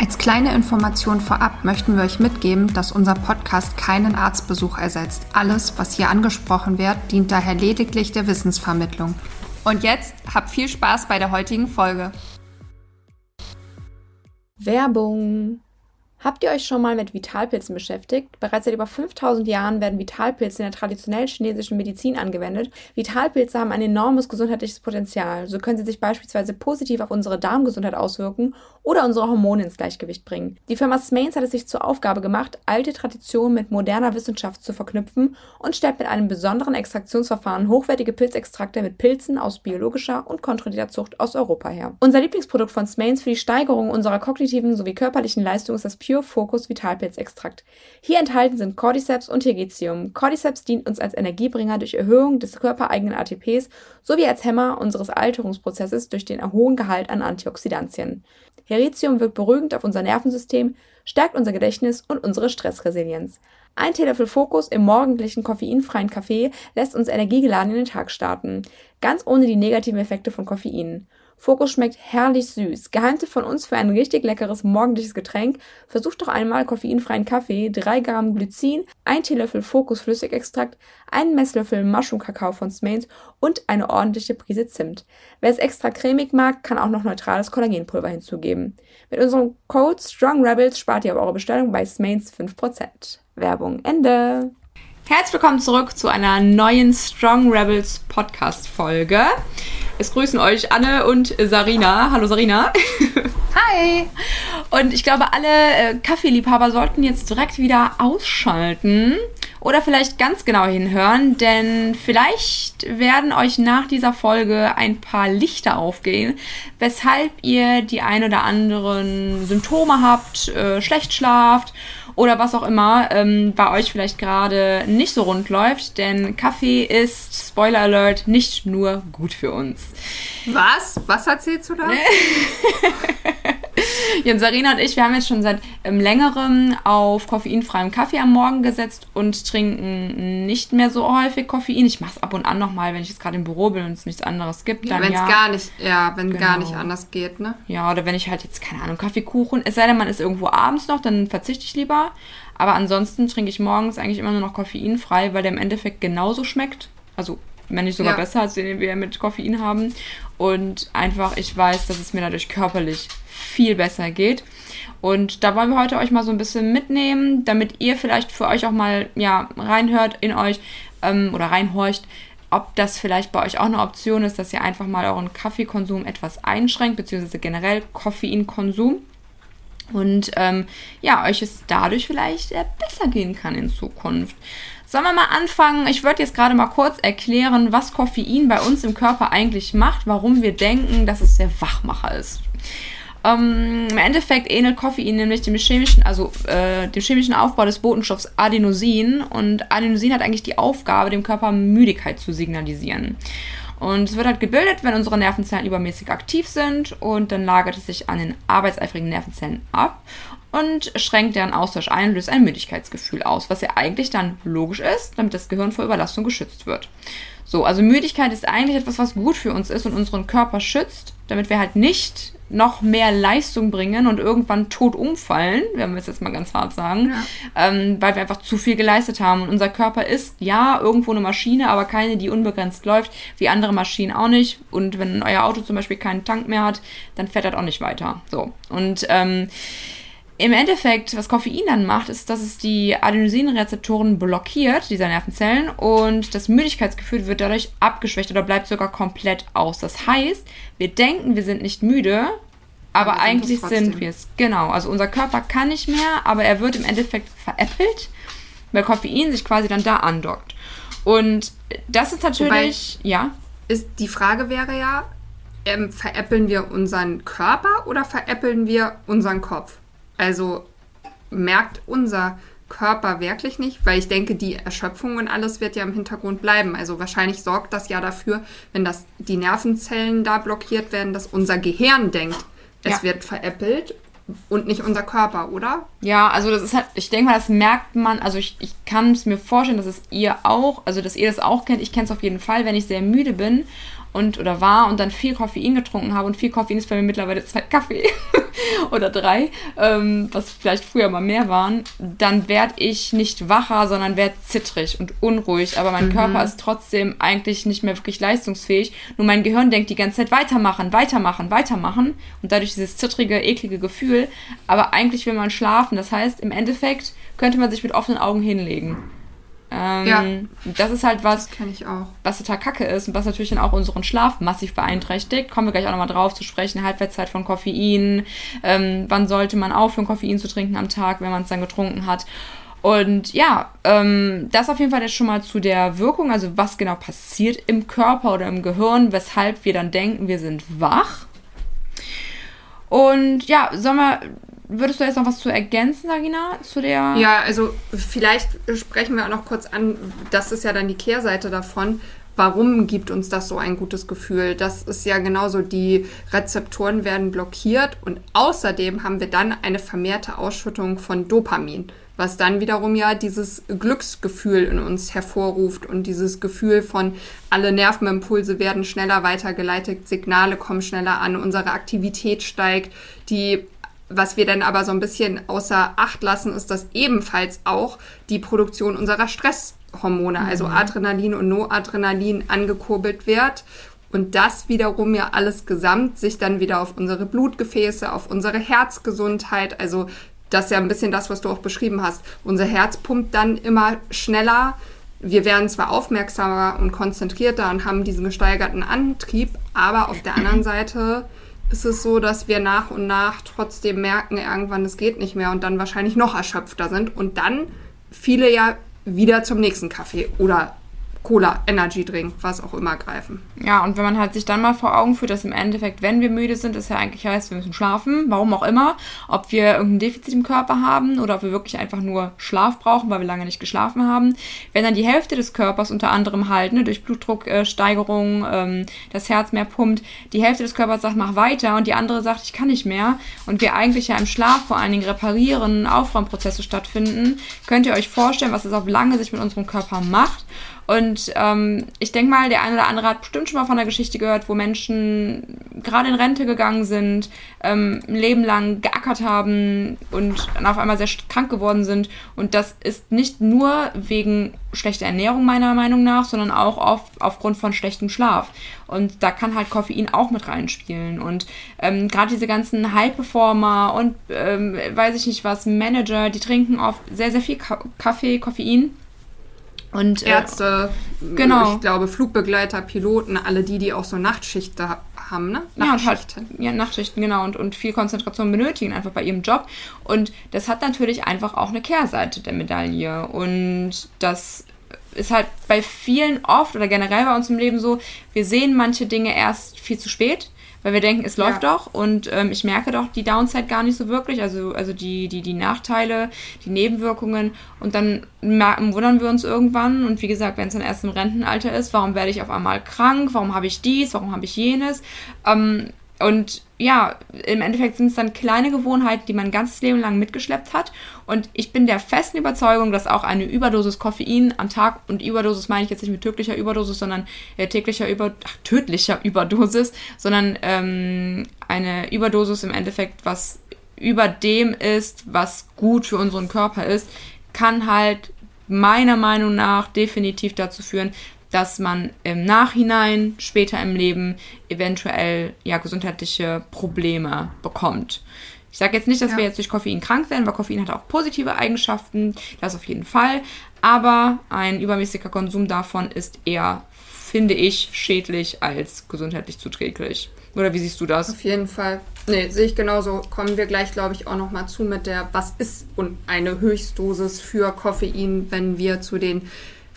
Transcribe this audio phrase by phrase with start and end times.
[0.00, 5.26] Als kleine Information vorab möchten wir euch mitgeben, dass unser Podcast keinen Arztbesuch ersetzt.
[5.34, 9.14] Alles, was hier angesprochen wird, dient daher lediglich der Wissensvermittlung.
[9.62, 12.12] Und jetzt habt viel Spaß bei der heutigen Folge.
[14.56, 15.60] Werbung
[16.22, 18.38] Habt ihr euch schon mal mit Vitalpilzen beschäftigt?
[18.40, 22.70] Bereits seit über 5000 Jahren werden Vitalpilze in der traditionellen chinesischen Medizin angewendet.
[22.94, 25.48] Vitalpilze haben ein enormes gesundheitliches Potenzial.
[25.48, 30.26] So können sie sich beispielsweise positiv auf unsere Darmgesundheit auswirken oder unsere Hormone ins Gleichgewicht
[30.26, 30.58] bringen.
[30.68, 34.74] Die Firma Smains hat es sich zur Aufgabe gemacht, alte Traditionen mit moderner Wissenschaft zu
[34.74, 40.88] verknüpfen und stellt mit einem besonderen Extraktionsverfahren hochwertige Pilzextrakte mit Pilzen aus biologischer und kontrollierter
[40.90, 41.96] Zucht aus Europa her.
[42.00, 46.22] Unser Lieblingsprodukt von Smains für die Steigerung unserer kognitiven sowie körperlichen Leistung ist das Pure
[46.24, 47.62] Focus Vitalpilzextrakt.
[48.00, 50.12] Hier enthalten sind Cordyceps und Tegetium.
[50.12, 53.68] Cordyceps dient uns als Energiebringer durch Erhöhung des körpereigenen ATPs
[54.02, 58.24] sowie als Hämmer unseres Alterungsprozesses durch den hohen Gehalt an Antioxidantien.
[58.64, 63.38] Heritium wirkt beruhigend auf unser Nervensystem, stärkt unser Gedächtnis und unsere Stressresilienz.
[63.76, 68.62] Ein Teelöffel Fokus im morgendlichen koffeinfreien Kaffee lässt uns energiegeladen in den Tag starten,
[69.00, 71.06] ganz ohne die negativen Effekte von Koffein.
[71.40, 72.90] Fokus schmeckt herrlich süß.
[72.90, 75.56] Geheimtipp von uns für ein richtig leckeres morgendliches Getränk.
[75.88, 80.76] Versucht doch einmal koffeinfreien Kaffee, 3 Gramm Glycin, 1 Teelöffel Fokus Flüssigextrakt,
[81.10, 83.08] einen Messlöffel Mushroom-Kakao von Smains
[83.40, 85.06] und eine ordentliche Prise Zimt.
[85.40, 88.76] Wer es extra cremig mag, kann auch noch neutrales Kollagenpulver hinzugeben.
[89.08, 93.18] Mit unserem Code StrongRebels spart ihr auf eure Bestellung bei Smains 5%.
[93.34, 94.50] Werbung Ende.
[95.06, 99.24] Herzlich willkommen zurück zu einer neuen Strong Rebels Podcast Folge.
[99.98, 102.10] Es grüßen euch Anne und Sarina.
[102.12, 102.72] Hallo Sarina.
[103.54, 104.08] Hi.
[104.70, 109.16] Und ich glaube, alle äh, Kaffeeliebhaber sollten jetzt direkt wieder ausschalten
[109.60, 115.76] oder vielleicht ganz genau hinhören, denn vielleicht werden euch nach dieser Folge ein paar Lichter
[115.76, 116.38] aufgehen,
[116.78, 121.74] weshalb ihr die ein oder anderen Symptome habt, äh, schlecht schlaft
[122.20, 126.84] oder was auch immer ähm, bei euch vielleicht gerade nicht so rund läuft, denn Kaffee
[126.84, 129.80] ist, Spoiler Alert, nicht nur gut für uns.
[130.44, 131.00] Was?
[131.06, 131.88] Was erzählst du da?
[134.24, 138.32] Jens Sarina und ich, wir haben jetzt schon seit ähm, längerem auf koffeinfreiem Kaffee am
[138.32, 141.86] Morgen gesetzt und trinken nicht mehr so häufig Koffein.
[141.86, 143.92] Ich mache es ab und an nochmal, wenn ich jetzt gerade im Büro bin und
[143.92, 144.86] es nichts anderes gibt.
[144.86, 145.28] Ja, wenn es ja.
[145.28, 146.44] gar nicht, ja, wenn genau.
[146.44, 147.54] gar nicht anders geht, ne?
[147.66, 150.48] Ja, oder wenn ich halt jetzt, keine Ahnung, Kaffeekuchen, es sei denn, man ist irgendwo
[150.48, 152.12] abends noch, dann verzichte ich lieber.
[152.54, 156.44] Aber ansonsten trinke ich morgens eigentlich immer nur noch koffeinfrei, weil der im Endeffekt genauso
[156.44, 156.90] schmeckt.
[157.16, 157.38] Also
[157.70, 158.18] wenn nicht sogar ja.
[158.18, 159.94] besser als den, den wir mit Koffein haben.
[160.36, 163.08] Und einfach, ich weiß, dass es mir dadurch körperlich
[163.40, 164.44] viel besser geht.
[165.00, 168.46] Und da wollen wir heute euch mal so ein bisschen mitnehmen, damit ihr vielleicht für
[168.46, 170.60] euch auch mal ja, reinhört in euch
[171.02, 172.04] ähm, oder reinhorcht,
[172.50, 176.04] ob das vielleicht bei euch auch eine Option ist, dass ihr einfach mal euren Kaffeekonsum
[176.04, 178.96] etwas einschränkt, beziehungsweise generell Koffeinkonsum.
[179.92, 180.66] Und ähm,
[181.00, 184.36] ja, euch es dadurch vielleicht äh, besser gehen kann in Zukunft.
[184.86, 185.86] Sollen wir mal anfangen?
[185.86, 190.06] Ich würde jetzt gerade mal kurz erklären, was Koffein bei uns im Körper eigentlich macht,
[190.06, 192.40] warum wir denken, dass es der Wachmacher ist.
[193.22, 198.32] Ähm, Im Endeffekt ähnelt Koffein nämlich dem chemischen, also äh, dem chemischen Aufbau des Botenstoffs
[198.36, 203.16] Adenosin und Adenosin hat eigentlich die Aufgabe, dem Körper Müdigkeit zu signalisieren.
[203.78, 207.86] Und es wird halt gebildet, wenn unsere Nervenzellen übermäßig aktiv sind und dann lagert es
[207.86, 210.02] sich an den arbeitseifrigen Nervenzellen ab
[210.52, 215.16] und schränkt deren Austausch ein, löst ein Müdigkeitsgefühl aus, was ja eigentlich dann logisch ist,
[215.16, 216.88] damit das Gehirn vor Überlastung geschützt wird.
[217.44, 221.14] So, also Müdigkeit ist eigentlich etwas, was gut für uns ist und unseren Körper schützt,
[221.30, 226.08] damit wir halt nicht noch mehr Leistung bringen und irgendwann tot umfallen, wenn wir es
[226.08, 227.68] jetzt mal ganz hart sagen, ja.
[227.68, 229.42] ähm, weil wir einfach zu viel geleistet haben.
[229.42, 233.72] Und unser Körper ist ja irgendwo eine Maschine, aber keine, die unbegrenzt läuft, wie andere
[233.72, 234.58] Maschinen auch nicht.
[234.72, 236.82] Und wenn euer Auto zum Beispiel keinen Tank mehr hat,
[237.14, 238.20] dann fährt das auch nicht weiter.
[238.30, 238.52] So.
[238.68, 239.48] Und ähm,
[240.40, 246.34] im Endeffekt, was Koffein dann macht, ist, dass es die Adenosinrezeptoren blockiert, dieser Nervenzellen, und
[246.34, 249.78] das Müdigkeitsgefühl wird dadurch abgeschwächt oder bleibt sogar komplett aus.
[249.78, 250.46] Das heißt,
[250.78, 252.26] wir denken, wir sind nicht müde,
[252.92, 254.28] aber, aber eigentlich sind wir es.
[254.38, 258.08] Genau, also unser Körper kann nicht mehr, aber er wird im Endeffekt veräppelt,
[258.72, 260.54] weil Koffein sich quasi dann da andockt.
[261.04, 261.52] Und
[261.88, 263.30] das ist natürlich, Wobei, ja.
[263.68, 265.04] Ist, die Frage wäre ja,
[265.66, 269.79] ähm, veräppeln wir unseren Körper oder veräppeln wir unseren Kopf?
[270.20, 270.66] Also
[271.30, 272.38] merkt unser
[272.68, 276.76] Körper wirklich nicht, weil ich denke, die Erschöpfung und alles wird ja im Hintergrund bleiben.
[276.76, 281.56] Also wahrscheinlich sorgt das ja dafür, wenn das die Nervenzellen da blockiert werden, dass unser
[281.56, 282.38] Gehirn denkt,
[282.84, 283.02] es ja.
[283.02, 283.94] wird veräppelt
[284.48, 285.88] und nicht unser Körper, oder?
[286.02, 289.12] Ja, also das ist halt, ich denke mal, das merkt man, also ich, ich kann
[289.12, 291.80] es mir vorstellen, dass es ihr auch, also dass ihr das auch kennt.
[291.80, 293.64] Ich kenne es auf jeden Fall, wenn ich sehr müde bin
[294.12, 297.02] und oder war und dann viel Koffein getrunken habe und viel Koffein ist bei mir
[297.02, 298.04] mittlerweile zwei Kaffee
[298.90, 304.16] oder drei, ähm, was vielleicht früher mal mehr waren, dann werde ich nicht wacher, sondern
[304.16, 305.78] werde zittrig und unruhig.
[305.78, 306.12] Aber mein mhm.
[306.12, 308.92] Körper ist trotzdem eigentlich nicht mehr wirklich leistungsfähig.
[309.16, 313.78] Nur mein Gehirn denkt die ganze Zeit weitermachen, weitermachen, weitermachen und dadurch dieses zittrige, eklige
[313.78, 314.28] Gefühl.
[314.66, 315.96] Aber eigentlich will man schlafen.
[315.96, 318.96] Das heißt, im Endeffekt könnte man sich mit offenen Augen hinlegen.
[319.70, 320.24] Ähm, ja.
[320.76, 321.48] Das ist halt was,
[322.24, 325.50] was total kacke ist und was natürlich dann auch unseren Schlaf massiv beeinträchtigt.
[325.50, 326.82] Kommen wir gleich auch nochmal drauf zu sprechen.
[326.82, 328.26] Halbwertszeit von Koffein.
[328.62, 332.06] Ähm, wann sollte man aufhören, Koffein zu trinken am Tag, wenn man es dann getrunken
[332.06, 332.26] hat?
[332.82, 336.78] Und ja, ähm, das auf jeden Fall jetzt schon mal zu der Wirkung, also was
[336.78, 341.26] genau passiert im Körper oder im Gehirn, weshalb wir dann denken, wir sind wach.
[342.88, 344.20] Und ja, sollen wir
[344.72, 347.16] Würdest du jetzt noch was zu ergänzen, Sagina, zu der?
[347.18, 349.96] Ja, also vielleicht sprechen wir auch noch kurz an,
[350.30, 352.00] das ist ja dann die Kehrseite davon.
[352.36, 354.54] Warum gibt uns das so ein gutes Gefühl?
[354.54, 360.38] Das ist ja genauso, die Rezeptoren werden blockiert und außerdem haben wir dann eine vermehrte
[360.38, 366.80] Ausschüttung von Dopamin, was dann wiederum ja dieses Glücksgefühl in uns hervorruft und dieses Gefühl
[366.82, 367.14] von
[367.50, 372.92] alle Nervenimpulse werden schneller weitergeleitet, Signale kommen schneller an, unsere Aktivität steigt,
[373.28, 373.66] die
[374.10, 377.98] was wir dann aber so ein bisschen außer Acht lassen, ist, dass ebenfalls auch
[378.28, 380.72] die Produktion unserer Stresshormone, also mhm.
[380.72, 383.64] also Adrenalin und Noadrenalin, angekurbelt wird.
[384.12, 389.80] Und das wiederum ja alles gesamt sich dann wieder auf unsere Blutgefäße, auf unsere Herzgesundheit,
[389.80, 390.08] also
[390.50, 392.22] das ist ja ein bisschen das, was du auch beschrieben hast.
[392.42, 394.76] Unser Herz pumpt dann immer schneller.
[395.20, 400.62] Wir werden zwar aufmerksamer und konzentrierter und haben diesen gesteigerten Antrieb, aber auf der anderen
[400.64, 401.24] Seite
[401.70, 405.50] ist es so, dass wir nach und nach trotzdem merken, irgendwann es geht nicht mehr
[405.50, 407.66] und dann wahrscheinlich noch erschöpfter sind und dann
[408.10, 410.76] viele ja wieder zum nächsten Kaffee oder
[411.22, 413.42] Cola, Energy Drink, was auch immer greifen.
[413.62, 416.20] Ja, und wenn man halt sich dann mal vor Augen führt, dass im Endeffekt, wenn
[416.20, 418.96] wir müde sind, es ja eigentlich heißt, wir müssen schlafen, warum auch immer,
[419.28, 423.10] ob wir irgendein Defizit im Körper haben oder ob wir wirklich einfach nur Schlaf brauchen,
[423.10, 424.34] weil wir lange nicht geschlafen haben.
[424.72, 429.28] Wenn dann die Hälfte des Körpers unter anderem halt, ne, durch Blutdrucksteigerung, äh, ähm, das
[429.28, 430.02] Herz mehr pumpt,
[430.32, 433.18] die Hälfte des Körpers sagt, mach weiter und die andere sagt, ich kann nicht mehr
[433.46, 438.08] und wir eigentlich ja im Schlaf vor allen Dingen reparieren, Aufräumprozesse stattfinden, könnt ihr euch
[438.08, 440.44] vorstellen, was es auf lange Sicht mit unserem Körper macht.
[440.90, 443.84] Und ähm, ich denke mal, der eine oder andere hat bestimmt schon mal von der
[443.84, 447.30] Geschichte gehört, wo Menschen gerade in Rente gegangen sind,
[447.62, 452.08] ähm, ein Leben lang geackert haben und dann auf einmal sehr krank geworden sind.
[452.34, 457.56] Und das ist nicht nur wegen schlechter Ernährung meiner Meinung nach, sondern auch auf, aufgrund
[457.56, 458.50] von schlechtem Schlaf.
[458.88, 461.22] Und da kann halt Koffein auch mit reinspielen.
[461.22, 461.46] Und
[461.78, 467.00] ähm, gerade diese ganzen High-Performer und ähm, weiß ich nicht was, Manager, die trinken oft
[467.14, 467.58] sehr, sehr viel
[467.96, 468.90] Kaffee, Koffein
[469.92, 470.90] und äh, Ärzte,
[471.20, 471.74] äh, genau.
[471.74, 474.88] ich glaube Flugbegleiter, Piloten, alle die, die auch so Nachtschichten
[475.30, 475.62] haben, ne?
[475.76, 476.44] Nachtschichten.
[476.44, 477.44] Ja, halt, ja, Nachtschichten, genau.
[477.44, 479.66] Und, und viel Konzentration benötigen einfach bei ihrem Job.
[480.04, 483.26] Und das hat natürlich einfach auch eine Kehrseite der Medaille.
[483.26, 484.64] Und das
[485.14, 487.98] ist halt bei vielen oft oder generell bei uns im Leben so,
[488.32, 490.50] wir sehen manche Dinge erst viel zu spät
[490.82, 491.72] weil wir denken, es läuft ja.
[491.72, 495.28] doch und ähm, ich merke doch die Downside gar nicht so wirklich, also, also die,
[495.28, 496.30] die, die Nachteile,
[496.64, 501.04] die Nebenwirkungen und dann wundern wir uns irgendwann und wie gesagt, wenn es dann erst
[501.04, 504.44] im Rentenalter ist, warum werde ich auf einmal krank, warum habe ich dies, warum habe
[504.44, 505.02] ich jenes
[505.46, 510.00] ähm, und ja, im Endeffekt sind es dann kleine Gewohnheiten, die man ein ganzes Leben
[510.00, 510.92] lang mitgeschleppt hat.
[511.26, 515.68] Und ich bin der festen Überzeugung, dass auch eine Überdosis Koffein am Tag, und Überdosis
[515.68, 520.58] meine ich jetzt nicht mit tödlicher Überdosis, sondern äh, täglicher Über, ach, tödlicher Überdosis, sondern
[520.62, 523.60] ähm, eine Überdosis im Endeffekt, was
[523.96, 527.08] über dem ist, was gut für unseren Körper ist,
[527.52, 528.32] kann halt
[528.68, 531.12] meiner Meinung nach definitiv dazu führen,
[531.50, 534.36] dass man im Nachhinein, später im Leben,
[534.68, 538.22] eventuell ja gesundheitliche Probleme bekommt.
[538.72, 539.36] Ich sage jetzt nicht, dass ja.
[539.36, 543.04] wir jetzt durch Koffein krank werden, weil Koffein hat auch positive Eigenschaften, das auf jeden
[543.04, 543.42] Fall.
[543.82, 550.30] Aber ein übermäßiger Konsum davon ist eher, finde ich, schädlich als gesundheitlich zuträglich.
[550.54, 551.30] Oder wie siehst du das?
[551.30, 552.00] Auf jeden Fall.
[552.26, 553.22] Nee, sehe ich genauso.
[553.30, 555.86] Kommen wir gleich, glaube ich, auch nochmal zu mit der, was ist
[556.26, 559.48] eine Höchstdosis für Koffein, wenn wir zu den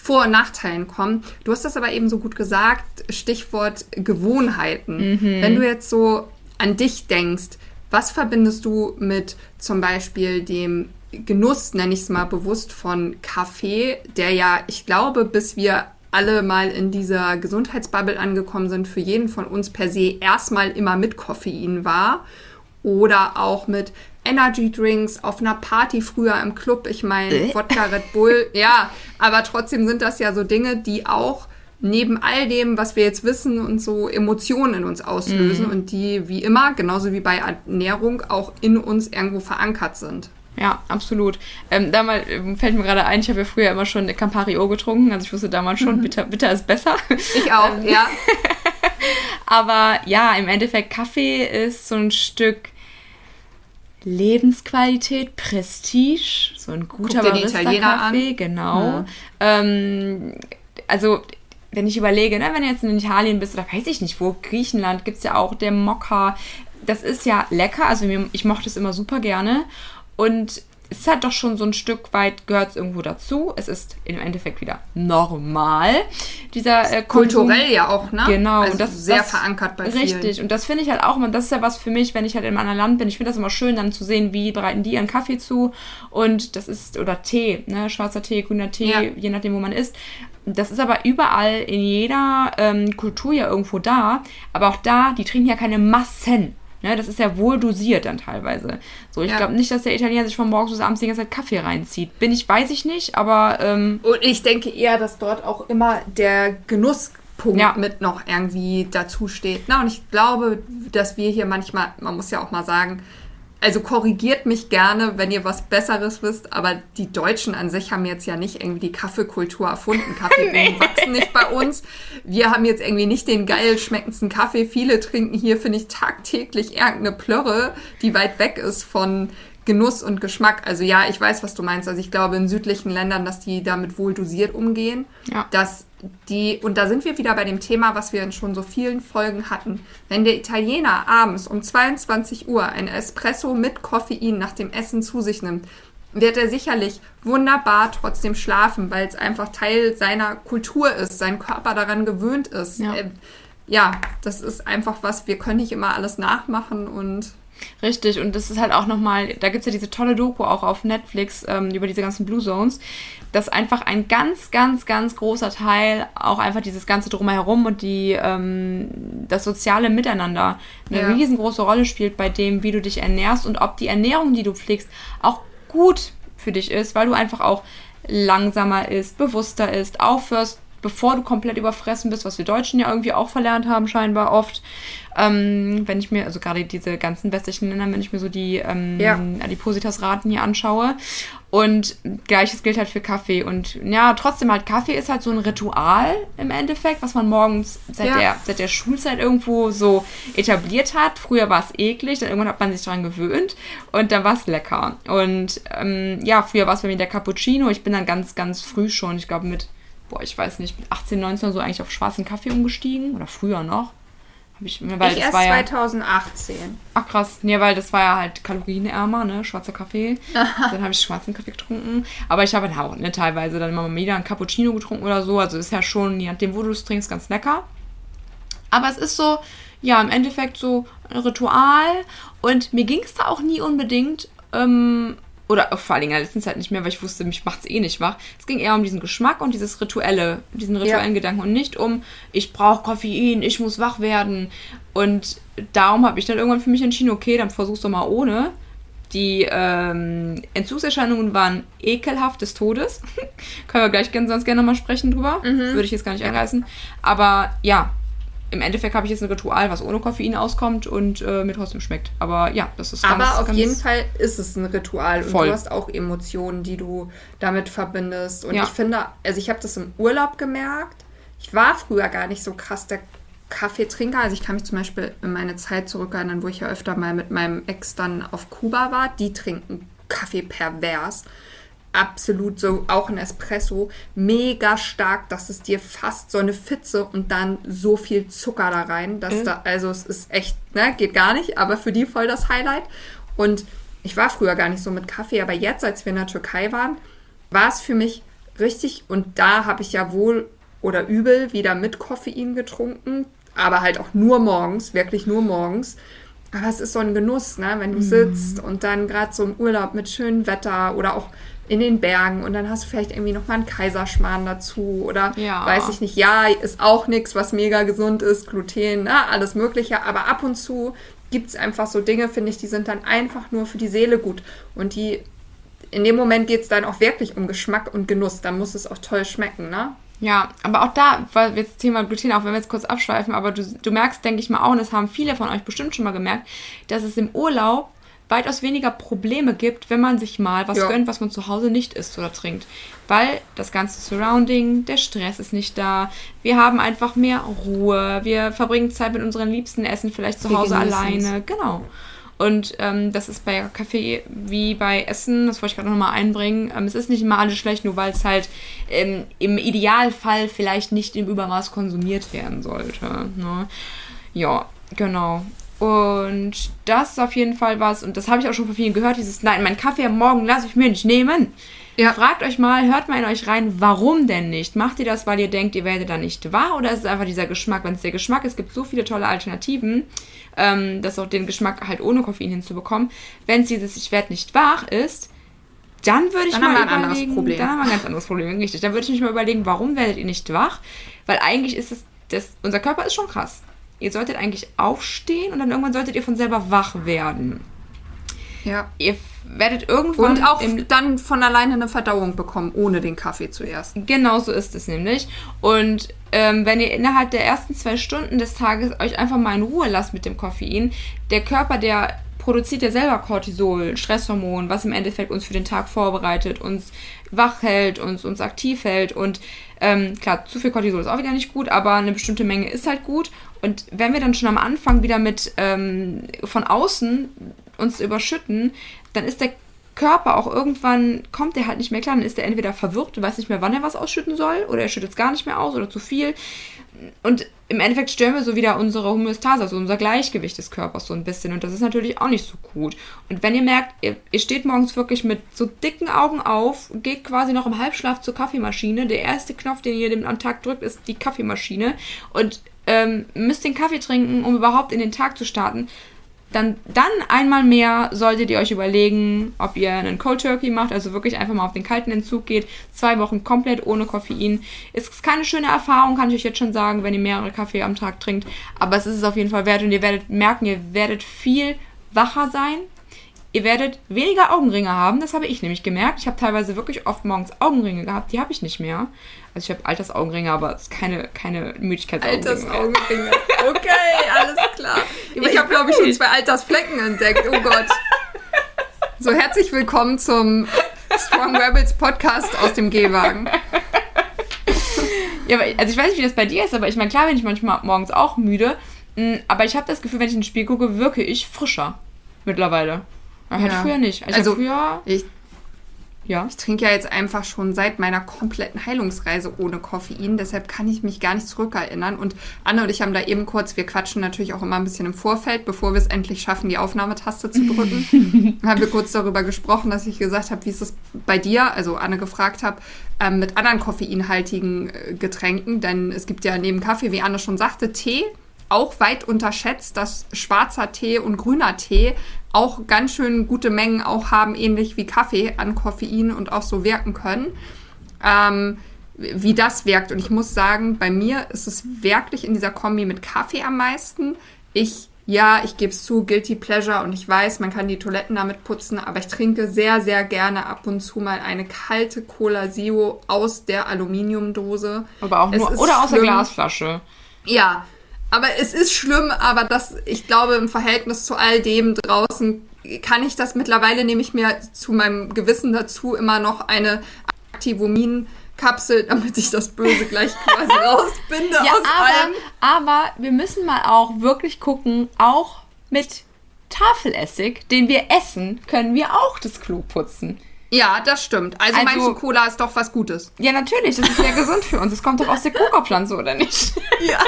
[0.03, 1.23] vor- und Nachteilen kommen.
[1.45, 5.13] Du hast das aber eben so gut gesagt, Stichwort Gewohnheiten.
[5.13, 5.41] Mhm.
[5.41, 7.57] Wenn du jetzt so an dich denkst,
[7.89, 13.97] was verbindest du mit zum Beispiel dem Genuss, nenne ich es mal bewusst, von Kaffee,
[14.17, 19.29] der ja, ich glaube, bis wir alle mal in dieser Gesundheitsbubble angekommen sind, für jeden
[19.29, 22.25] von uns per se erstmal immer mit Koffein war
[22.83, 23.93] oder auch mit
[24.25, 26.87] Energy Drinks auf einer Party früher im Club.
[26.87, 27.55] Ich meine, äh?
[27.55, 28.89] Wodka Red Bull, ja,
[29.19, 31.47] aber trotzdem sind das ja so Dinge, die auch
[31.79, 35.71] neben all dem, was wir jetzt wissen und so Emotionen in uns auslösen mhm.
[35.71, 40.29] und die wie immer, genauso wie bei Ernährung, auch in uns irgendwo verankert sind.
[40.55, 41.39] Ja, absolut.
[41.71, 44.67] Ähm, damals ähm, fällt mir gerade ein, ich habe ja früher immer schon Campari O
[44.67, 46.01] getrunken, also ich wusste damals schon, mhm.
[46.03, 46.95] bitter, bitter ist besser.
[47.09, 48.07] Ich auch, ähm, ja.
[49.45, 52.69] Aber ja, im Endeffekt, Kaffee ist so ein Stück
[54.03, 58.79] Lebensqualität, Prestige, so ein guter Barista-Kaffee, genau.
[58.79, 59.05] Ja.
[59.39, 60.35] Ähm,
[60.87, 61.21] also
[61.71, 64.35] wenn ich überlege, ne, wenn du jetzt in Italien bist oder weiß ich nicht wo,
[64.41, 66.37] Griechenland gibt es ja auch der Mokka.
[66.85, 69.63] Das ist ja lecker, also ich mochte es immer super gerne.
[70.15, 70.61] Und
[70.93, 73.51] es ist halt doch schon so ein Stück weit, gehört es irgendwo dazu.
[73.55, 75.95] Es ist im Endeffekt wieder normal.
[76.53, 78.23] Dieser äh, Kulturell ja auch, ne?
[78.27, 78.61] Genau.
[78.61, 80.35] Also und das, sehr das, verankert bei Richtig.
[80.35, 80.43] Vielen.
[80.43, 82.35] Und das finde ich halt auch immer, das ist ja was für mich, wenn ich
[82.35, 83.07] halt in einem anderen Land bin.
[83.07, 85.73] Ich finde das immer schön, dann zu sehen, wie bereiten die ihren Kaffee zu.
[86.11, 87.89] Und das ist, oder Tee, ne?
[87.89, 89.01] Schwarzer Tee, grüner Tee, ja.
[89.01, 89.95] je nachdem, wo man ist.
[90.45, 94.21] Das ist aber überall in jeder ähm, Kultur ja irgendwo da.
[94.51, 96.55] Aber auch da, die trinken ja keine Massen.
[96.83, 98.79] Ne, das ist ja wohl dosiert dann teilweise.
[99.09, 99.37] So, ich ja.
[99.37, 102.19] glaube nicht, dass der Italiener sich von morgens bis abends die ganze Zeit Kaffee reinzieht.
[102.19, 103.57] Bin ich, weiß ich nicht, aber.
[103.61, 107.73] Ähm, Und ich denke eher, dass dort auch immer der Genusspunkt ja.
[107.77, 109.63] mit noch irgendwie dazu steht.
[109.67, 110.61] Na, und ich glaube,
[110.91, 113.01] dass wir hier manchmal, man muss ja auch mal sagen,
[113.63, 118.03] also korrigiert mich gerne, wenn ihr was Besseres wisst, aber die Deutschen an sich haben
[118.03, 120.15] jetzt ja nicht irgendwie die Kaffeekultur erfunden.
[120.19, 120.79] Kaffeebohnen nee.
[120.79, 121.83] wachsen nicht bei uns.
[122.25, 124.65] Wir haben jetzt irgendwie nicht den geil schmeckendsten Kaffee.
[124.65, 129.29] Viele trinken hier, finde ich, tagtäglich irgendeine Plörre, die weit weg ist von
[129.63, 130.63] Genuss und Geschmack.
[130.67, 131.87] Also ja, ich weiß, was du meinst.
[131.87, 135.05] Also ich glaube in südlichen Ländern, dass die damit wohl dosiert umgehen.
[135.31, 135.47] Ja.
[135.51, 135.85] Dass
[136.29, 139.01] die, und da sind wir wieder bei dem Thema, was wir in schon so vielen
[139.01, 139.85] Folgen hatten.
[140.09, 145.21] Wenn der Italiener abends um 22 Uhr ein Espresso mit Koffein nach dem Essen zu
[145.21, 145.65] sich nimmt,
[146.13, 151.73] wird er sicherlich wunderbar trotzdem schlafen, weil es einfach Teil seiner Kultur ist, sein Körper
[151.73, 152.79] daran gewöhnt ist.
[152.79, 152.93] Ja.
[152.95, 153.09] Äh,
[153.65, 153.91] ja,
[154.21, 157.33] das ist einfach was, wir können nicht immer alles nachmachen und
[157.81, 160.63] Richtig, und das ist halt auch nochmal, da gibt es ja diese tolle Doku auch
[160.63, 162.79] auf Netflix ähm, über diese ganzen Blue Zones,
[163.31, 168.17] dass einfach ein ganz, ganz, ganz großer Teil auch einfach dieses ganze Drumherum und die,
[168.19, 168.89] ähm,
[169.27, 171.07] das soziale Miteinander eine ja.
[171.09, 174.53] riesengroße Rolle spielt bei dem, wie du dich ernährst und ob die Ernährung, die du
[174.53, 174.89] pflegst,
[175.21, 177.63] auch gut für dich ist, weil du einfach auch
[178.07, 183.13] langsamer isst, bewusster isst, aufhörst, bevor du komplett überfressen bist, was wir Deutschen ja irgendwie
[183.13, 184.61] auch verlernt haben, scheinbar oft.
[185.15, 188.57] Ähm, wenn ich mir, also gerade diese ganzen westlichen Länder, wenn ich mir so die
[188.57, 189.19] ähm, ja.
[189.43, 190.95] Adipositas-Raten hier anschaue.
[191.51, 191.97] Und
[192.27, 193.43] gleiches gilt halt für Kaffee.
[193.43, 197.79] Und ja, trotzdem halt, Kaffee ist halt so ein Ritual im Endeffekt, was man morgens
[197.91, 198.17] seit, ja.
[198.17, 200.03] der, seit der Schulzeit irgendwo so
[200.35, 201.19] etabliert hat.
[201.19, 203.55] Früher war es eklig, dann irgendwann hat man sich daran gewöhnt
[203.91, 204.97] und dann war es lecker.
[205.07, 207.69] Und ähm, ja, früher war es bei mir der Cappuccino.
[207.69, 209.67] Ich bin dann ganz, ganz früh schon, ich glaube mit,
[210.13, 213.15] boah, ich weiß nicht, mit 18, 19 so eigentlich auf schwarzen Kaffee umgestiegen.
[213.15, 213.91] Oder früher noch.
[214.55, 216.55] Hab ich, weil ich das erst war 2018.
[216.55, 216.61] Ja,
[216.93, 220.19] ach krass, nee, weil das war ja halt kalorienärmer, ne, schwarzer Kaffee.
[220.33, 222.05] dann habe ich schwarzen Kaffee getrunken.
[222.29, 225.23] Aber ich habe dann auch ne, teilweise dann immer mal wieder einen Cappuccino getrunken oder
[225.23, 225.39] so.
[225.39, 227.63] Also ist ja schon, je nachdem, wo du es trinkst, ganz lecker.
[228.69, 229.39] Aber es ist so,
[229.81, 231.87] ja, im Endeffekt so ein Ritual.
[232.41, 235.17] Und mir ging es da auch nie unbedingt ähm,
[235.47, 237.79] oder vor allen Dingen letztens halt nicht mehr, weil ich wusste, mich macht es eh
[237.79, 238.17] nicht wach.
[238.39, 241.13] Es ging eher um diesen Geschmack und dieses rituelle, diesen rituellen ja.
[241.13, 244.49] Gedanken und nicht um, ich brauche Koffein, ich muss wach werden.
[244.93, 245.37] Und
[245.73, 248.51] darum habe ich dann irgendwann für mich entschieden, okay, dann versuch's doch mal ohne.
[249.11, 253.01] Die ähm, Entzugserscheinungen waren ekelhaft des Todes.
[253.67, 255.39] Können wir gleich sonst gerne nochmal sprechen drüber.
[255.43, 255.59] Mhm.
[255.59, 256.65] Würde ich jetzt gar nicht anreißen.
[257.03, 257.91] Aber ja,
[258.53, 261.81] im Endeffekt habe ich jetzt ein Ritual, was ohne Koffein auskommt und äh, mir trotzdem
[261.81, 262.11] schmeckt.
[262.19, 265.41] Aber ja, das ist ganz, Aber auf ganz jeden Fall ist es ein Ritual voll.
[265.41, 268.45] und du hast auch Emotionen, die du damit verbindest.
[268.45, 268.63] Und ja.
[268.63, 271.03] ich finde, also ich habe das im Urlaub gemerkt.
[271.39, 272.99] Ich war früher gar nicht so krass der
[273.49, 274.19] Kaffeetrinker.
[274.19, 277.13] Also ich kann mich zum Beispiel in meine Zeit zurückerinnern, wo ich ja öfter mal
[277.13, 279.13] mit meinem Ex dann auf Kuba war.
[279.17, 281.25] Die trinken Kaffee pervers
[281.93, 287.31] absolut so auch ein Espresso mega stark, dass es dir fast so eine Fitze und
[287.31, 289.45] dann so viel Zucker da rein, dass mhm.
[289.45, 292.83] da also es ist echt, ne, geht gar nicht, aber für die voll das Highlight
[293.37, 293.65] und
[294.03, 296.71] ich war früher gar nicht so mit Kaffee, aber jetzt, als wir in der Türkei
[296.71, 296.97] waren,
[297.51, 298.21] war es für mich
[298.59, 300.49] richtig und da habe ich ja wohl
[300.81, 305.95] oder übel wieder mit Koffein getrunken, aber halt auch nur morgens, wirklich nur morgens.
[306.53, 307.75] Aber es ist so ein Genuss, ne?
[307.79, 308.01] wenn du mm.
[308.01, 311.29] sitzt und dann gerade so im Urlaub mit schönem Wetter oder auch
[311.67, 315.31] in den Bergen und dann hast du vielleicht irgendwie noch mal einen Kaiserschmarrn dazu oder
[315.37, 315.65] ja.
[315.65, 319.55] weiß ich nicht, ja, ist auch nichts, was mega gesund ist, Gluten, na, ne, alles
[319.55, 320.93] mögliche, aber ab und zu
[321.31, 324.19] gibt es einfach so Dinge, finde ich, die sind dann einfach nur für die Seele
[324.19, 324.43] gut
[324.75, 325.21] und die
[325.89, 328.89] in dem Moment geht es dann auch wirklich um Geschmack und Genuss, dann muss es
[328.89, 329.95] auch toll schmecken, ne?
[330.23, 333.51] Ja, aber auch da, weil jetzt Thema Gluten, auch wenn wir jetzt kurz abschweifen, aber
[333.51, 336.05] du, du merkst, denke ich mal auch, und das haben viele von euch bestimmt schon
[336.05, 336.47] mal gemerkt,
[336.87, 337.89] dass es im Urlaub
[338.29, 340.87] weitaus weniger Probleme gibt, wenn man sich mal was ja.
[340.87, 342.65] gönnt, was man zu Hause nicht isst oder trinkt.
[343.09, 346.09] Weil das ganze Surrounding, der Stress ist nicht da.
[346.41, 348.21] Wir haben einfach mehr Ruhe.
[348.23, 351.41] Wir verbringen Zeit mit unseren Liebsten, essen vielleicht zu Hause alleine.
[351.45, 351.83] Genau.
[352.43, 356.73] Und ähm, das ist bei Kaffee wie bei Essen, das wollte ich gerade nochmal einbringen.
[356.75, 358.49] Ähm, es ist nicht immer alles schlecht, nur weil es halt
[358.89, 363.05] ähm, im Idealfall vielleicht nicht im Übermaß konsumiert werden sollte.
[363.37, 363.69] Ne?
[364.33, 364.65] Ja,
[364.97, 365.45] genau.
[365.79, 368.93] Und das ist auf jeden Fall was, und das habe ich auch schon von vielen
[368.93, 371.53] gehört, dieses, nein, mein Kaffee am Morgen lasse ich mir nicht nehmen.
[371.95, 372.11] Ja.
[372.11, 374.75] Fragt euch mal, hört mal in euch rein, warum denn nicht?
[374.75, 377.25] Macht ihr das, weil ihr denkt, ihr werdet da nicht wahr oder ist es einfach
[377.25, 377.83] dieser Geschmack?
[377.83, 380.03] Wenn es der Geschmack ist, gibt es so viele tolle Alternativen,
[380.57, 383.11] ähm, das auch den Geschmack halt ohne Koffein hinzubekommen.
[383.45, 385.29] Wenn es dieses Ich werde nicht wach ist,
[386.05, 387.57] dann würde ich dann mal haben wir überlegen, Problem.
[387.57, 388.81] dann haben wir ein ganz anderes Problem, richtig.
[388.81, 390.81] Dann würde ich mich mal überlegen, warum werdet ihr nicht wach?
[391.25, 393.61] Weil eigentlich ist es, das, unser Körper ist schon krass
[394.03, 397.61] ihr solltet eigentlich aufstehen und dann irgendwann solltet ihr von selber wach werden.
[398.63, 398.89] Ja.
[398.97, 399.15] Ihr
[399.45, 400.37] werdet irgendwann.
[400.37, 403.93] Und auch dann von alleine eine Verdauung bekommen, ohne den Kaffee zuerst.
[404.05, 405.27] Genau so ist es nämlich.
[405.61, 409.63] Und ähm, wenn ihr innerhalb der ersten zwei Stunden des Tages euch einfach mal in
[409.63, 410.91] Ruhe lasst mit dem Koffein,
[411.29, 415.87] der Körper, der produziert ja selber Cortisol, Stresshormon, was im Endeffekt uns für den Tag
[415.87, 416.91] vorbereitet, uns
[417.31, 419.13] wach hält, uns, uns aktiv hält.
[419.13, 419.39] Und
[419.79, 422.85] ähm, klar, zu viel Cortisol ist auch wieder nicht gut, aber eine bestimmte Menge ist
[422.85, 423.31] halt gut.
[423.61, 427.29] Und wenn wir dann schon am Anfang wieder mit ähm, von außen
[427.83, 428.71] uns überschütten,
[429.13, 429.53] dann ist der
[429.95, 433.23] Körper auch irgendwann, kommt der halt nicht mehr klar, dann ist er entweder verwirrt und
[433.23, 435.59] weiß nicht mehr, wann er was ausschütten soll, oder er schüttet es gar nicht mehr
[435.59, 436.33] aus oder zu viel.
[437.21, 441.13] Und im Endeffekt stören wir so wieder unsere Homöostase, also unser Gleichgewicht des Körpers so
[441.13, 441.53] ein bisschen.
[441.53, 442.95] Und das ist natürlich auch nicht so gut.
[443.29, 447.23] Und wenn ihr merkt, ihr, ihr steht morgens wirklich mit so dicken Augen auf, geht
[447.23, 449.07] quasi noch im Halbschlaf zur Kaffeemaschine.
[449.07, 451.95] Der erste Knopf, den ihr am Tag drückt, ist die Kaffeemaschine.
[452.31, 455.87] Und ähm, müsst den Kaffee trinken, um überhaupt in den Tag zu starten,
[456.53, 461.13] dann, dann einmal mehr solltet ihr euch überlegen, ob ihr einen Cold Turkey macht, also
[461.13, 462.67] wirklich einfach mal auf den kalten Entzug geht.
[462.91, 464.63] Zwei Wochen komplett ohne Koffein.
[464.93, 467.95] Ist keine schöne Erfahrung, kann ich euch jetzt schon sagen, wenn ihr mehrere Kaffee am
[467.95, 468.47] Tag trinkt.
[468.79, 471.75] Aber es ist es auf jeden Fall wert und ihr werdet merken, ihr werdet viel
[472.11, 472.77] wacher sein.
[473.55, 476.19] Ihr werdet weniger Augenringe haben, das habe ich nämlich gemerkt.
[476.19, 479.05] Ich habe teilweise wirklich oft morgens Augenringe gehabt, die habe ich nicht mehr.
[479.53, 482.49] Also ich habe Altersaugenringe, aber es ist keine, keine Müdigkeitsaugenringe.
[482.49, 483.31] Altersaugenringe.
[483.69, 483.89] Okay,
[484.35, 484.97] alles klar.
[485.35, 487.47] Ich habe, glaube ich, schon zwei Altersflecken entdeckt.
[487.47, 487.85] Oh Gott.
[489.19, 490.67] So, herzlich willkommen zum
[491.15, 493.47] Strong Rebels Podcast aus dem Gehwagen.
[495.47, 497.37] Ja, also ich weiß nicht, wie das bei dir ist, aber ich meine, klar bin
[497.37, 498.77] ich manchmal morgens auch müde,
[499.15, 501.99] mm, aber ich habe das Gefühl, wenn ich in den Spiel gucke, wirke ich frischer
[502.45, 503.01] mittlerweile.
[503.59, 503.81] Halt ja.
[503.81, 504.25] früher nicht.
[504.25, 505.01] Also, also früher.
[505.05, 505.25] Ich
[506.25, 506.45] ja.
[506.47, 511.03] Ich trinke ja jetzt einfach schon seit meiner kompletten Heilungsreise ohne Koffein, deshalb kann ich
[511.03, 512.15] mich gar nicht zurückerinnern.
[512.15, 515.05] Und Anne und ich haben da eben kurz, wir quatschen natürlich auch immer ein bisschen
[515.05, 519.43] im Vorfeld, bevor wir es endlich schaffen, die Aufnahmetaste zu drücken, haben wir kurz darüber
[519.43, 520.93] gesprochen, dass ich gesagt habe, wie ist es
[521.25, 522.81] bei dir, also Anne gefragt habe,
[523.19, 527.57] ähm, mit anderen koffeinhaltigen äh, Getränken, denn es gibt ja neben Kaffee, wie Anne schon
[527.57, 528.23] sagte, Tee,
[528.69, 532.15] auch weit unterschätzt, dass schwarzer Tee und grüner Tee
[532.53, 536.83] auch ganz schön gute Mengen auch haben, ähnlich wie Kaffee an Koffein und auch so
[536.83, 537.47] wirken können.
[538.23, 538.77] Ähm,
[539.15, 540.11] wie das wirkt.
[540.11, 543.77] Und ich muss sagen, bei mir ist es wirklich in dieser Kombi mit Kaffee am
[543.77, 544.35] meisten.
[544.73, 548.35] Ich, ja, ich gebe es zu, Guilty Pleasure und ich weiß, man kann die Toiletten
[548.35, 552.71] damit putzen, aber ich trinke sehr, sehr gerne ab und zu mal eine kalte Cola
[552.71, 555.05] Zero aus der Aluminiumdose.
[555.21, 557.01] Aber auch nur, oder aus der Glasflasche.
[557.45, 557.85] Ja,
[558.33, 562.67] aber es ist schlimm, aber das, ich glaube, im Verhältnis zu all dem draußen
[563.03, 567.03] kann ich das mittlerweile, nehme ich mir zu meinem Gewissen dazu immer noch eine
[567.53, 568.25] Aktivomin
[568.57, 572.33] Kapsel, damit ich das Böse gleich quasi rausbinde ja, aus aber, allem.
[572.59, 575.57] Aber wir müssen mal auch wirklich gucken, auch
[575.91, 576.23] mit
[576.69, 580.39] Tafelessig, den wir essen, können wir auch das Klo putzen.
[580.73, 581.61] Ja, das stimmt.
[581.61, 583.31] Also, also meinst du, Cola ist doch was Gutes?
[583.37, 583.95] Ja, natürlich.
[583.95, 584.91] Das ist sehr gesund für uns.
[584.91, 586.73] Es kommt doch aus der Coca-Pflanze, oder nicht?
[587.01, 587.19] Ja.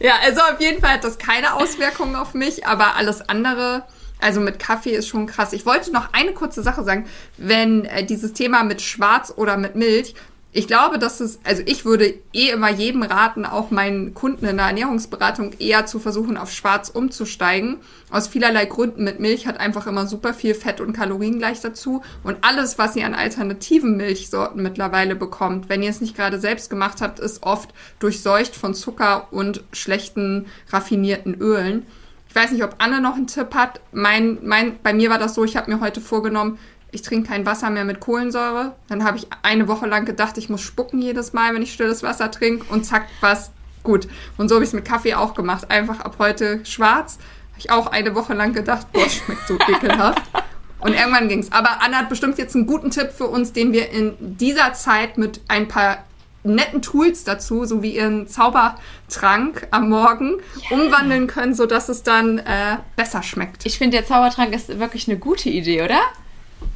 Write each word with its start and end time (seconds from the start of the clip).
Ja, 0.00 0.14
also 0.22 0.40
auf 0.42 0.60
jeden 0.60 0.80
Fall 0.80 0.92
hat 0.92 1.04
das 1.04 1.18
keine 1.18 1.54
Auswirkungen 1.54 2.14
auf 2.14 2.32
mich, 2.32 2.64
aber 2.66 2.94
alles 2.94 3.28
andere, 3.28 3.84
also 4.20 4.40
mit 4.40 4.60
Kaffee 4.60 4.92
ist 4.92 5.08
schon 5.08 5.26
krass. 5.26 5.52
Ich 5.52 5.66
wollte 5.66 5.92
noch 5.92 6.12
eine 6.12 6.32
kurze 6.32 6.62
Sache 6.62 6.84
sagen, 6.84 7.06
wenn 7.36 7.84
äh, 7.84 8.04
dieses 8.04 8.32
Thema 8.32 8.62
mit 8.62 8.80
Schwarz 8.80 9.32
oder 9.36 9.56
mit 9.56 9.74
Milch, 9.74 10.14
ich 10.50 10.66
glaube, 10.66 10.98
dass 10.98 11.20
es, 11.20 11.38
also 11.44 11.62
ich 11.66 11.84
würde 11.84 12.14
eh 12.32 12.48
immer 12.48 12.70
jedem 12.70 13.02
raten, 13.02 13.44
auch 13.44 13.70
meinen 13.70 14.14
Kunden 14.14 14.46
in 14.46 14.56
der 14.56 14.66
Ernährungsberatung 14.66 15.52
eher 15.58 15.84
zu 15.84 16.00
versuchen, 16.00 16.38
auf 16.38 16.50
schwarz 16.50 16.88
umzusteigen. 16.88 17.76
Aus 18.10 18.28
vielerlei 18.28 18.64
Gründen. 18.64 19.04
Mit 19.04 19.20
Milch 19.20 19.46
hat 19.46 19.60
einfach 19.60 19.86
immer 19.86 20.06
super 20.06 20.32
viel 20.32 20.54
Fett 20.54 20.80
und 20.80 20.94
Kalorien 20.94 21.38
gleich 21.38 21.60
dazu. 21.60 22.02
Und 22.24 22.38
alles, 22.40 22.78
was 22.78 22.96
ihr 22.96 23.04
an 23.04 23.14
alternativen 23.14 23.98
Milchsorten 23.98 24.62
mittlerweile 24.62 25.16
bekommt, 25.16 25.68
wenn 25.68 25.82
ihr 25.82 25.90
es 25.90 26.00
nicht 26.00 26.16
gerade 26.16 26.40
selbst 26.40 26.70
gemacht 26.70 27.02
habt, 27.02 27.20
ist 27.20 27.42
oft 27.42 27.74
durchseucht 27.98 28.56
von 28.56 28.72
Zucker 28.72 29.28
und 29.30 29.62
schlechten 29.72 30.46
raffinierten 30.70 31.34
Ölen. 31.34 31.84
Ich 32.30 32.34
weiß 32.34 32.52
nicht, 32.52 32.64
ob 32.64 32.76
Anne 32.78 33.02
noch 33.02 33.16
einen 33.16 33.26
Tipp 33.26 33.54
hat. 33.54 33.80
Mein, 33.92 34.38
mein, 34.42 34.78
bei 34.82 34.94
mir 34.94 35.10
war 35.10 35.18
das 35.18 35.34
so, 35.34 35.44
ich 35.44 35.58
habe 35.58 35.70
mir 35.70 35.80
heute 35.80 36.00
vorgenommen, 36.00 36.58
ich 36.90 37.02
trinke 37.02 37.28
kein 37.28 37.44
Wasser 37.44 37.70
mehr 37.70 37.84
mit 37.84 38.00
Kohlensäure. 38.00 38.74
Dann 38.88 39.04
habe 39.04 39.18
ich 39.18 39.26
eine 39.42 39.68
Woche 39.68 39.86
lang 39.86 40.04
gedacht, 40.04 40.38
ich 40.38 40.48
muss 40.48 40.62
spucken 40.62 41.00
jedes 41.00 41.32
Mal, 41.32 41.54
wenn 41.54 41.62
ich 41.62 41.72
stilles 41.72 42.02
Wasser 42.02 42.30
trinke 42.30 42.64
und 42.72 42.84
zack, 42.84 43.06
was 43.20 43.50
gut. 43.82 44.08
Und 44.36 44.48
so 44.48 44.56
habe 44.56 44.64
ich 44.64 44.70
es 44.70 44.74
mit 44.74 44.84
Kaffee 44.84 45.14
auch 45.14 45.34
gemacht. 45.34 45.70
Einfach 45.70 46.00
ab 46.00 46.16
heute 46.18 46.64
schwarz. 46.64 47.18
Habe 47.50 47.58
ich 47.58 47.70
auch 47.70 47.86
eine 47.88 48.14
Woche 48.14 48.34
lang 48.34 48.52
gedacht, 48.52 48.90
boah, 48.92 49.08
schmeckt 49.08 49.46
so 49.46 49.58
ekelhaft. 49.68 50.22
Und 50.80 50.94
irgendwann 50.94 51.28
ging 51.28 51.40
es. 51.40 51.52
Aber 51.52 51.82
Anna 51.82 51.98
hat 51.98 52.08
bestimmt 52.08 52.38
jetzt 52.38 52.54
einen 52.54 52.66
guten 52.66 52.90
Tipp 52.90 53.10
für 53.10 53.26
uns, 53.26 53.52
den 53.52 53.72
wir 53.72 53.90
in 53.90 54.14
dieser 54.20 54.72
Zeit 54.74 55.18
mit 55.18 55.40
ein 55.48 55.68
paar 55.68 56.04
netten 56.44 56.80
Tools 56.82 57.24
dazu, 57.24 57.64
so 57.64 57.82
wie 57.82 57.96
ihren 57.96 58.28
Zaubertrank 58.28 59.66
am 59.72 59.88
Morgen, 59.88 60.36
ja. 60.70 60.76
umwandeln 60.76 61.26
können, 61.26 61.52
sodass 61.52 61.88
es 61.88 62.04
dann 62.04 62.38
äh, 62.38 62.78
besser 62.96 63.22
schmeckt. 63.22 63.66
Ich 63.66 63.76
finde, 63.76 63.98
der 63.98 64.06
Zaubertrank 64.06 64.54
ist 64.54 64.78
wirklich 64.78 65.08
eine 65.08 65.18
gute 65.18 65.50
Idee, 65.50 65.82
oder? 65.82 66.00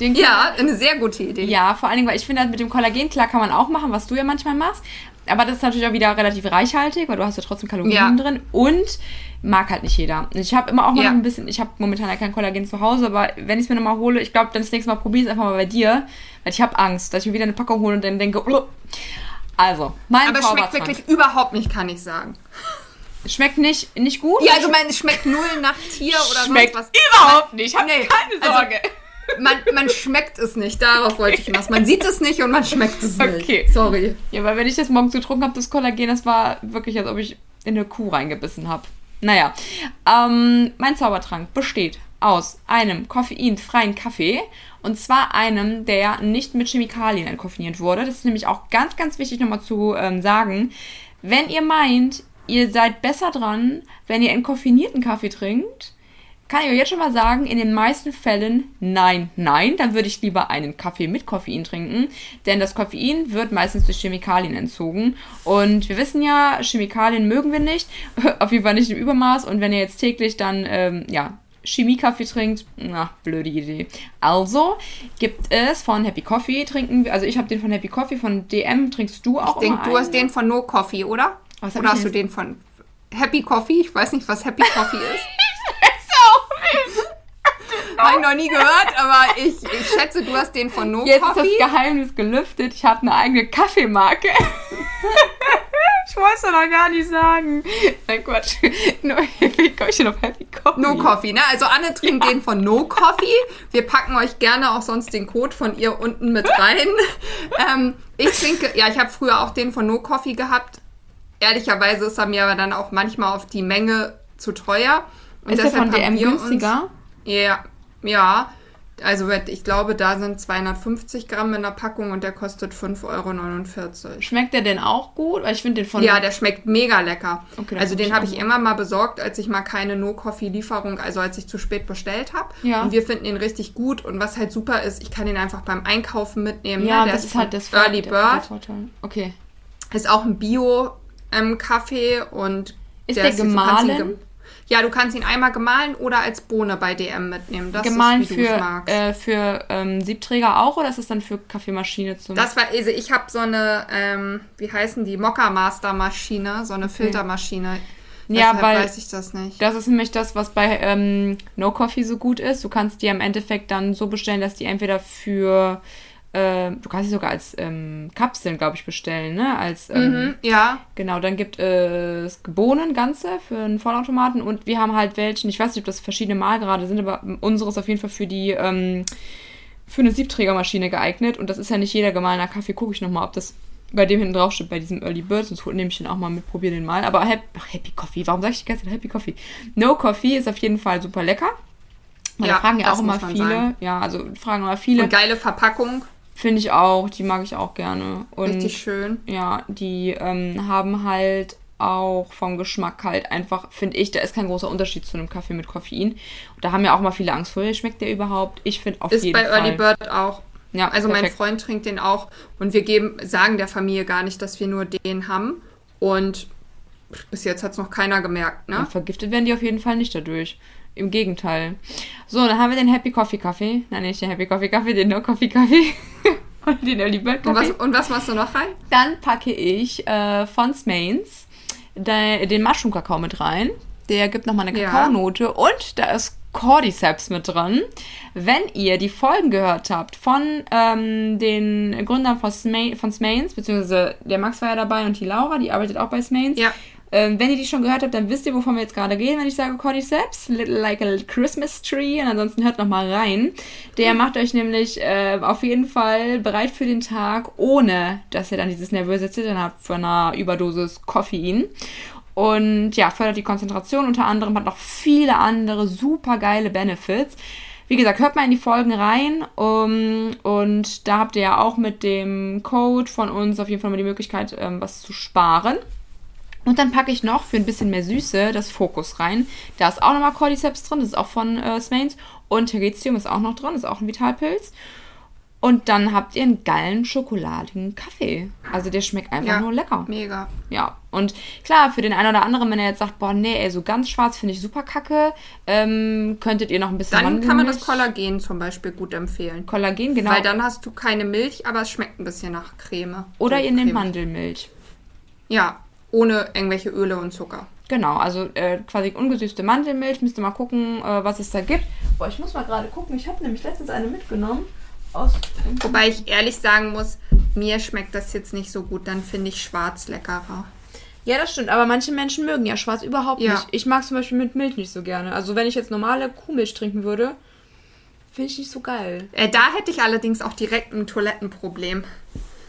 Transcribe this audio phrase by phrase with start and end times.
[0.00, 1.44] Den ja, eine sehr gute Idee.
[1.44, 3.92] Ja, vor allen Dingen, weil ich finde, mit dem Kollagen, klar kann man auch machen,
[3.92, 4.82] was du ja manchmal machst.
[5.26, 8.10] Aber das ist natürlich auch wieder relativ reichhaltig, weil du hast ja trotzdem Kalorien ja.
[8.10, 8.40] drin.
[8.50, 8.98] Und
[9.42, 10.28] mag halt nicht jeder.
[10.34, 11.10] Ich habe immer auch mal ja.
[11.10, 13.74] ein bisschen, ich habe momentan ja kein Kollagen zu Hause, aber wenn ich es mir
[13.74, 16.06] nochmal hole, ich glaube, dann das nächste Mal probiere ich es einfach mal bei dir,
[16.44, 18.68] weil ich habe Angst, dass ich mir wieder eine Packung hole und dann denke, oh.
[19.56, 22.34] also, mein Aber es schmeckt wirklich überhaupt nicht, kann ich sagen.
[23.26, 24.42] Schmeckt nicht, nicht gut?
[24.42, 27.00] Ja, also mein, es schmeckt null nach Tier oder schmeckt sonst was.
[27.08, 28.76] Überhaupt nicht, hab nee, keine also Sorge.
[28.76, 29.01] Also,
[29.40, 31.70] man, man schmeckt es nicht, darauf wollte ich hinaus.
[31.70, 33.42] Man sieht es nicht und man schmeckt es nicht.
[33.42, 33.66] Okay.
[33.72, 34.14] Sorry.
[34.30, 37.18] Ja, weil wenn ich das morgens getrunken habe, das Kollagen, das war wirklich, als ob
[37.18, 38.82] ich in eine Kuh reingebissen habe.
[39.20, 39.54] Naja,
[40.06, 44.40] ähm, mein Zaubertrank besteht aus einem koffeinfreien Kaffee
[44.82, 48.04] und zwar einem, der nicht mit Chemikalien entkoffiniert wurde.
[48.04, 50.72] Das ist nämlich auch ganz, ganz wichtig nochmal zu ähm, sagen.
[51.22, 55.94] Wenn ihr meint, ihr seid besser dran, wenn ihr entkoffinierten Kaffee trinkt,
[56.48, 59.76] kann ich euch jetzt schon mal sagen, in den meisten Fällen nein, nein.
[59.78, 62.08] Dann würde ich lieber einen Kaffee mit Koffein trinken,
[62.44, 65.16] denn das Koffein wird meistens durch Chemikalien entzogen.
[65.44, 67.88] Und wir wissen ja, Chemikalien mögen wir nicht,
[68.38, 69.46] auf jeden Fall nicht im Übermaß.
[69.46, 73.86] Und wenn ihr jetzt täglich dann, ähm, ja, Chemiekaffee trinkt, na, blöde Idee.
[74.20, 74.76] Also
[75.18, 78.90] gibt es von Happy Coffee trinken, also ich habe den von Happy Coffee, von DM
[78.90, 81.38] trinkst du auch Ich denke, du hast den von No Coffee, oder?
[81.60, 82.56] Was oder hast du den von
[83.14, 83.80] Happy Coffee?
[83.80, 85.24] Ich weiß nicht, was Happy Coffee ist.
[88.02, 91.22] Habe ich noch nie gehört, aber ich, ich schätze, du hast den von No Jetzt
[91.22, 91.40] Coffee.
[91.40, 92.74] Jetzt ist das Geheimnis gelüftet.
[92.74, 94.28] Ich habe eine eigene Kaffeemarke.
[96.08, 97.62] ich wollte es noch gar nicht sagen.
[98.06, 98.56] Nein, Quatsch.
[99.02, 100.80] No, wie komme ich denn auf Happy Coffee?
[100.80, 101.40] No Coffee, ne?
[101.50, 102.30] Also Anne trinkt ja.
[102.30, 103.34] den von No Coffee.
[103.70, 106.88] Wir packen euch gerne auch sonst den Code von ihr unten mit rein.
[107.72, 110.80] ähm, ich trinke, ja, ich habe früher auch den von No Coffee gehabt.
[111.40, 115.04] Ehrlicherweise ist er mir aber dann auch manchmal auf die Menge zu teuer.
[115.44, 116.88] Und ist der von DM günstiger?
[117.24, 117.64] Ja,
[118.02, 118.52] ja.
[119.02, 124.20] Also ich glaube, da sind 250 Gramm in der Packung und der kostet 5,49 Euro.
[124.20, 125.42] Schmeckt der denn auch gut?
[125.42, 126.02] Weil ich finde den von.
[126.02, 127.44] Ja, der schmeckt mega lecker.
[127.56, 131.38] Okay, also den habe ich immer mal besorgt, als ich mal keine No-Coffee-Lieferung, also als
[131.38, 132.50] ich zu spät bestellt habe.
[132.62, 132.82] Ja.
[132.82, 134.04] Und wir finden ihn richtig gut.
[134.04, 136.86] Und was halt super ist, ich kann ihn einfach beim Einkaufen mitnehmen.
[136.86, 137.12] Ja, ne?
[137.12, 138.48] das ist halt das Early Bird.
[139.00, 139.34] Okay.
[139.92, 144.18] Ist auch ein Bio-Kaffee ähm, und ist der, der gemahlen?
[144.68, 147.72] Ja, du kannst ihn einmal gemahlen oder als Bohne bei DM mitnehmen.
[147.72, 151.38] Das gemahlen ist, wie für, äh, für ähm, Siebträger auch oder ist das dann für
[151.38, 152.36] Kaffeemaschine zum?
[152.36, 156.74] Das war, also ich habe so eine, ähm, wie heißen die, Mokka Master Maschine, so
[156.74, 157.78] eine Filtermaschine.
[158.28, 159.60] Ja, weil weiß ich das nicht.
[159.60, 162.64] Das ist nämlich das, was bei ähm, No Coffee so gut ist.
[162.64, 165.80] Du kannst die im Endeffekt dann so bestellen, dass die entweder für
[166.32, 169.58] äh, du kannst sie sogar als ähm, Kapseln, glaube ich, bestellen, ne?
[169.58, 170.78] Als, ähm, mhm, ja.
[170.94, 175.60] Genau, dann gibt es Bohnen ganze für einen Vollautomaten und wir haben halt welchen, ich
[175.60, 179.04] weiß nicht, ob das verschiedene Malgrade sind, aber unseres auf jeden Fall für die, ähm,
[179.86, 182.72] für eine Siebträgermaschine geeignet und das ist ja nicht jeder gemahlener Kaffee.
[182.72, 183.54] Gucke ich nochmal, ob das
[183.92, 186.30] bei dem hinten drauf steht, bei diesem Early Bird, sonst nehme ich den auch mal
[186.30, 187.04] mit, probiere den mal.
[187.04, 189.34] Aber Happy, Happy Coffee, warum sage ich die ganze Zeit Happy Coffee?
[189.74, 191.50] No Coffee ist auf jeden Fall super lecker.
[192.38, 193.36] ja, da fragen ja auch immer viele.
[193.36, 193.76] Sagen.
[193.80, 195.02] Ja, also fragen immer viele.
[195.02, 196.06] Und geile Verpackung.
[196.42, 198.26] Finde ich auch, die mag ich auch gerne.
[198.32, 199.20] Und, Richtig schön.
[199.26, 204.48] Ja, die ähm, haben halt auch vom Geschmack halt einfach, finde ich, da ist kein
[204.48, 206.14] großer Unterschied zu einem Kaffee mit Koffein.
[206.54, 208.60] Und da haben ja auch mal viele Angst vor, schmeckt der überhaupt?
[208.64, 209.44] Ich finde auf ist jeden Fall.
[209.44, 210.42] Ist bei Early Bird auch.
[210.72, 211.28] Ja, also perfekt.
[211.28, 212.26] mein Freund trinkt den auch
[212.58, 215.62] und wir geben, sagen der Familie gar nicht, dass wir nur den haben.
[216.00, 216.48] Und
[217.30, 218.78] bis jetzt hat es noch keiner gemerkt, ne?
[218.78, 220.58] Ja, vergiftet werden die auf jeden Fall nicht dadurch.
[220.94, 221.76] Im Gegenteil.
[222.26, 223.82] So, dann haben wir den Happy Coffee Kaffee.
[223.90, 225.94] Nein, nicht den Happy Coffee Kaffee, den No Coffee Kaffee.
[226.66, 227.70] und den Early Bird Kaffee.
[227.70, 228.68] Und was, und was machst du noch rein?
[228.90, 231.46] Dann packe ich äh, von Smains
[231.94, 233.70] den Mushroom Kakao mit rein.
[234.08, 235.44] Der gibt nochmal eine Kakaonote.
[235.44, 235.50] Ja.
[235.50, 237.82] Und da ist Cordyceps mit drin.
[238.34, 244.16] Wenn ihr die Folgen gehört habt von ähm, den Gründern von, Sma von Smains, beziehungsweise
[244.24, 246.58] der Max war ja dabei und die Laura, die arbeitet auch bei Smains.
[246.58, 246.72] Ja.
[247.14, 249.38] Ähm, wenn ihr die schon gehört habt, dann wisst ihr, wovon wir jetzt gerade gehen,
[249.38, 250.48] wenn ich sage Cordyceps.
[250.48, 252.20] Little like a Christmas tree.
[252.22, 253.52] Und ansonsten hört noch mal rein.
[253.98, 258.56] Der macht euch nämlich äh, auf jeden Fall bereit für den Tag, ohne dass ihr
[258.56, 261.66] dann dieses nervöse Zittern habt von einer Überdosis Koffein.
[262.34, 267.36] Und ja, fördert die Konzentration unter anderem, hat noch viele andere super geile Benefits.
[267.88, 269.44] Wie gesagt, hört mal in die Folgen rein.
[269.54, 273.90] Um, und da habt ihr ja auch mit dem Code von uns auf jeden Fall
[273.90, 275.76] mal die Möglichkeit, ähm, was zu sparen.
[276.64, 279.46] Und dann packe ich noch für ein bisschen mehr Süße das Fokus rein.
[279.78, 282.16] Da ist auch nochmal Cordyceps drin, das ist auch von äh, Smains.
[282.48, 284.72] Und Teretium ist auch noch drin, ist auch ein Vitalpilz.
[285.60, 288.50] Und dann habt ihr einen geilen schokoladigen Kaffee.
[288.72, 290.04] Also der schmeckt einfach Ja, nur lecker.
[290.08, 290.48] Mega.
[290.70, 293.70] Ja, und klar, für den einen oder anderen, wenn er jetzt sagt, boah, nee, ey,
[293.70, 295.32] so ganz schwarz finde ich super kacke,
[295.68, 299.64] ähm, könntet ihr noch ein bisschen Dann kann man das Kollagen zum Beispiel gut empfehlen.
[299.64, 300.32] Kollagen, genau.
[300.32, 303.24] Weil dann hast du keine Milch, aber es schmeckt ein bisschen nach Creme.
[303.38, 303.92] oder So ihr nehmt.
[303.92, 304.68] Mandelmilch.
[305.48, 305.78] Ja,
[306.12, 307.66] ohne irgendwelche Öle und Zucker.
[307.88, 310.22] Genau, also äh, quasi ungesüßte Mandelmilch.
[310.22, 311.84] Müsst ihr mal gucken, äh, was es da gibt.
[312.16, 313.16] Boah, ich muss mal gerade gucken.
[313.16, 314.64] Ich habe nämlich letztens eine mitgenommen.
[315.12, 315.32] Aus
[315.82, 317.18] Wobei ich ehrlich sagen muss,
[317.54, 319.06] mir schmeckt das jetzt nicht so gut.
[319.06, 320.64] Dann finde ich schwarz leckerer.
[321.26, 321.68] ja, das stimmt.
[321.68, 323.52] Aber manche Menschen mögen ja schwarz überhaupt Ja.
[323.54, 323.66] nicht.
[323.72, 325.34] Ich mag zum Beispiel mit Milch nicht so gerne.
[325.34, 327.32] Also wenn ich jetzt normale Kuhmilch trinken würde,
[328.32, 329.28] finde ich nicht so geil.
[329.32, 332.04] Äh, da hätte ich allerdings auch direkt ein Toilettenproblem.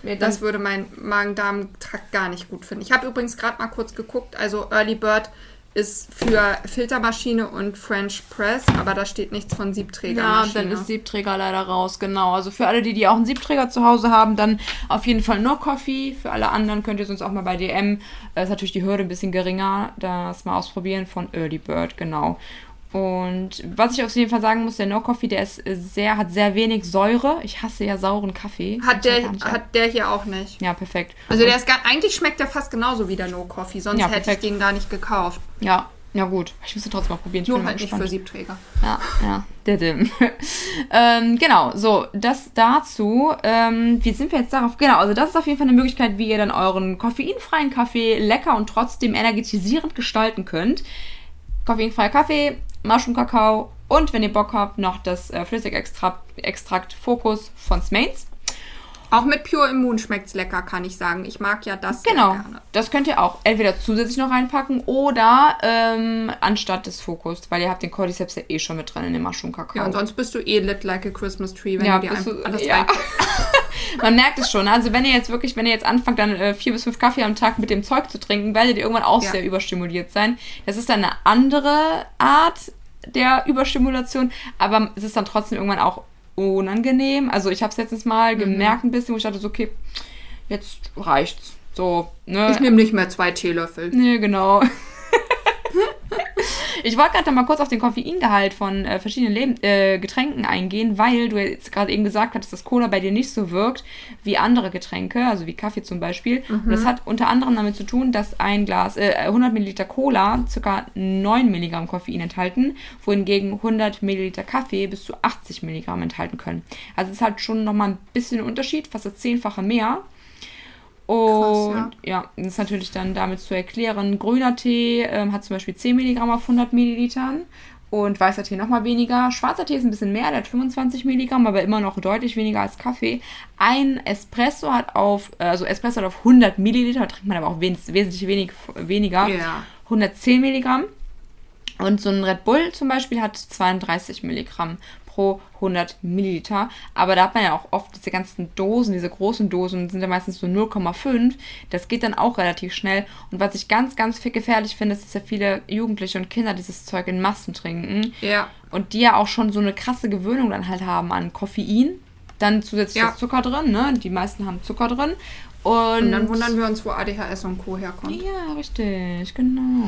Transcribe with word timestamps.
Nee, 0.04 0.18
Das 0.18 0.42
würde 0.42 0.60
mein 0.60 0.86
Magen-Darm-Trakt 0.98 2.12
gar 2.12 2.30
nicht 2.30 2.50
gut 2.50 2.66
finden. 2.66 2.84
Ich 2.84 2.92
habe 2.92 3.08
übrigens 3.08 3.38
gerade 3.38 3.58
mal 3.58 3.68
kurz 3.68 3.96
geguckt. 3.96 4.36
Also 4.36 4.68
Early 4.72 4.96
Bird 4.96 5.30
ist 5.76 6.14
für 6.14 6.56
Filtermaschine 6.66 7.48
und 7.48 7.78
French 7.80 8.22
Press, 8.30 8.64
aber 8.80 8.94
da 8.94 9.06
steht 9.08 9.32
nichts 9.32 9.56
von 9.56 9.70
Ja, 9.70 9.74
Siebträgermaschine. 9.74 10.54
dann 10.54 10.72
ist 10.72 10.86
Siebträger 10.86 11.36
leider 11.36 11.62
raus, 11.62 11.98
genau. 12.00 12.34
Also 12.34 12.52
für 12.52 12.68
alle, 12.68 12.84
die, 12.84 12.94
die 12.94 13.08
auch 13.08 13.16
einen 13.16 13.26
Siebträger 13.26 13.70
zu 13.70 13.84
Hause 13.84 14.12
haben, 14.12 14.36
dann 14.36 14.60
auf 14.88 15.08
jeden 15.08 15.24
Fall 15.24 15.40
nur 15.40 15.60
Coffee. 15.60 16.16
Für 16.22 16.32
alle 16.32 16.50
anderen 16.52 16.84
könnt 16.84 17.00
ihr 17.00 17.08
sonst 17.08 17.24
auch 17.24 17.32
mal 17.32 17.42
bei 17.42 17.58
DM. 17.58 18.00
Da 18.36 18.44
ist 18.44 18.50
natürlich 18.50 18.74
die 18.74 18.84
Hürde 18.84 19.04
ein 19.04 19.08
bisschen 19.10 19.32
geringer. 19.32 19.94
Das 19.98 20.46
mal 20.46 20.58
ausprobieren 20.58 21.08
von 21.08 21.28
Early 21.34 21.58
Bird, 21.58 21.98
genau. 21.98 22.38
Und 22.94 23.64
was 23.76 23.94
ich 23.94 24.04
auf 24.04 24.16
jeden 24.16 24.30
Fall 24.30 24.42
sagen 24.42 24.64
muss, 24.64 24.78
der 24.78 24.86
No 24.86 25.02
Coffee, 25.02 25.28
der 25.28 25.42
ist 25.42 25.64
sehr, 25.66 26.16
hat 26.16 26.32
sehr 26.32 26.54
wenig 26.54 26.86
Säure. 26.90 27.40
Ich 27.42 27.64
hasse 27.64 27.86
ja 27.86 27.98
sauren 27.98 28.36
Kaffee. 28.36 28.80
hat, 28.86 29.04
der, 29.04 29.32
hat 29.42 29.74
der 29.74 29.88
hier 29.88 30.12
auch 30.12 30.26
nicht. 30.26 30.62
ja, 30.62 30.74
perfekt. 30.76 31.16
Also 31.28 31.44
der 31.44 31.56
ist 31.56 31.66
gar, 31.66 31.80
eigentlich 31.86 32.14
schmeckt 32.14 32.40
der 32.40 32.48
fast 32.48 32.70
genauso 32.70 33.10
wie 33.10 33.16
der 33.16 33.28
No 33.30 33.46
Coffee, 33.46 33.80
sonst 33.80 34.00
Ja, 34.00 34.10
hätte 34.10 34.32
ich 34.32 34.40
den 34.40 34.60
gar 34.60 34.72
nicht 34.72 34.92
gekauft. 34.92 35.42
Ja, 35.60 35.90
ja 36.14 36.26
gut. 36.26 36.54
Ich 36.66 36.76
müsste 36.76 36.92
trotzdem 36.92 37.16
mal 37.16 37.22
probieren. 37.22 37.42
Ich 37.42 37.50
Nur 37.50 37.64
halt 37.64 37.80
nicht 37.80 37.94
für 37.94 38.08
Siebträger. 38.08 38.58
Ja, 38.84 39.00
ja, 39.24 39.44
der 39.66 39.78
Dim. 39.78 40.12
ähm, 40.92 41.40
genau, 41.40 41.72
so, 41.76 42.06
das 42.14 42.52
dazu. 42.54 43.34
Ähm, 43.42 44.00
wie 44.04 44.12
sind 44.12 44.32
wir 44.32 44.40
jetzt 44.42 44.54
darauf? 44.54 44.78
Genau, 44.78 44.98
also 44.98 45.16
das 45.16 45.30
ist 45.30 45.36
auf 45.36 45.48
jeden 45.48 45.58
Fall 45.58 45.68
eine 45.68 45.76
Möglichkeit, 45.76 46.20
wie 46.20 46.30
ihr 46.30 46.38
dann 46.38 46.52
euren 46.52 47.00
koffeinfreien 47.00 47.72
Kaffee 47.72 48.20
lecker 48.20 48.56
und 48.56 48.70
trotzdem 48.70 49.16
energetisierend 49.16 49.96
gestalten 49.96 50.46
könnt. 50.46 50.84
Koffeinfreier 51.66 52.10
Kaffee, 52.10 52.58
Mushroom-Kakao 52.84 53.72
und, 53.88 54.12
wenn 54.14 54.24
ihr 54.24 54.34
Bock 54.34 54.54
habt, 54.54 54.78
noch 54.78 54.98
das 55.04 55.30
äh, 55.32 55.46
Flüssigextrakt 55.46 56.22
Extrakt 56.38 56.94
Fokus 56.94 57.52
von 57.56 57.82
Smains. 57.82 58.28
Auch 59.12 59.26
mit 59.26 59.44
Pure 59.44 59.70
Immun 59.70 60.00
schmeckt's 60.00 60.34
lecker, 60.34 60.64
kann 60.64 60.84
ich 60.84 60.98
sagen. 60.98 61.24
Ich 61.26 61.40
mag 61.40 61.68
ja 61.68 61.76
das 61.76 62.02
Genau, 62.02 62.32
gerne. 62.32 62.62
das 62.72 62.90
könnt 62.90 63.06
ihr 63.08 63.22
auch 63.22 63.38
entweder 63.44 63.80
zusätzlich 63.80 64.18
noch 64.18 64.32
reinpacken 64.32 64.82
oder 64.88 65.56
ähm, 65.62 66.32
anstatt 66.42 66.88
des 66.88 67.00
Fokus, 67.00 67.42
weil 67.50 67.62
ihr 67.62 67.70
habt 67.70 67.84
den 67.84 67.92
Cordyceps 67.92 68.34
ja 68.36 68.42
eh 68.50 68.58
schon 68.58 68.76
mit 68.78 68.94
drin 68.94 69.04
in 69.04 69.14
dem 69.14 69.22
Mushroom-Kakao. 69.22 69.76
Ja, 69.78 69.86
und 69.86 69.92
sonst 69.94 70.14
bist 70.14 70.34
du 70.34 70.40
eh 70.40 70.60
lit 70.60 70.84
like 70.84 71.06
a 71.06 71.12
Christmas 71.12 71.54
tree, 71.54 71.78
wenn 71.78 71.86
Ja, 71.86 72.00
du 72.00 72.08
dir 72.08 72.12
alles 72.44 72.66
ja. 72.66 72.78
rein... 72.78 72.88
Man 74.02 74.16
merkt 74.16 74.40
es 74.40 74.50
schon. 74.52 74.68
Also 74.68 74.92
wenn 74.94 75.06
ihr 75.06 75.12
jetzt 75.14 75.30
wirklich, 75.30 75.56
wenn 75.56 75.66
ihr 75.66 75.72
jetzt 75.72 75.86
anfangt, 75.86 76.20
dann 76.20 76.36
äh, 76.36 76.54
vier 76.54 76.74
bis 76.74 76.84
fünf 76.84 77.00
Kaffee 77.00 77.24
am 77.24 77.36
Tag 77.36 77.60
mit 77.60 77.70
dem 77.70 77.84
Zeug 77.84 78.10
zu 78.10 78.20
trinken, 78.20 78.54
werdet 78.56 78.78
ihr 78.78 78.84
irgendwann 78.84 79.04
auch 79.04 79.24
Ja. 79.24 79.32
sehr 79.32 79.44
überstimuliert 79.46 80.12
sein. 80.12 80.38
Das 80.66 80.78
ist 80.78 80.90
dann 80.90 81.04
eine 81.04 81.14
andere 81.24 82.06
Art 82.18 82.60
der 83.06 83.44
Überstimulation, 83.48 84.32
aber 84.58 84.92
es 84.96 85.04
ist 85.04 85.18
dann 85.18 85.26
trotzdem 85.26 85.58
irgendwann 85.58 85.80
auch 85.80 86.04
unangenehm. 86.36 87.30
Also 87.30 87.50
ich 87.50 87.62
habe 87.64 87.72
es 87.72 87.78
letztens 87.78 88.06
Mhm. 88.06 88.10
mal 88.10 88.36
gemerkt 88.36 88.84
ein 88.84 88.92
bisschen, 88.92 89.14
wo 89.14 89.18
ich 89.18 89.24
dachte 89.24 89.40
so, 89.40 89.48
okay, 89.48 89.70
jetzt 90.50 90.92
reicht's. 90.98 91.54
So, 91.76 92.12
ne? 92.28 92.52
Ich 92.52 92.60
nehme 92.60 92.76
nicht 92.76 92.94
mehr 92.94 93.10
zwei 93.10 93.32
Teelöffel. 93.32 93.90
Nee, 93.90 94.20
genau. 94.20 94.62
Ich 96.84 96.98
wollte 96.98 97.14
gerade 97.14 97.32
mal 97.32 97.46
kurz 97.46 97.60
auf 97.60 97.68
den 97.68 97.80
Koffeingehalt 97.80 98.54
von 98.54 98.86
äh, 98.86 99.00
verschiedenen 99.00 99.34
Leben, 99.34 99.56
äh, 99.64 100.00
Getränken 100.00 100.46
eingehen, 100.46 100.98
weil 100.98 101.30
du 101.30 101.38
jetzt 101.38 101.72
gerade 101.72 101.92
eben 101.92 102.04
gesagt 102.04 102.36
hattest, 102.36 102.54
dass 102.54 102.64
Cola 102.64 102.88
bei 102.88 103.00
dir 103.00 103.12
nicht 103.12 103.32
so 103.32 103.52
wirkt 103.52 103.84
wie 104.24 104.38
andere 104.38 104.70
Getränke, 104.70 105.26
also 105.26 105.48
wie 105.48 105.54
Kaffee 105.54 105.84
zum 105.84 106.00
Beispiel. 106.00 106.44
Und 106.50 106.72
das 106.72 106.86
hat 106.86 107.02
unter 107.06 107.28
anderem 107.28 107.56
damit 107.56 107.76
zu 107.76 107.84
tun, 107.84 108.12
dass 108.12 108.40
ein 108.40 108.66
Glas, 108.66 108.98
äh, 108.98 109.14
100 109.18 109.54
Milliliter 109.54 109.86
Cola 109.86 110.44
ca. 110.62 110.86
9 110.96 111.50
Milligramm 111.50 111.88
Koffein 111.88 112.22
enthalten, 112.22 112.78
wohingegen 113.04 113.54
100 113.54 114.02
Milliliter 114.04 114.44
Kaffee 114.44 114.88
bis 114.88 115.06
zu 115.06 115.14
80 115.22 115.64
Milligramm 115.64 116.02
enthalten 116.02 116.38
können. 116.38 116.64
Also 116.96 117.12
es 117.12 117.18
ist 117.18 117.22
halt 117.22 117.42
schon 117.42 117.64
nochmal 117.64 117.92
ein 117.92 117.98
bisschen 118.14 118.42
Unterschied, 118.42 118.88
fast 118.88 119.06
das 119.06 119.18
Zehnfache 119.18 119.62
mehr. 119.62 120.04
Und 121.06 121.74
Krass, 121.74 121.92
ja. 122.04 122.26
das 122.38 122.48
ist 122.48 122.58
natürlich 122.58 122.92
dann 122.92 123.14
damit 123.14 123.40
zu 123.40 123.54
erklären. 123.56 124.20
Grüner 124.20 124.56
Tee 124.56 125.02
ähm, 125.02 125.34
hat 125.34 125.44
zum 125.44 125.56
Beispiel 125.56 125.76
10 125.76 125.96
Milligramm 125.96 126.32
auf 126.32 126.44
100 126.44 126.72
Millilitern 126.72 127.42
und 127.90 128.20
weißer 128.20 128.44
Tee 128.44 128.56
nochmal 128.56 128.84
weniger. 128.86 129.32
Schwarzer 129.32 129.66
Tee 129.66 129.76
ist 129.76 129.84
ein 129.84 129.92
bisschen 129.92 130.14
mehr, 130.14 130.30
der 130.30 130.38
hat 130.38 130.48
25 130.48 131.06
Milligramm, 131.06 131.46
aber 131.46 131.62
immer 131.62 131.80
noch 131.80 132.00
deutlich 132.00 132.36
weniger 132.36 132.62
als 132.62 132.78
Kaffee. 132.78 133.22
Ein 133.58 134.04
Espresso 134.06 134.72
hat 134.72 134.96
auf, 134.96 135.32
äh, 135.38 135.44
also 135.44 135.66
Espresso 135.66 135.98
hat 135.98 136.08
auf 136.08 136.20
100 136.20 136.58
Milliliter, 136.58 137.08
trinkt 137.08 137.28
man 137.28 137.38
aber 137.38 137.48
auch 137.48 137.60
wes 137.62 137.94
wesentlich 137.94 138.26
wenig, 138.28 138.52
weniger, 138.74 139.28
Ja. 139.28 139.64
110 139.86 140.42
Milligramm. 140.42 140.86
Und 141.80 142.00
so 142.02 142.10
ein 142.10 142.24
Red 142.24 142.46
Bull 142.46 142.72
zum 142.72 142.88
Beispiel 142.88 143.22
hat 143.22 143.36
32 143.36 144.24
Milligramm 144.24 144.78
pro 145.14 145.40
100 145.56 145.98
Milliliter. 146.02 146.70
Aber 146.94 147.16
da 147.16 147.24
hat 147.24 147.36
man 147.36 147.44
ja 147.44 147.54
auch 147.54 147.68
oft 147.72 147.96
diese 147.96 148.12
ganzen 148.12 148.50
Dosen, 148.56 148.94
diese 148.94 149.10
großen 149.10 149.50
Dosen, 149.50 149.90
sind 149.90 150.02
ja 150.02 150.08
meistens 150.08 150.40
so 150.40 150.48
0,5. 150.48 151.34
Das 151.70 151.88
geht 151.88 152.04
dann 152.04 152.14
auch 152.14 152.38
relativ 152.38 152.74
schnell. 152.74 153.06
Und 153.32 153.40
was 153.40 153.56
ich 153.56 153.68
ganz, 153.68 153.96
ganz 153.96 154.20
viel 154.20 154.32
gefährlich 154.32 154.76
finde, 154.76 154.96
ist, 154.96 155.04
dass 155.06 155.14
ja 155.14 155.22
viele 155.26 155.62
Jugendliche 155.68 156.18
und 156.18 156.30
Kinder 156.30 156.54
dieses 156.54 156.86
Zeug 156.86 157.08
in 157.08 157.22
Massen 157.22 157.54
trinken. 157.54 158.14
Ja. 158.22 158.48
Und 158.72 158.94
die 158.94 159.02
ja 159.02 159.16
auch 159.16 159.28
schon 159.28 159.52
so 159.52 159.60
eine 159.60 159.74
krasse 159.74 160.10
Gewöhnung 160.10 160.50
dann 160.50 160.68
halt 160.68 160.82
haben 160.82 161.12
an 161.12 161.32
Koffein. 161.34 162.00
Dann 162.40 162.64
zusätzlich 162.64 163.04
Ja. 163.04 163.16
Zucker 163.16 163.42
drin, 163.42 163.72
ne? 163.72 163.94
Die 164.02 164.10
meisten 164.10 164.46
haben 164.46 164.62
Zucker 164.64 164.88
drin. 164.88 165.12
Und, 165.62 165.74
Und 165.76 166.12
dann 166.12 166.28
wundern 166.28 166.58
wir 166.58 166.66
uns, 166.66 166.84
wo 166.86 166.90
ADHS 166.90 167.46
und 167.46 167.58
Co. 167.64 167.78
herkommt. 167.78 168.22
ja, 168.22 168.54
richtig, 168.58 169.34
genau. 169.34 169.88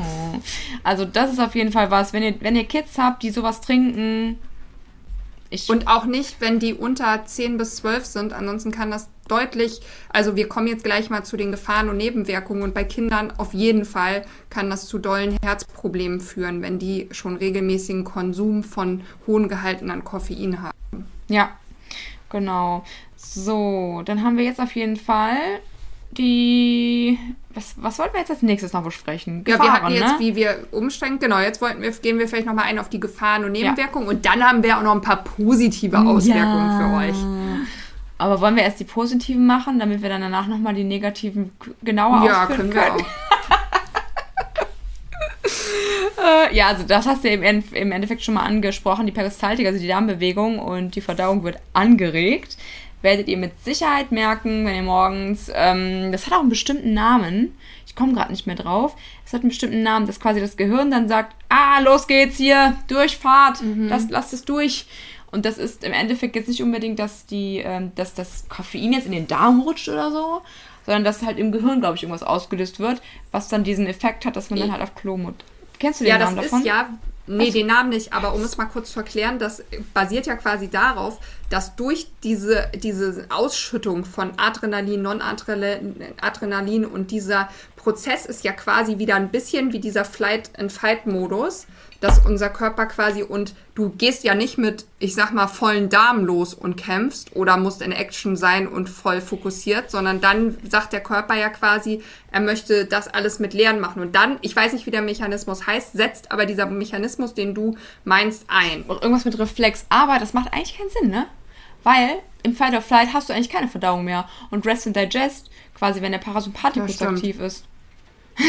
Also 0.82 1.04
das 1.04 1.32
ist 1.32 1.38
auf 1.38 1.54
jeden 1.54 1.70
Fall 1.70 1.90
was, 1.90 2.14
wenn 2.14 2.22
ihr, 2.22 2.34
wenn 2.40 2.56
ihr 2.56 2.64
Kids 2.64 2.96
habt, 2.96 3.22
die 3.22 3.30
sowas 3.30 3.60
trinken. 3.60 4.38
Ich, 5.50 5.68
Und 5.68 5.88
auch 5.88 6.04
nicht, 6.04 6.40
wenn 6.40 6.58
die 6.58 6.74
unter 6.74 7.24
10 7.24 7.56
bis 7.58 7.76
12 7.76 8.04
sind. 8.04 8.32
Ansonsten 8.32 8.72
kann 8.72 8.90
das 8.90 9.08
deutlich, 9.28 9.80
also 10.08 10.36
wir 10.36 10.48
kommen 10.48 10.66
jetzt 10.66 10.84
gleich 10.84 11.10
mal 11.10 11.24
zu 11.24 11.36
den 11.36 11.50
Gefahren 11.50 11.88
und 11.88 11.96
Nebenwirkungen. 11.96 12.62
Und 12.62 12.74
bei 12.74 12.84
Kindern 12.84 13.32
auf 13.36 13.54
jeden 13.54 13.84
Fall 13.84 14.24
kann 14.50 14.70
das 14.70 14.86
zu 14.86 14.98
dollen 14.98 15.36
Herzproblemen 15.42 16.20
führen, 16.20 16.62
wenn 16.62 16.78
die 16.78 17.08
schon 17.10 17.36
regelmäßigen 17.36 18.04
Konsum 18.04 18.62
von 18.62 19.02
hohen 19.26 19.48
Gehalten 19.48 19.90
an 19.90 20.04
Koffein 20.04 20.62
haben. 20.62 21.06
ja, 21.28 21.50
genau. 22.30 22.84
So, 23.16 24.02
dann 24.04 24.22
haben 24.22 24.36
wir 24.36 24.44
jetzt 24.44 24.60
auf 24.60 24.74
jeden 24.76 24.96
Fall 24.96 25.60
die. 26.18 27.18
Was, 27.54 27.74
was 27.78 27.98
wollten 27.98 28.14
wir 28.14 28.20
jetzt 28.20 28.30
als 28.30 28.42
nächstes 28.42 28.72
noch 28.72 28.82
besprechen? 28.82 29.44
ja, 29.46 29.58
wir 29.62 29.72
hatten 29.72 29.92
jetzt, 29.92 30.02
ne? 30.02 30.16
wie 30.18 30.36
wir 30.36 30.66
umsteigen. 30.72 31.18
Genau, 31.18 31.38
jetzt 31.38 31.62
wollten 31.62 31.80
wir, 31.80 31.90
gehen 31.90 32.18
wir 32.18 32.28
vielleicht 32.28 32.46
nochmal 32.46 32.66
ein 32.66 32.78
auf 32.78 32.90
die 32.90 33.00
Gefahren 33.00 33.44
und 33.44 33.52
Nebenwirkungen. 33.52 34.06
Ja. 34.06 34.14
Und 34.14 34.26
dann 34.26 34.44
haben 34.44 34.62
wir 34.62 34.76
auch 34.76 34.82
noch 34.82 34.94
ein 34.94 35.00
paar 35.00 35.24
positive 35.24 35.98
Auswirkungen 35.98 36.70
ja. 36.70 36.78
für 36.78 36.96
euch. 36.96 37.16
Aber 38.18 38.40
wollen 38.40 38.56
wir 38.56 38.62
erst 38.62 38.80
die 38.80 38.84
positiven 38.84 39.46
machen, 39.46 39.78
damit 39.78 40.02
wir 40.02 40.08
dann 40.08 40.22
danach 40.22 40.46
nochmal 40.46 40.74
die 40.74 40.84
negativen 40.84 41.52
genauer 41.82 42.24
ja, 42.24 42.42
ausführen 42.44 42.70
können? 42.70 42.74
Ja, 42.74 42.82
können 42.82 42.98
wir 42.98 43.04
auch. 43.04 43.06
Äh, 46.26 46.56
ja, 46.56 46.68
also 46.68 46.82
das 46.82 47.06
hast 47.06 47.24
du 47.24 47.28
im 47.28 47.42
Endeffekt 47.42 48.22
schon 48.22 48.34
mal 48.34 48.42
angesprochen, 48.42 49.06
die 49.06 49.12
Peristaltik, 49.12 49.66
also 49.66 49.78
die 49.78 49.86
Darmbewegung 49.86 50.58
und 50.58 50.94
die 50.96 51.00
Verdauung 51.00 51.44
wird 51.44 51.58
angeregt 51.72 52.56
werdet 53.06 53.28
ihr 53.28 53.36
mit 53.36 53.52
Sicherheit 53.62 54.10
merken, 54.10 54.66
wenn 54.66 54.74
ihr 54.74 54.82
morgens, 54.82 55.48
ähm, 55.54 56.10
das 56.10 56.26
hat 56.26 56.32
auch 56.32 56.40
einen 56.40 56.48
bestimmten 56.48 56.92
Namen, 56.92 57.56
ich 57.86 57.94
komme 57.94 58.14
gerade 58.14 58.32
nicht 58.32 58.48
mehr 58.48 58.56
drauf, 58.56 58.96
es 59.24 59.32
hat 59.32 59.42
einen 59.42 59.50
bestimmten 59.50 59.84
Namen, 59.84 60.08
dass 60.08 60.18
quasi 60.18 60.40
das 60.40 60.56
Gehirn 60.56 60.90
dann 60.90 61.06
sagt, 61.06 61.36
ah, 61.48 61.78
los 61.78 62.08
geht's 62.08 62.36
hier, 62.36 62.76
Durchfahrt, 62.88 63.62
mhm. 63.62 63.88
das, 63.88 64.10
lasst 64.10 64.32
es 64.32 64.44
durch. 64.44 64.86
Und 65.30 65.44
das 65.44 65.56
ist 65.56 65.84
im 65.84 65.92
Endeffekt 65.92 66.34
jetzt 66.34 66.48
nicht 66.48 66.62
unbedingt, 66.62 66.98
dass, 66.98 67.26
die, 67.26 67.58
äh, 67.58 67.88
dass 67.94 68.14
das 68.14 68.48
Koffein 68.48 68.92
jetzt 68.92 69.06
in 69.06 69.12
den 69.12 69.28
Darm 69.28 69.60
rutscht 69.60 69.88
oder 69.88 70.10
so, 70.10 70.42
sondern 70.84 71.04
dass 71.04 71.22
halt 71.22 71.38
im 71.38 71.52
Gehirn, 71.52 71.78
glaube 71.80 71.94
ich, 71.94 72.02
irgendwas 72.02 72.24
ausgelöst 72.24 72.80
wird, 72.80 73.00
was 73.30 73.46
dann 73.46 73.62
diesen 73.62 73.86
Effekt 73.86 74.26
hat, 74.26 74.34
dass 74.34 74.50
man 74.50 74.58
dann 74.58 74.72
halt 74.72 74.82
auf 74.82 74.96
Klo 74.96 75.16
muss. 75.16 75.34
Kennst 75.78 76.00
du 76.00 76.04
den 76.04 76.10
ja, 76.10 76.18
Namen 76.18 76.36
davon? 76.36 76.64
Ja, 76.64 76.82
das 76.82 76.88
ist 76.88 76.94
ja 76.94 76.98
Nee, 77.28 77.50
den 77.50 77.66
Namen 77.66 77.88
nicht, 77.90 78.12
aber 78.12 78.34
um 78.34 78.42
es 78.42 78.56
mal 78.56 78.66
kurz 78.66 78.92
zu 78.92 79.00
erklären, 79.00 79.38
das 79.38 79.64
basiert 79.92 80.26
ja 80.26 80.36
quasi 80.36 80.68
darauf, 80.68 81.18
dass 81.50 81.74
durch 81.74 82.08
diese, 82.22 82.70
diese 82.74 83.26
Ausschüttung 83.30 84.04
von 84.04 84.32
Adrenalin, 84.36 85.02
Non-Adrenalin 85.02 86.84
und 86.84 87.10
dieser 87.10 87.48
Prozess 87.76 88.26
ist 88.26 88.44
ja 88.44 88.52
quasi 88.52 88.98
wieder 88.98 89.16
ein 89.16 89.30
bisschen 89.30 89.72
wie 89.72 89.80
dieser 89.80 90.04
Flight-and-Fight-Modus 90.04 91.66
dass 92.00 92.18
unser 92.18 92.48
Körper 92.48 92.86
quasi 92.86 93.22
und 93.22 93.54
du 93.74 93.90
gehst 93.90 94.24
ja 94.24 94.34
nicht 94.34 94.58
mit, 94.58 94.84
ich 94.98 95.14
sag 95.14 95.32
mal, 95.32 95.46
vollen 95.46 95.88
Darm 95.88 96.24
los 96.24 96.54
und 96.54 96.76
kämpfst 96.76 97.34
oder 97.34 97.56
musst 97.56 97.82
in 97.82 97.92
Action 97.92 98.36
sein 98.36 98.68
und 98.68 98.88
voll 98.88 99.20
fokussiert, 99.20 99.90
sondern 99.90 100.20
dann 100.20 100.56
sagt 100.68 100.92
der 100.92 101.02
Körper 101.02 101.34
ja 101.34 101.48
quasi, 101.48 102.02
er 102.30 102.40
möchte 102.40 102.86
das 102.86 103.08
alles 103.08 103.38
mit 103.38 103.54
Leeren 103.54 103.80
machen. 103.80 104.02
Und 104.02 104.14
dann, 104.14 104.38
ich 104.42 104.54
weiß 104.54 104.72
nicht, 104.72 104.86
wie 104.86 104.90
der 104.90 105.02
Mechanismus 105.02 105.66
heißt, 105.66 105.92
setzt 105.92 106.32
aber 106.32 106.46
dieser 106.46 106.66
Mechanismus, 106.66 107.34
den 107.34 107.54
du 107.54 107.76
meinst, 108.04 108.44
ein. 108.48 108.82
Und 108.82 109.02
irgendwas 109.02 109.24
mit 109.24 109.38
Reflex. 109.38 109.86
Aber 109.88 110.18
das 110.18 110.34
macht 110.34 110.52
eigentlich 110.52 110.76
keinen 110.76 110.90
Sinn, 110.90 111.10
ne? 111.10 111.26
Weil 111.82 112.18
im 112.42 112.54
Fight 112.54 112.74
or 112.74 112.82
Flight 112.82 113.12
hast 113.12 113.28
du 113.28 113.32
eigentlich 113.32 113.50
keine 113.50 113.68
Verdauung 113.68 114.04
mehr. 114.04 114.28
Und 114.50 114.66
Rest 114.66 114.86
and 114.86 114.96
Digest, 114.96 115.50
quasi, 115.74 116.02
wenn 116.02 116.12
der 116.12 116.18
Parasympathikus 116.18 117.00
aktiv 117.02 117.40
ist. 117.40 117.64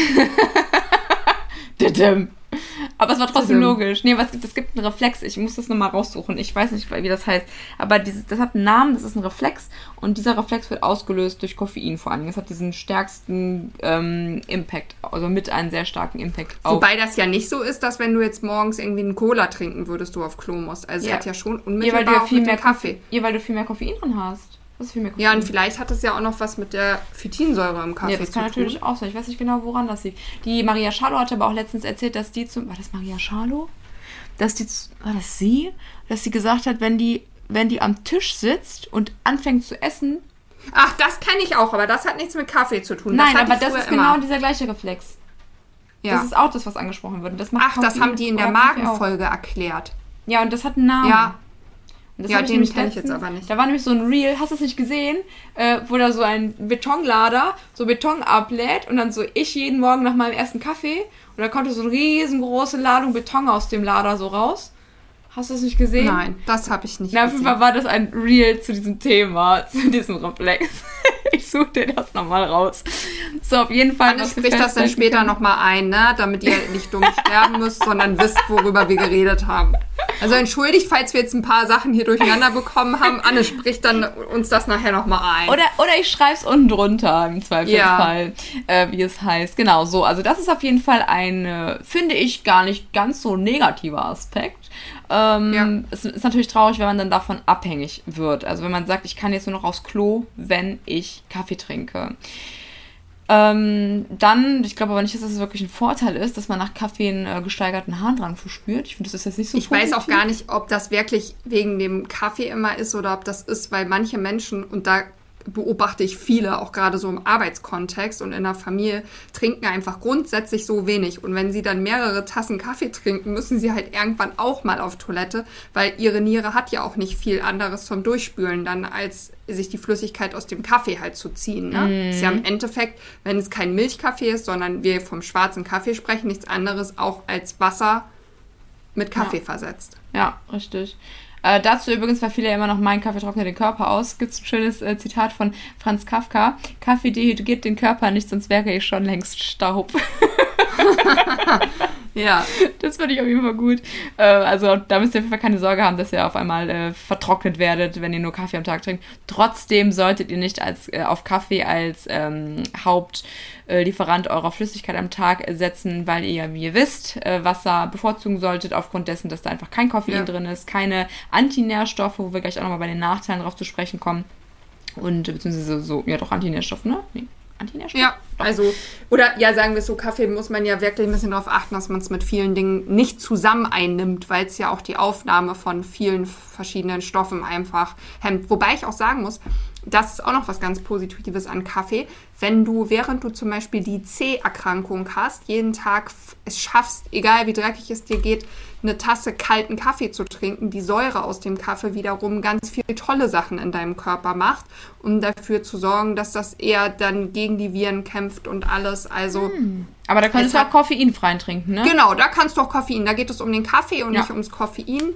Aber 2.98 3.12
es 3.12 3.20
war 3.20 3.28
trotzdem 3.28 3.60
logisch. 3.60 4.02
Nee, 4.02 4.18
was 4.18 4.32
gibt 4.32 4.44
es? 4.44 4.54
gibt 4.54 4.76
einen 4.76 4.84
Reflex. 4.84 5.22
Ich 5.22 5.36
muss 5.36 5.54
das 5.54 5.68
nochmal 5.68 5.90
raussuchen. 5.90 6.36
Ich 6.36 6.54
weiß 6.54 6.72
nicht, 6.72 6.90
wie 6.90 7.08
das 7.08 7.26
heißt. 7.26 7.46
Aber 7.78 8.00
dieses, 8.00 8.26
das 8.26 8.40
hat 8.40 8.56
einen 8.56 8.64
Namen, 8.64 8.94
das 8.94 9.04
ist 9.04 9.14
ein 9.14 9.22
Reflex. 9.22 9.68
Und 9.96 10.18
dieser 10.18 10.36
Reflex 10.36 10.68
wird 10.68 10.82
ausgelöst 10.82 11.40
durch 11.42 11.56
Koffein 11.56 11.96
vor 11.96 12.12
allem. 12.12 12.26
Es 12.26 12.36
hat 12.36 12.50
diesen 12.50 12.72
stärksten 12.72 13.72
ähm, 13.82 14.42
Impact, 14.48 14.96
also 15.02 15.28
mit 15.28 15.48
einem 15.48 15.70
sehr 15.70 15.84
starken 15.84 16.18
Impact. 16.18 16.56
Auf. 16.64 16.76
Wobei 16.76 16.96
das 16.96 17.16
ja 17.16 17.26
nicht 17.26 17.48
so 17.48 17.62
ist, 17.62 17.84
dass 17.84 18.00
wenn 18.00 18.14
du 18.14 18.20
jetzt 18.20 18.42
morgens 18.42 18.80
irgendwie 18.80 19.00
einen 19.00 19.14
Cola 19.14 19.46
trinken 19.46 19.86
würdest, 19.86 20.16
du 20.16 20.24
auf 20.24 20.36
Klo 20.36 20.54
musst. 20.54 20.88
Also 20.88 21.06
ja. 21.06 21.12
es 21.12 21.18
hat 21.18 21.26
ja 21.26 21.34
schon 21.34 21.60
unmittelbar 21.60 22.00
ja, 22.00 22.06
weil 22.06 22.14
du 22.14 22.20
ja 22.20 22.26
viel 22.26 22.40
mehr 22.42 22.56
Kaffee. 22.56 23.00
Ja, 23.10 23.22
weil 23.22 23.32
du 23.32 23.40
viel 23.40 23.54
mehr 23.54 23.64
Koffein 23.64 23.94
drin 24.00 24.16
hast. 24.16 24.57
Das 24.78 24.92
viel 24.92 25.02
mehr 25.02 25.12
Ja, 25.16 25.32
und 25.32 25.42
vielleicht 25.42 25.78
hat 25.78 25.90
es 25.90 26.02
ja 26.02 26.16
auch 26.16 26.20
noch 26.20 26.38
was 26.38 26.56
mit 26.56 26.72
der 26.72 27.00
Phytinsäure 27.12 27.82
im 27.82 27.94
Kaffee 27.94 28.12
ja, 28.12 28.18
das 28.18 28.32
kann 28.32 28.44
natürlich 28.44 28.82
auch 28.82 28.96
sein. 28.96 29.08
Ich 29.08 29.14
weiß 29.14 29.26
nicht 29.26 29.38
genau, 29.38 29.62
woran 29.64 29.88
das 29.88 30.04
liegt. 30.04 30.18
Die 30.44 30.62
Maria 30.62 30.92
Schalo 30.92 31.18
hatte 31.18 31.34
aber 31.34 31.48
auch 31.48 31.52
letztens 31.52 31.84
erzählt, 31.84 32.14
dass 32.14 32.30
die 32.30 32.46
zum. 32.46 32.68
War 32.68 32.76
das 32.76 32.92
Maria 32.92 33.18
Schalo? 33.18 33.68
Dass 34.36 34.54
die. 34.54 34.66
War 35.02 35.14
das 35.14 35.38
sie? 35.38 35.72
Dass 36.08 36.22
sie 36.22 36.30
gesagt 36.30 36.66
hat, 36.66 36.80
wenn 36.80 36.96
die, 36.96 37.24
wenn 37.48 37.68
die 37.68 37.82
am 37.82 38.04
Tisch 38.04 38.36
sitzt 38.36 38.92
und 38.92 39.12
anfängt 39.24 39.64
zu 39.64 39.80
essen. 39.82 40.18
Ach, 40.72 40.96
das 40.96 41.18
kenne 41.18 41.42
ich 41.42 41.56
auch, 41.56 41.72
aber 41.74 41.86
das 41.86 42.06
hat 42.06 42.16
nichts 42.16 42.34
mit 42.34 42.46
Kaffee 42.46 42.82
zu 42.82 42.96
tun. 42.96 43.16
Das 43.16 43.26
Nein, 43.26 43.36
aber 43.36 43.56
das 43.56 43.74
ist 43.74 43.90
immer. 43.90 44.14
genau 44.14 44.18
dieser 44.18 44.38
gleiche 44.38 44.68
Reflex. 44.68 45.16
Ja. 46.02 46.14
Das 46.14 46.24
ist 46.24 46.36
auch 46.36 46.50
das, 46.50 46.64
was 46.66 46.76
angesprochen 46.76 47.22
wird. 47.24 47.40
Das 47.40 47.50
Ach, 47.52 47.78
das 47.80 47.98
haben 47.98 48.14
die 48.14 48.28
in 48.28 48.36
der 48.36 48.50
Magenfolge 48.50 49.24
erklärt. 49.24 49.92
Ja, 50.26 50.42
und 50.42 50.52
das 50.52 50.62
hat 50.62 50.76
einen 50.76 50.86
Namen. 50.86 51.10
Ja, 51.10 51.34
das 51.34 51.47
ja, 52.18 52.42
den 52.42 52.68
kenne 52.68 52.88
ich 52.88 52.96
jetzt 52.96 53.10
aber 53.10 53.30
nicht. 53.30 53.48
Da 53.48 53.56
war 53.56 53.66
nämlich 53.66 53.84
so 53.84 53.90
ein 53.90 54.06
Reel, 54.06 54.38
hast 54.40 54.50
du 54.50 54.56
es 54.56 54.60
nicht 54.60 54.76
gesehen, 54.76 55.18
äh, 55.54 55.80
wo 55.86 55.96
da 55.96 56.10
so 56.10 56.22
ein 56.22 56.54
Betonlader 56.58 57.54
so 57.74 57.86
Beton 57.86 58.22
ablädt 58.22 58.88
und 58.88 58.96
dann 58.96 59.12
so 59.12 59.22
ich 59.34 59.54
jeden 59.54 59.78
Morgen 59.78 60.02
nach 60.02 60.14
meinem 60.14 60.32
ersten 60.32 60.58
Kaffee 60.58 60.98
und 61.36 61.42
da 61.42 61.48
kommt 61.48 61.70
so 61.70 61.82
eine 61.82 61.90
riesengroße 61.90 62.76
Ladung 62.76 63.12
Beton 63.12 63.48
aus 63.48 63.68
dem 63.68 63.84
Lader 63.84 64.16
so 64.16 64.26
raus. 64.26 64.72
Hast 65.30 65.50
du 65.50 65.54
es 65.54 65.62
nicht 65.62 65.78
gesehen? 65.78 66.06
Nein, 66.06 66.36
das 66.46 66.68
habe 66.68 66.86
ich 66.86 66.98
nicht 66.98 67.12
Na, 67.14 67.26
gesehen. 67.26 67.26
Auf 67.26 67.32
jeden 67.44 67.44
Fall 67.44 67.60
war 67.60 67.72
das 67.72 67.86
ein 67.86 68.08
Reel 68.12 68.60
zu 68.60 68.72
diesem 68.72 68.98
Thema, 68.98 69.64
zu 69.70 69.88
diesem 69.88 70.16
Reflex. 70.16 70.66
Ich 71.48 71.52
suche 71.52 71.68
dir 71.68 71.86
das 71.86 72.12
nochmal 72.12 72.44
raus. 72.44 72.84
So, 73.42 73.56
auf 73.56 73.70
jeden 73.70 73.96
Fall. 73.96 74.20
Ich 74.20 74.30
spricht 74.30 74.58
das 74.58 74.74
dann 74.74 74.88
später 74.88 75.24
nochmal 75.24 75.58
ein, 75.60 75.88
ne? 75.88 76.14
damit 76.16 76.44
ihr 76.44 76.56
nicht 76.72 76.92
dumm 76.92 77.04
sterben 77.20 77.58
müsst, 77.58 77.82
sondern 77.82 78.18
wisst, 78.18 78.38
worüber 78.48 78.88
wir 78.88 78.96
geredet 78.96 79.46
haben. 79.46 79.74
Also 80.20 80.34
entschuldigt, 80.34 80.88
falls 80.88 81.14
wir 81.14 81.22
jetzt 81.22 81.34
ein 81.34 81.42
paar 81.42 81.66
Sachen 81.66 81.94
hier 81.94 82.04
durcheinander 82.04 82.50
bekommen 82.50 83.00
haben. 83.00 83.20
Anne 83.20 83.44
spricht 83.44 83.84
dann 83.84 84.04
uns 84.04 84.48
das 84.48 84.66
nachher 84.66 84.92
nochmal 84.92 85.20
ein. 85.22 85.48
Oder, 85.48 85.62
oder 85.78 85.98
ich 85.98 86.10
schreibe 86.10 86.34
es 86.34 86.44
unten 86.44 86.68
drunter 86.68 87.26
im 87.26 87.42
Zweifelsfall, 87.42 88.32
ja. 88.66 88.74
äh, 88.74 88.92
wie 88.92 89.02
es 89.02 89.22
heißt. 89.22 89.56
Genau 89.56 89.84
so. 89.84 90.04
Also 90.04 90.22
das 90.22 90.38
ist 90.38 90.50
auf 90.50 90.62
jeden 90.62 90.80
Fall 90.80 91.02
ein, 91.06 91.46
äh, 91.46 91.78
finde 91.82 92.14
ich, 92.14 92.44
gar 92.44 92.64
nicht 92.64 92.92
ganz 92.92 93.22
so 93.22 93.36
negativer 93.36 94.04
Aspekt. 94.04 94.57
Ähm, 95.10 95.54
ja. 95.54 95.68
Es 95.90 96.04
ist 96.04 96.24
natürlich 96.24 96.48
traurig, 96.48 96.78
wenn 96.78 96.86
man 96.86 96.98
dann 96.98 97.10
davon 97.10 97.38
abhängig 97.46 98.02
wird. 98.06 98.44
Also 98.44 98.62
wenn 98.62 98.70
man 98.70 98.86
sagt, 98.86 99.04
ich 99.06 99.16
kann 99.16 99.32
jetzt 99.32 99.46
nur 99.46 99.56
noch 99.56 99.64
aufs 99.64 99.82
Klo, 99.82 100.26
wenn 100.36 100.78
ich 100.84 101.22
Kaffee 101.30 101.56
trinke. 101.56 102.14
Ähm, 103.30 104.06
dann, 104.08 104.64
ich 104.64 104.74
glaube 104.74 104.92
aber 104.92 105.02
nicht, 105.02 105.14
dass 105.14 105.20
das 105.20 105.38
wirklich 105.38 105.60
ein 105.60 105.68
Vorteil 105.68 106.16
ist, 106.16 106.38
dass 106.38 106.48
man 106.48 106.58
nach 106.58 106.72
Kaffee 106.72 107.10
einen 107.10 107.26
äh, 107.26 107.42
gesteigerten 107.42 108.00
Harndrang 108.00 108.36
verspürt. 108.36 108.86
Ich 108.86 108.96
finde, 108.96 109.10
das 109.10 109.20
ist 109.20 109.26
jetzt 109.26 109.38
nicht 109.38 109.50
so 109.50 109.58
Ich 109.58 109.68
positiv. 109.68 109.92
weiß 109.92 109.98
auch 109.98 110.06
gar 110.06 110.24
nicht, 110.24 110.48
ob 110.48 110.68
das 110.68 110.90
wirklich 110.90 111.34
wegen 111.44 111.78
dem 111.78 112.08
Kaffee 112.08 112.48
immer 112.48 112.78
ist 112.78 112.94
oder 112.94 113.12
ob 113.12 113.24
das 113.24 113.42
ist, 113.42 113.70
weil 113.70 113.84
manche 113.84 114.16
Menschen, 114.16 114.64
und 114.64 114.86
da 114.86 115.02
beobachte 115.46 116.04
ich 116.04 116.18
viele, 116.18 116.60
auch 116.60 116.72
gerade 116.72 116.98
so 116.98 117.08
im 117.08 117.26
Arbeitskontext 117.26 118.22
und 118.22 118.32
in 118.32 118.44
der 118.44 118.54
Familie, 118.54 119.02
trinken 119.32 119.66
einfach 119.66 120.00
grundsätzlich 120.00 120.66
so 120.66 120.86
wenig. 120.86 121.24
Und 121.24 121.34
wenn 121.34 121.52
sie 121.52 121.62
dann 121.62 121.82
mehrere 121.82 122.24
Tassen 122.24 122.58
Kaffee 122.58 122.90
trinken, 122.90 123.32
müssen 123.32 123.58
sie 123.58 123.72
halt 123.72 123.94
irgendwann 123.94 124.32
auch 124.36 124.64
mal 124.64 124.80
auf 124.80 124.96
Toilette, 124.96 125.44
weil 125.72 125.94
ihre 125.98 126.20
Niere 126.20 126.54
hat 126.54 126.70
ja 126.70 126.82
auch 126.82 126.96
nicht 126.96 127.18
viel 127.18 127.40
anderes 127.40 127.86
zum 127.86 128.02
Durchspülen 128.02 128.64
dann, 128.64 128.84
als 128.84 129.32
sich 129.46 129.68
die 129.68 129.78
Flüssigkeit 129.78 130.34
aus 130.34 130.46
dem 130.46 130.62
Kaffee 130.62 130.98
halt 130.98 131.16
zu 131.16 131.30
ziehen. 131.30 131.70
Ne? 131.70 131.86
Mm. 131.86 132.10
Ist 132.10 132.22
ja 132.22 132.30
im 132.30 132.44
Endeffekt, 132.44 133.00
wenn 133.24 133.38
es 133.38 133.48
kein 133.48 133.74
Milchkaffee 133.74 134.30
ist, 134.30 134.44
sondern 134.44 134.82
wir 134.82 135.00
vom 135.00 135.22
schwarzen 135.22 135.64
Kaffee 135.64 135.94
sprechen, 135.94 136.26
nichts 136.28 136.46
anderes 136.46 136.98
auch 136.98 137.22
als 137.26 137.58
Wasser 137.58 138.04
mit 138.94 139.10
Kaffee 139.10 139.38
ja. 139.38 139.44
versetzt. 139.44 139.96
Ja, 140.12 140.40
richtig. 140.52 140.96
Äh, 141.42 141.60
dazu 141.60 141.92
übrigens, 141.92 142.20
weil 142.22 142.30
viele 142.30 142.48
ja 142.48 142.54
immer 142.54 142.66
noch 142.66 142.78
meinen 142.78 143.00
Kaffee 143.00 143.20
trocknet 143.20 143.46
den 143.46 143.54
Körper 143.54 143.90
aus, 143.90 144.18
gibt 144.18 144.32
es 144.32 144.40
ein 144.40 144.46
schönes 144.46 144.82
äh, 144.82 144.96
Zitat 144.98 145.32
von 145.32 145.52
Franz 145.78 146.06
Kafka. 146.06 146.58
Kaffee 146.80 147.10
dehydriert 147.10 147.64
den 147.64 147.76
Körper 147.76 148.10
nicht, 148.10 148.28
sonst 148.28 148.50
wäre 148.50 148.70
ich 148.72 148.84
schon 148.84 149.04
längst 149.04 149.42
Staub. 149.42 149.92
ja. 152.14 152.44
Das 152.80 152.96
finde 152.96 153.14
ich 153.14 153.20
auf 153.20 153.26
jeden 153.26 153.42
Fall 153.42 153.54
gut. 153.54 153.82
Äh, 154.16 154.22
also 154.22 154.76
da 154.76 154.98
müsst 154.98 155.14
ihr 155.14 155.18
auf 155.18 155.24
jeden 155.24 155.30
Fall 155.30 155.38
keine 155.38 155.58
Sorge 155.58 155.82
haben, 155.82 155.96
dass 155.96 156.12
ihr 156.12 156.26
auf 156.26 156.36
einmal 156.36 156.70
äh, 156.70 156.92
vertrocknet 156.92 157.58
werdet, 157.58 158.00
wenn 158.00 158.12
ihr 158.12 158.20
nur 158.20 158.32
Kaffee 158.32 158.56
am 158.56 158.64
Tag 158.64 158.82
trinkt. 158.82 159.04
Trotzdem 159.26 159.92
solltet 159.92 160.30
ihr 160.30 160.38
nicht 160.38 160.62
als, 160.62 160.92
äh, 160.92 161.02
auf 161.02 161.24
Kaffee 161.24 161.64
als 161.64 162.06
ähm, 162.08 162.62
Hauptlieferant 162.84 164.28
eurer 164.28 164.52
Flüssigkeit 164.52 164.96
am 164.96 165.10
Tag 165.10 165.44
setzen, 165.50 166.06
weil 166.06 166.24
ihr, 166.24 166.54
wie 166.54 166.62
ihr 166.64 166.74
wisst, 166.74 167.24
äh, 167.24 167.44
Wasser 167.44 167.88
bevorzugen 167.88 168.40
solltet, 168.40 168.72
aufgrund 168.72 169.08
dessen, 169.08 169.28
dass 169.28 169.42
da 169.42 169.50
einfach 169.50 169.70
kein 169.70 169.88
Koffein 169.88 170.14
ja. 170.14 170.24
drin 170.24 170.46
ist, 170.46 170.66
keine 170.66 171.08
Antinährstoffe, 171.30 172.18
wo 172.18 172.32
wir 172.32 172.40
gleich 172.40 172.58
auch 172.58 172.62
nochmal 172.62 172.78
bei 172.78 172.86
den 172.88 172.98
Nachteilen 172.98 173.42
drauf 173.42 173.56
zu 173.56 173.64
sprechen 173.64 174.00
kommen. 174.00 174.24
Und 174.96 175.24
beziehungsweise 175.24 175.80
so, 175.80 176.02
ja 176.06 176.16
doch, 176.16 176.32
Antinährstoffe, 176.32 176.84
ne? 176.84 177.00
Nee. 177.14 177.24
Antinährstoffe? 177.58 178.00
Ja, 178.00 178.16
also, 178.38 178.72
oder 179.10 179.38
ja, 179.38 179.52
sagen 179.52 179.72
wir 179.72 179.80
es 179.80 179.86
so, 179.86 179.96
Kaffee 179.96 180.26
muss 180.26 180.48
man 180.48 180.64
ja 180.64 180.80
wirklich 180.80 181.08
ein 181.08 181.12
bisschen 181.12 181.32
darauf 181.32 181.48
achten, 181.48 181.74
dass 181.74 181.88
man 181.88 182.00
es 182.00 182.08
mit 182.08 182.22
vielen 182.22 182.54
Dingen 182.54 182.94
nicht 182.94 183.20
zusammen 183.20 183.66
einnimmt, 183.66 184.30
weil 184.30 184.46
es 184.46 184.58
ja 184.58 184.70
auch 184.70 184.80
die 184.80 184.96
Aufnahme 184.96 185.54
von 185.54 185.82
vielen 185.82 186.26
verschiedenen 186.26 187.02
Stoffen 187.02 187.44
einfach 187.44 187.96
hemmt. 188.20 188.48
Wobei 188.50 188.74
ich 188.74 188.84
auch 188.84 188.92
sagen 188.92 189.22
muss, 189.22 189.40
das 189.84 190.14
ist 190.14 190.24
auch 190.24 190.32
noch 190.32 190.48
was 190.48 190.60
ganz 190.60 190.80
Positives 190.80 191.46
an 191.46 191.64
Kaffee. 191.64 192.06
Wenn 192.40 192.64
du, 192.64 192.90
während 192.90 193.24
du 193.24 193.30
zum 193.30 193.50
Beispiel 193.50 193.82
die 193.82 194.02
C-Erkrankung 194.02 195.08
hast, 195.14 195.42
jeden 195.46 195.72
Tag 195.72 196.10
es 196.44 196.58
schaffst, 196.58 197.04
egal 197.12 197.46
wie 197.46 197.52
dreckig 197.52 197.90
es 197.90 198.04
dir 198.04 198.18
geht, 198.18 198.46
eine 198.82 198.96
Tasse 198.96 199.32
kalten 199.32 199.76
Kaffee 199.76 200.12
zu 200.12 200.24
trinken, 200.24 200.70
die 200.70 200.80
Säure 200.80 201.24
aus 201.24 201.40
dem 201.40 201.58
Kaffee 201.58 201.94
wiederum 201.94 202.42
ganz 202.42 202.70
viele 202.70 202.94
tolle 202.94 203.28
Sachen 203.28 203.58
in 203.58 203.72
deinem 203.72 203.96
Körper 203.96 204.34
macht, 204.34 204.66
um 205.02 205.20
dafür 205.20 205.62
zu 205.62 205.78
sorgen, 205.78 206.14
dass 206.14 206.32
das 206.32 206.54
eher 206.54 206.88
dann 206.88 207.32
gegen 207.32 207.58
die 207.58 207.72
Viren 207.72 208.04
kämpft 208.04 208.46
und 208.46 208.70
alles. 208.70 209.06
Also. 209.06 209.48
Hm. 209.48 209.86
Aber 210.06 210.20
da 210.20 210.28
kannst 210.28 210.54
du 210.54 210.58
auch 210.58 210.70
koffeinfrei 210.70 211.34
trinken, 211.34 211.74
ne? 211.74 211.84
Genau, 211.88 212.14
da 212.14 212.28
kannst 212.28 212.56
du 212.56 212.62
auch 212.62 212.68
Koffein. 212.68 213.04
Da 213.04 213.12
geht 213.12 213.30
es 213.30 213.40
um 213.40 213.52
den 213.52 213.64
Kaffee 213.64 214.04
und 214.04 214.14
ja. 214.14 214.20
nicht 214.20 214.30
ums 214.30 214.50
Koffein. 214.50 215.14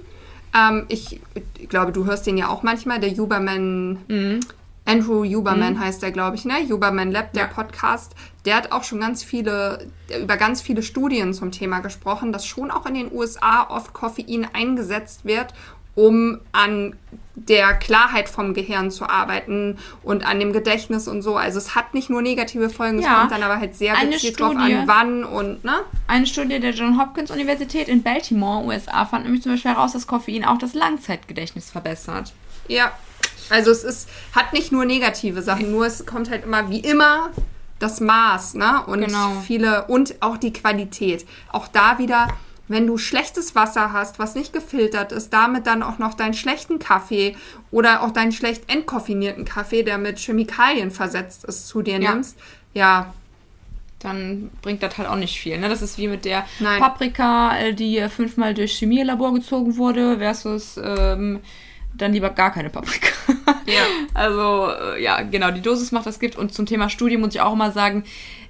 Ähm, 0.53 0.85
ich, 0.87 1.19
ich, 1.59 1.69
glaube, 1.69 1.91
du 1.91 2.05
hörst 2.05 2.27
den 2.27 2.37
ja 2.37 2.49
auch 2.49 2.63
manchmal, 2.63 2.99
der 2.99 3.11
Huberman. 3.11 3.99
Mhm. 4.07 4.39
Andrew 4.85 5.23
Huberman 5.23 5.75
mhm. 5.75 5.79
heißt 5.79 6.01
der, 6.01 6.11
glaube 6.11 6.35
ich, 6.35 6.43
ne? 6.43 6.55
Huberman 6.69 7.09
Lab, 7.09 7.31
der 7.31 7.43
ja. 7.43 7.49
Podcast. 7.49 8.15
Der 8.43 8.57
hat 8.57 8.73
auch 8.73 8.83
schon 8.83 8.99
ganz 8.99 9.23
viele, 9.23 9.87
über 10.21 10.35
ganz 10.35 10.61
viele 10.61 10.83
Studien 10.83 11.33
zum 11.33 11.51
Thema 11.51 11.79
gesprochen, 11.79 12.33
dass 12.33 12.45
schon 12.45 12.69
auch 12.69 12.85
in 12.85 12.95
den 12.95 13.11
USA 13.11 13.65
oft 13.69 13.93
Koffein 13.93 14.45
eingesetzt 14.51 15.23
wird, 15.23 15.53
um 15.95 16.39
an 16.51 16.95
der 17.35 17.73
Klarheit 17.73 18.29
vom 18.29 18.53
Gehirn 18.53 18.91
zu 18.91 19.09
arbeiten 19.09 19.77
und 20.03 20.25
an 20.25 20.39
dem 20.39 20.53
Gedächtnis 20.53 21.07
und 21.07 21.23
so. 21.23 21.35
Also 21.35 21.57
es 21.57 21.73
hat 21.73 21.93
nicht 21.93 22.09
nur 22.09 22.21
negative 22.21 22.69
Folgen, 22.69 22.99
ja. 22.99 23.07
es 23.07 23.19
kommt 23.19 23.31
dann 23.31 23.43
aber 23.43 23.59
halt 23.59 23.75
sehr 23.75 23.95
gezielt 23.95 24.39
drauf 24.39 24.55
an, 24.55 24.83
wann 24.87 25.23
und, 25.23 25.63
ne? 25.63 25.79
Eine 26.07 26.27
Studie 26.27 26.59
der 26.59 26.71
John 26.71 26.99
Hopkins 26.99 27.31
Universität 27.31 27.87
in 27.87 28.03
Baltimore, 28.03 28.63
USA, 28.63 29.05
fand 29.05 29.23
nämlich 29.23 29.41
zum 29.41 29.53
Beispiel 29.53 29.71
heraus, 29.71 29.93
dass 29.93 30.05
Koffein 30.05 30.45
auch 30.45 30.59
das 30.59 30.75
Langzeitgedächtnis 30.75 31.71
verbessert. 31.71 32.33
Ja, 32.67 32.91
also 33.49 33.71
es 33.71 33.83
ist, 33.83 34.09
hat 34.33 34.53
nicht 34.53 34.71
nur 34.71 34.85
negative 34.85 35.41
Sachen, 35.41 35.71
nur 35.71 35.85
es 35.85 36.05
kommt 36.05 36.29
halt 36.29 36.43
immer 36.43 36.69
wie 36.69 36.79
immer 36.79 37.31
das 37.79 37.99
Maß, 37.99 38.53
ne? 38.55 38.83
Und 38.85 39.05
genau. 39.05 39.41
viele 39.45 39.85
und 39.85 40.15
auch 40.21 40.37
die 40.37 40.53
Qualität. 40.53 41.25
Auch 41.51 41.67
da 41.67 41.97
wieder, 41.97 42.27
wenn 42.67 42.87
du 42.87 42.97
schlechtes 42.97 43.55
Wasser 43.55 43.91
hast, 43.91 44.19
was 44.19 44.35
nicht 44.35 44.53
gefiltert 44.53 45.11
ist, 45.11 45.31
damit 45.33 45.67
dann 45.67 45.83
auch 45.83 45.99
noch 45.99 46.13
deinen 46.13 46.33
schlechten 46.33 46.79
Kaffee 46.79 47.35
oder 47.71 48.03
auch 48.03 48.11
deinen 48.11 48.31
schlecht 48.31 48.71
entkoffinierten 48.71 49.45
Kaffee, 49.45 49.83
der 49.83 49.97
mit 49.97 50.19
Chemikalien 50.19 50.91
versetzt 50.91 51.43
ist, 51.43 51.67
zu 51.67 51.81
dir 51.81 51.99
ja. 51.99 52.13
nimmst, 52.13 52.37
ja, 52.73 53.13
dann 53.99 54.49
bringt 54.61 54.83
das 54.83 54.97
halt 54.97 55.07
auch 55.07 55.15
nicht 55.15 55.39
viel. 55.39 55.57
Ne? 55.57 55.69
Das 55.69 55.81
ist 55.81 55.97
wie 55.97 56.07
mit 56.07 56.25
der 56.25 56.45
Nein. 56.59 56.79
Paprika, 56.79 57.57
äh, 57.57 57.73
die 57.73 58.05
fünfmal 58.09 58.53
durch 58.53 58.73
Chemielabor 58.77 59.33
gezogen 59.33 59.77
wurde, 59.77 60.17
versus 60.17 60.79
ähm, 60.83 61.39
dann 61.95 62.13
lieber 62.13 62.29
gar 62.29 62.51
keine 62.51 62.69
Paprika. 62.69 63.09
Ja. 63.65 63.83
Also, 64.15 64.69
äh, 64.71 65.01
ja, 65.01 65.21
genau, 65.23 65.49
die 65.49 65.61
Dosis 65.61 65.91
macht 65.91 66.05
das 66.05 66.19
Gift. 66.19 66.37
Und 66.37 66.53
zum 66.53 66.67
Thema 66.67 66.89
Studie 66.89 67.17
muss 67.17 67.33
ich 67.33 67.41
auch 67.41 67.53
immer 67.53 67.71
sagen, 67.71 68.03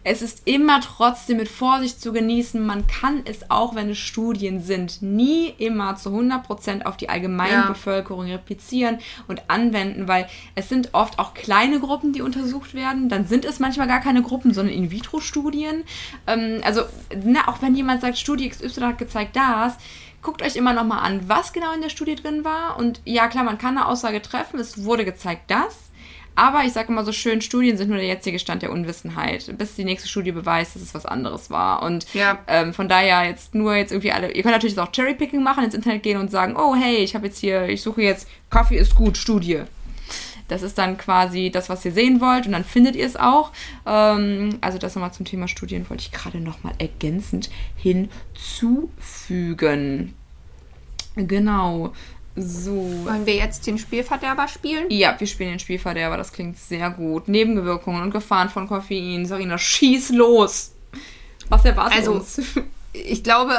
es 0.04 0.22
ist 0.22 0.41
immer 0.45 0.82
trotzdem 0.82 1.38
mit 1.38 1.47
Vorsicht 1.47 2.01
zu 2.01 2.12
genießen. 2.12 2.64
Man 2.64 2.88
kann 2.88 3.22
es 3.26 3.49
auch, 3.49 3.76
wenn 3.76 3.89
es 3.89 3.97
Studien 3.97 4.62
sind, 4.62 5.01
nie 5.01 5.54
immer 5.58 5.95
zu 5.95 6.10
100% 6.10 6.84
auf 6.84 6.97
die 6.97 7.10
allgemeine 7.10 7.54
ja. 7.54 7.68
Bevölkerung 7.68 8.26
replizieren 8.26 8.99
und 9.28 9.49
anwenden, 9.49 10.08
weil 10.08 10.28
es 10.56 10.68
sind 10.68 10.89
oft 10.93 11.20
auch 11.20 11.34
kleine 11.34 11.80
Gruppen, 11.80 12.12
die 12.12 12.22
untersucht 12.22 12.74
werden. 12.74 13.08
Dann 13.08 13.28
sind 13.28 13.45
es 13.45 13.60
manchmal 13.60 13.88
gar 13.88 14.01
keine 14.01 14.22
Gruppen, 14.22 14.54
sondern 14.54 14.76
In-vitro-Studien. 14.76 15.84
Ähm, 16.28 16.62
also, 16.64 16.82
na, 17.24 17.47
auch 17.47 17.62
wenn 17.62 17.76
jemand 17.76 18.01
sagt, 18.01 18.18
Studie 18.18 18.49
XY 18.49 18.82
hat 18.82 18.97
gezeigt 18.97 19.36
das, 19.36 19.78
guckt 20.22 20.41
euch 20.41 20.56
immer 20.56 20.74
nochmal 20.74 20.99
an, 20.99 21.30
was 21.30 21.54
genau 21.54 21.74
in 21.74 21.82
der 21.82 21.89
Studie 21.89 22.16
drin 22.16 22.43
war. 22.43 22.78
Und 22.78 23.01
ja, 23.06 23.28
klar, 23.28 23.43
man 23.43 23.58
kann 23.58 23.78
eine 23.78 23.88
Aussage 23.88 24.22
treffen. 24.22 24.60
Es 24.60 24.84
wurde 24.84 25.06
gezeigt, 25.06 25.49
dass. 25.49 25.92
Aber 26.36 26.63
ich 26.63 26.73
sage 26.73 26.91
immer 26.91 27.05
so 27.05 27.11
schön, 27.11 27.41
Studien 27.41 27.77
sind 27.77 27.89
nur 27.89 27.97
der 27.97 28.07
jetzige 28.07 28.39
Stand 28.39 28.63
der 28.63 28.71
Unwissenheit, 28.71 29.55
bis 29.57 29.75
die 29.75 29.84
nächste 29.84 30.09
Studie 30.09 30.31
beweist, 30.31 30.75
dass 30.75 30.81
es 30.81 30.95
was 30.95 31.05
anderes 31.05 31.51
war. 31.51 31.84
Und 31.84 32.11
ja. 32.13 32.39
ähm, 32.47 32.73
von 32.73 32.89
daher 32.89 33.25
jetzt 33.25 33.53
nur 33.53 33.75
jetzt 33.75 33.91
irgendwie 33.91 34.11
alle. 34.11 34.31
Ihr 34.31 34.41
könnt 34.41 34.55
natürlich 34.55 34.79
auch 34.79 34.91
Cherrypicking 34.91 35.43
machen, 35.43 35.63
ins 35.63 35.75
Internet 35.75 36.01
gehen 36.01 36.19
und 36.19 36.31
sagen, 36.31 36.55
oh 36.57 36.75
hey, 36.75 36.97
ich 36.97 37.13
habe 37.13 37.27
jetzt 37.27 37.39
hier, 37.39 37.69
ich 37.69 37.81
suche 37.81 38.01
jetzt 38.01 38.27
Kaffee 38.49 38.77
ist 38.77 38.95
gut, 38.95 39.17
Studie. 39.17 39.63
Das 40.47 40.61
ist 40.61 40.77
dann 40.77 40.97
quasi 40.97 41.49
das, 41.51 41.69
was 41.69 41.86
ihr 41.86 41.91
sehen 41.91 42.19
wollt 42.19 42.45
und 42.45 42.51
dann 42.51 42.65
findet 42.65 42.95
ihr 42.95 43.05
es 43.05 43.15
auch. 43.15 43.51
Ähm, 43.86 44.57
also 44.61 44.77
das 44.77 44.95
nochmal 44.95 45.13
zum 45.13 45.25
Thema 45.25 45.47
Studien 45.47 45.89
wollte 45.89 46.03
ich 46.03 46.11
gerade 46.11 46.39
nochmal 46.39 46.73
ergänzend 46.79 47.49
hinzufügen. 47.75 50.13
Genau. 51.15 51.93
So. 52.36 52.71
Wollen 53.05 53.25
wir 53.25 53.36
jetzt 53.36 53.67
den 53.67 53.77
Spielverderber 53.77 54.47
spielen? 54.47 54.88
Ja, 54.89 55.15
wir 55.19 55.27
spielen 55.27 55.51
den 55.51 55.59
Spielverderber. 55.59 56.17
Das 56.17 56.31
klingt 56.31 56.57
sehr 56.57 56.89
gut. 56.89 57.27
Nebenwirkungen 57.27 58.01
und 58.01 58.11
Gefahren 58.11 58.49
von 58.49 58.67
Koffein. 58.67 59.25
Sarina, 59.25 59.57
schieß 59.57 60.09
los! 60.11 60.71
Was 61.49 61.65
erwartet 61.65 61.99
also, 61.99 62.13
uns? 62.13 62.41
ich 62.93 63.23
glaube, 63.23 63.55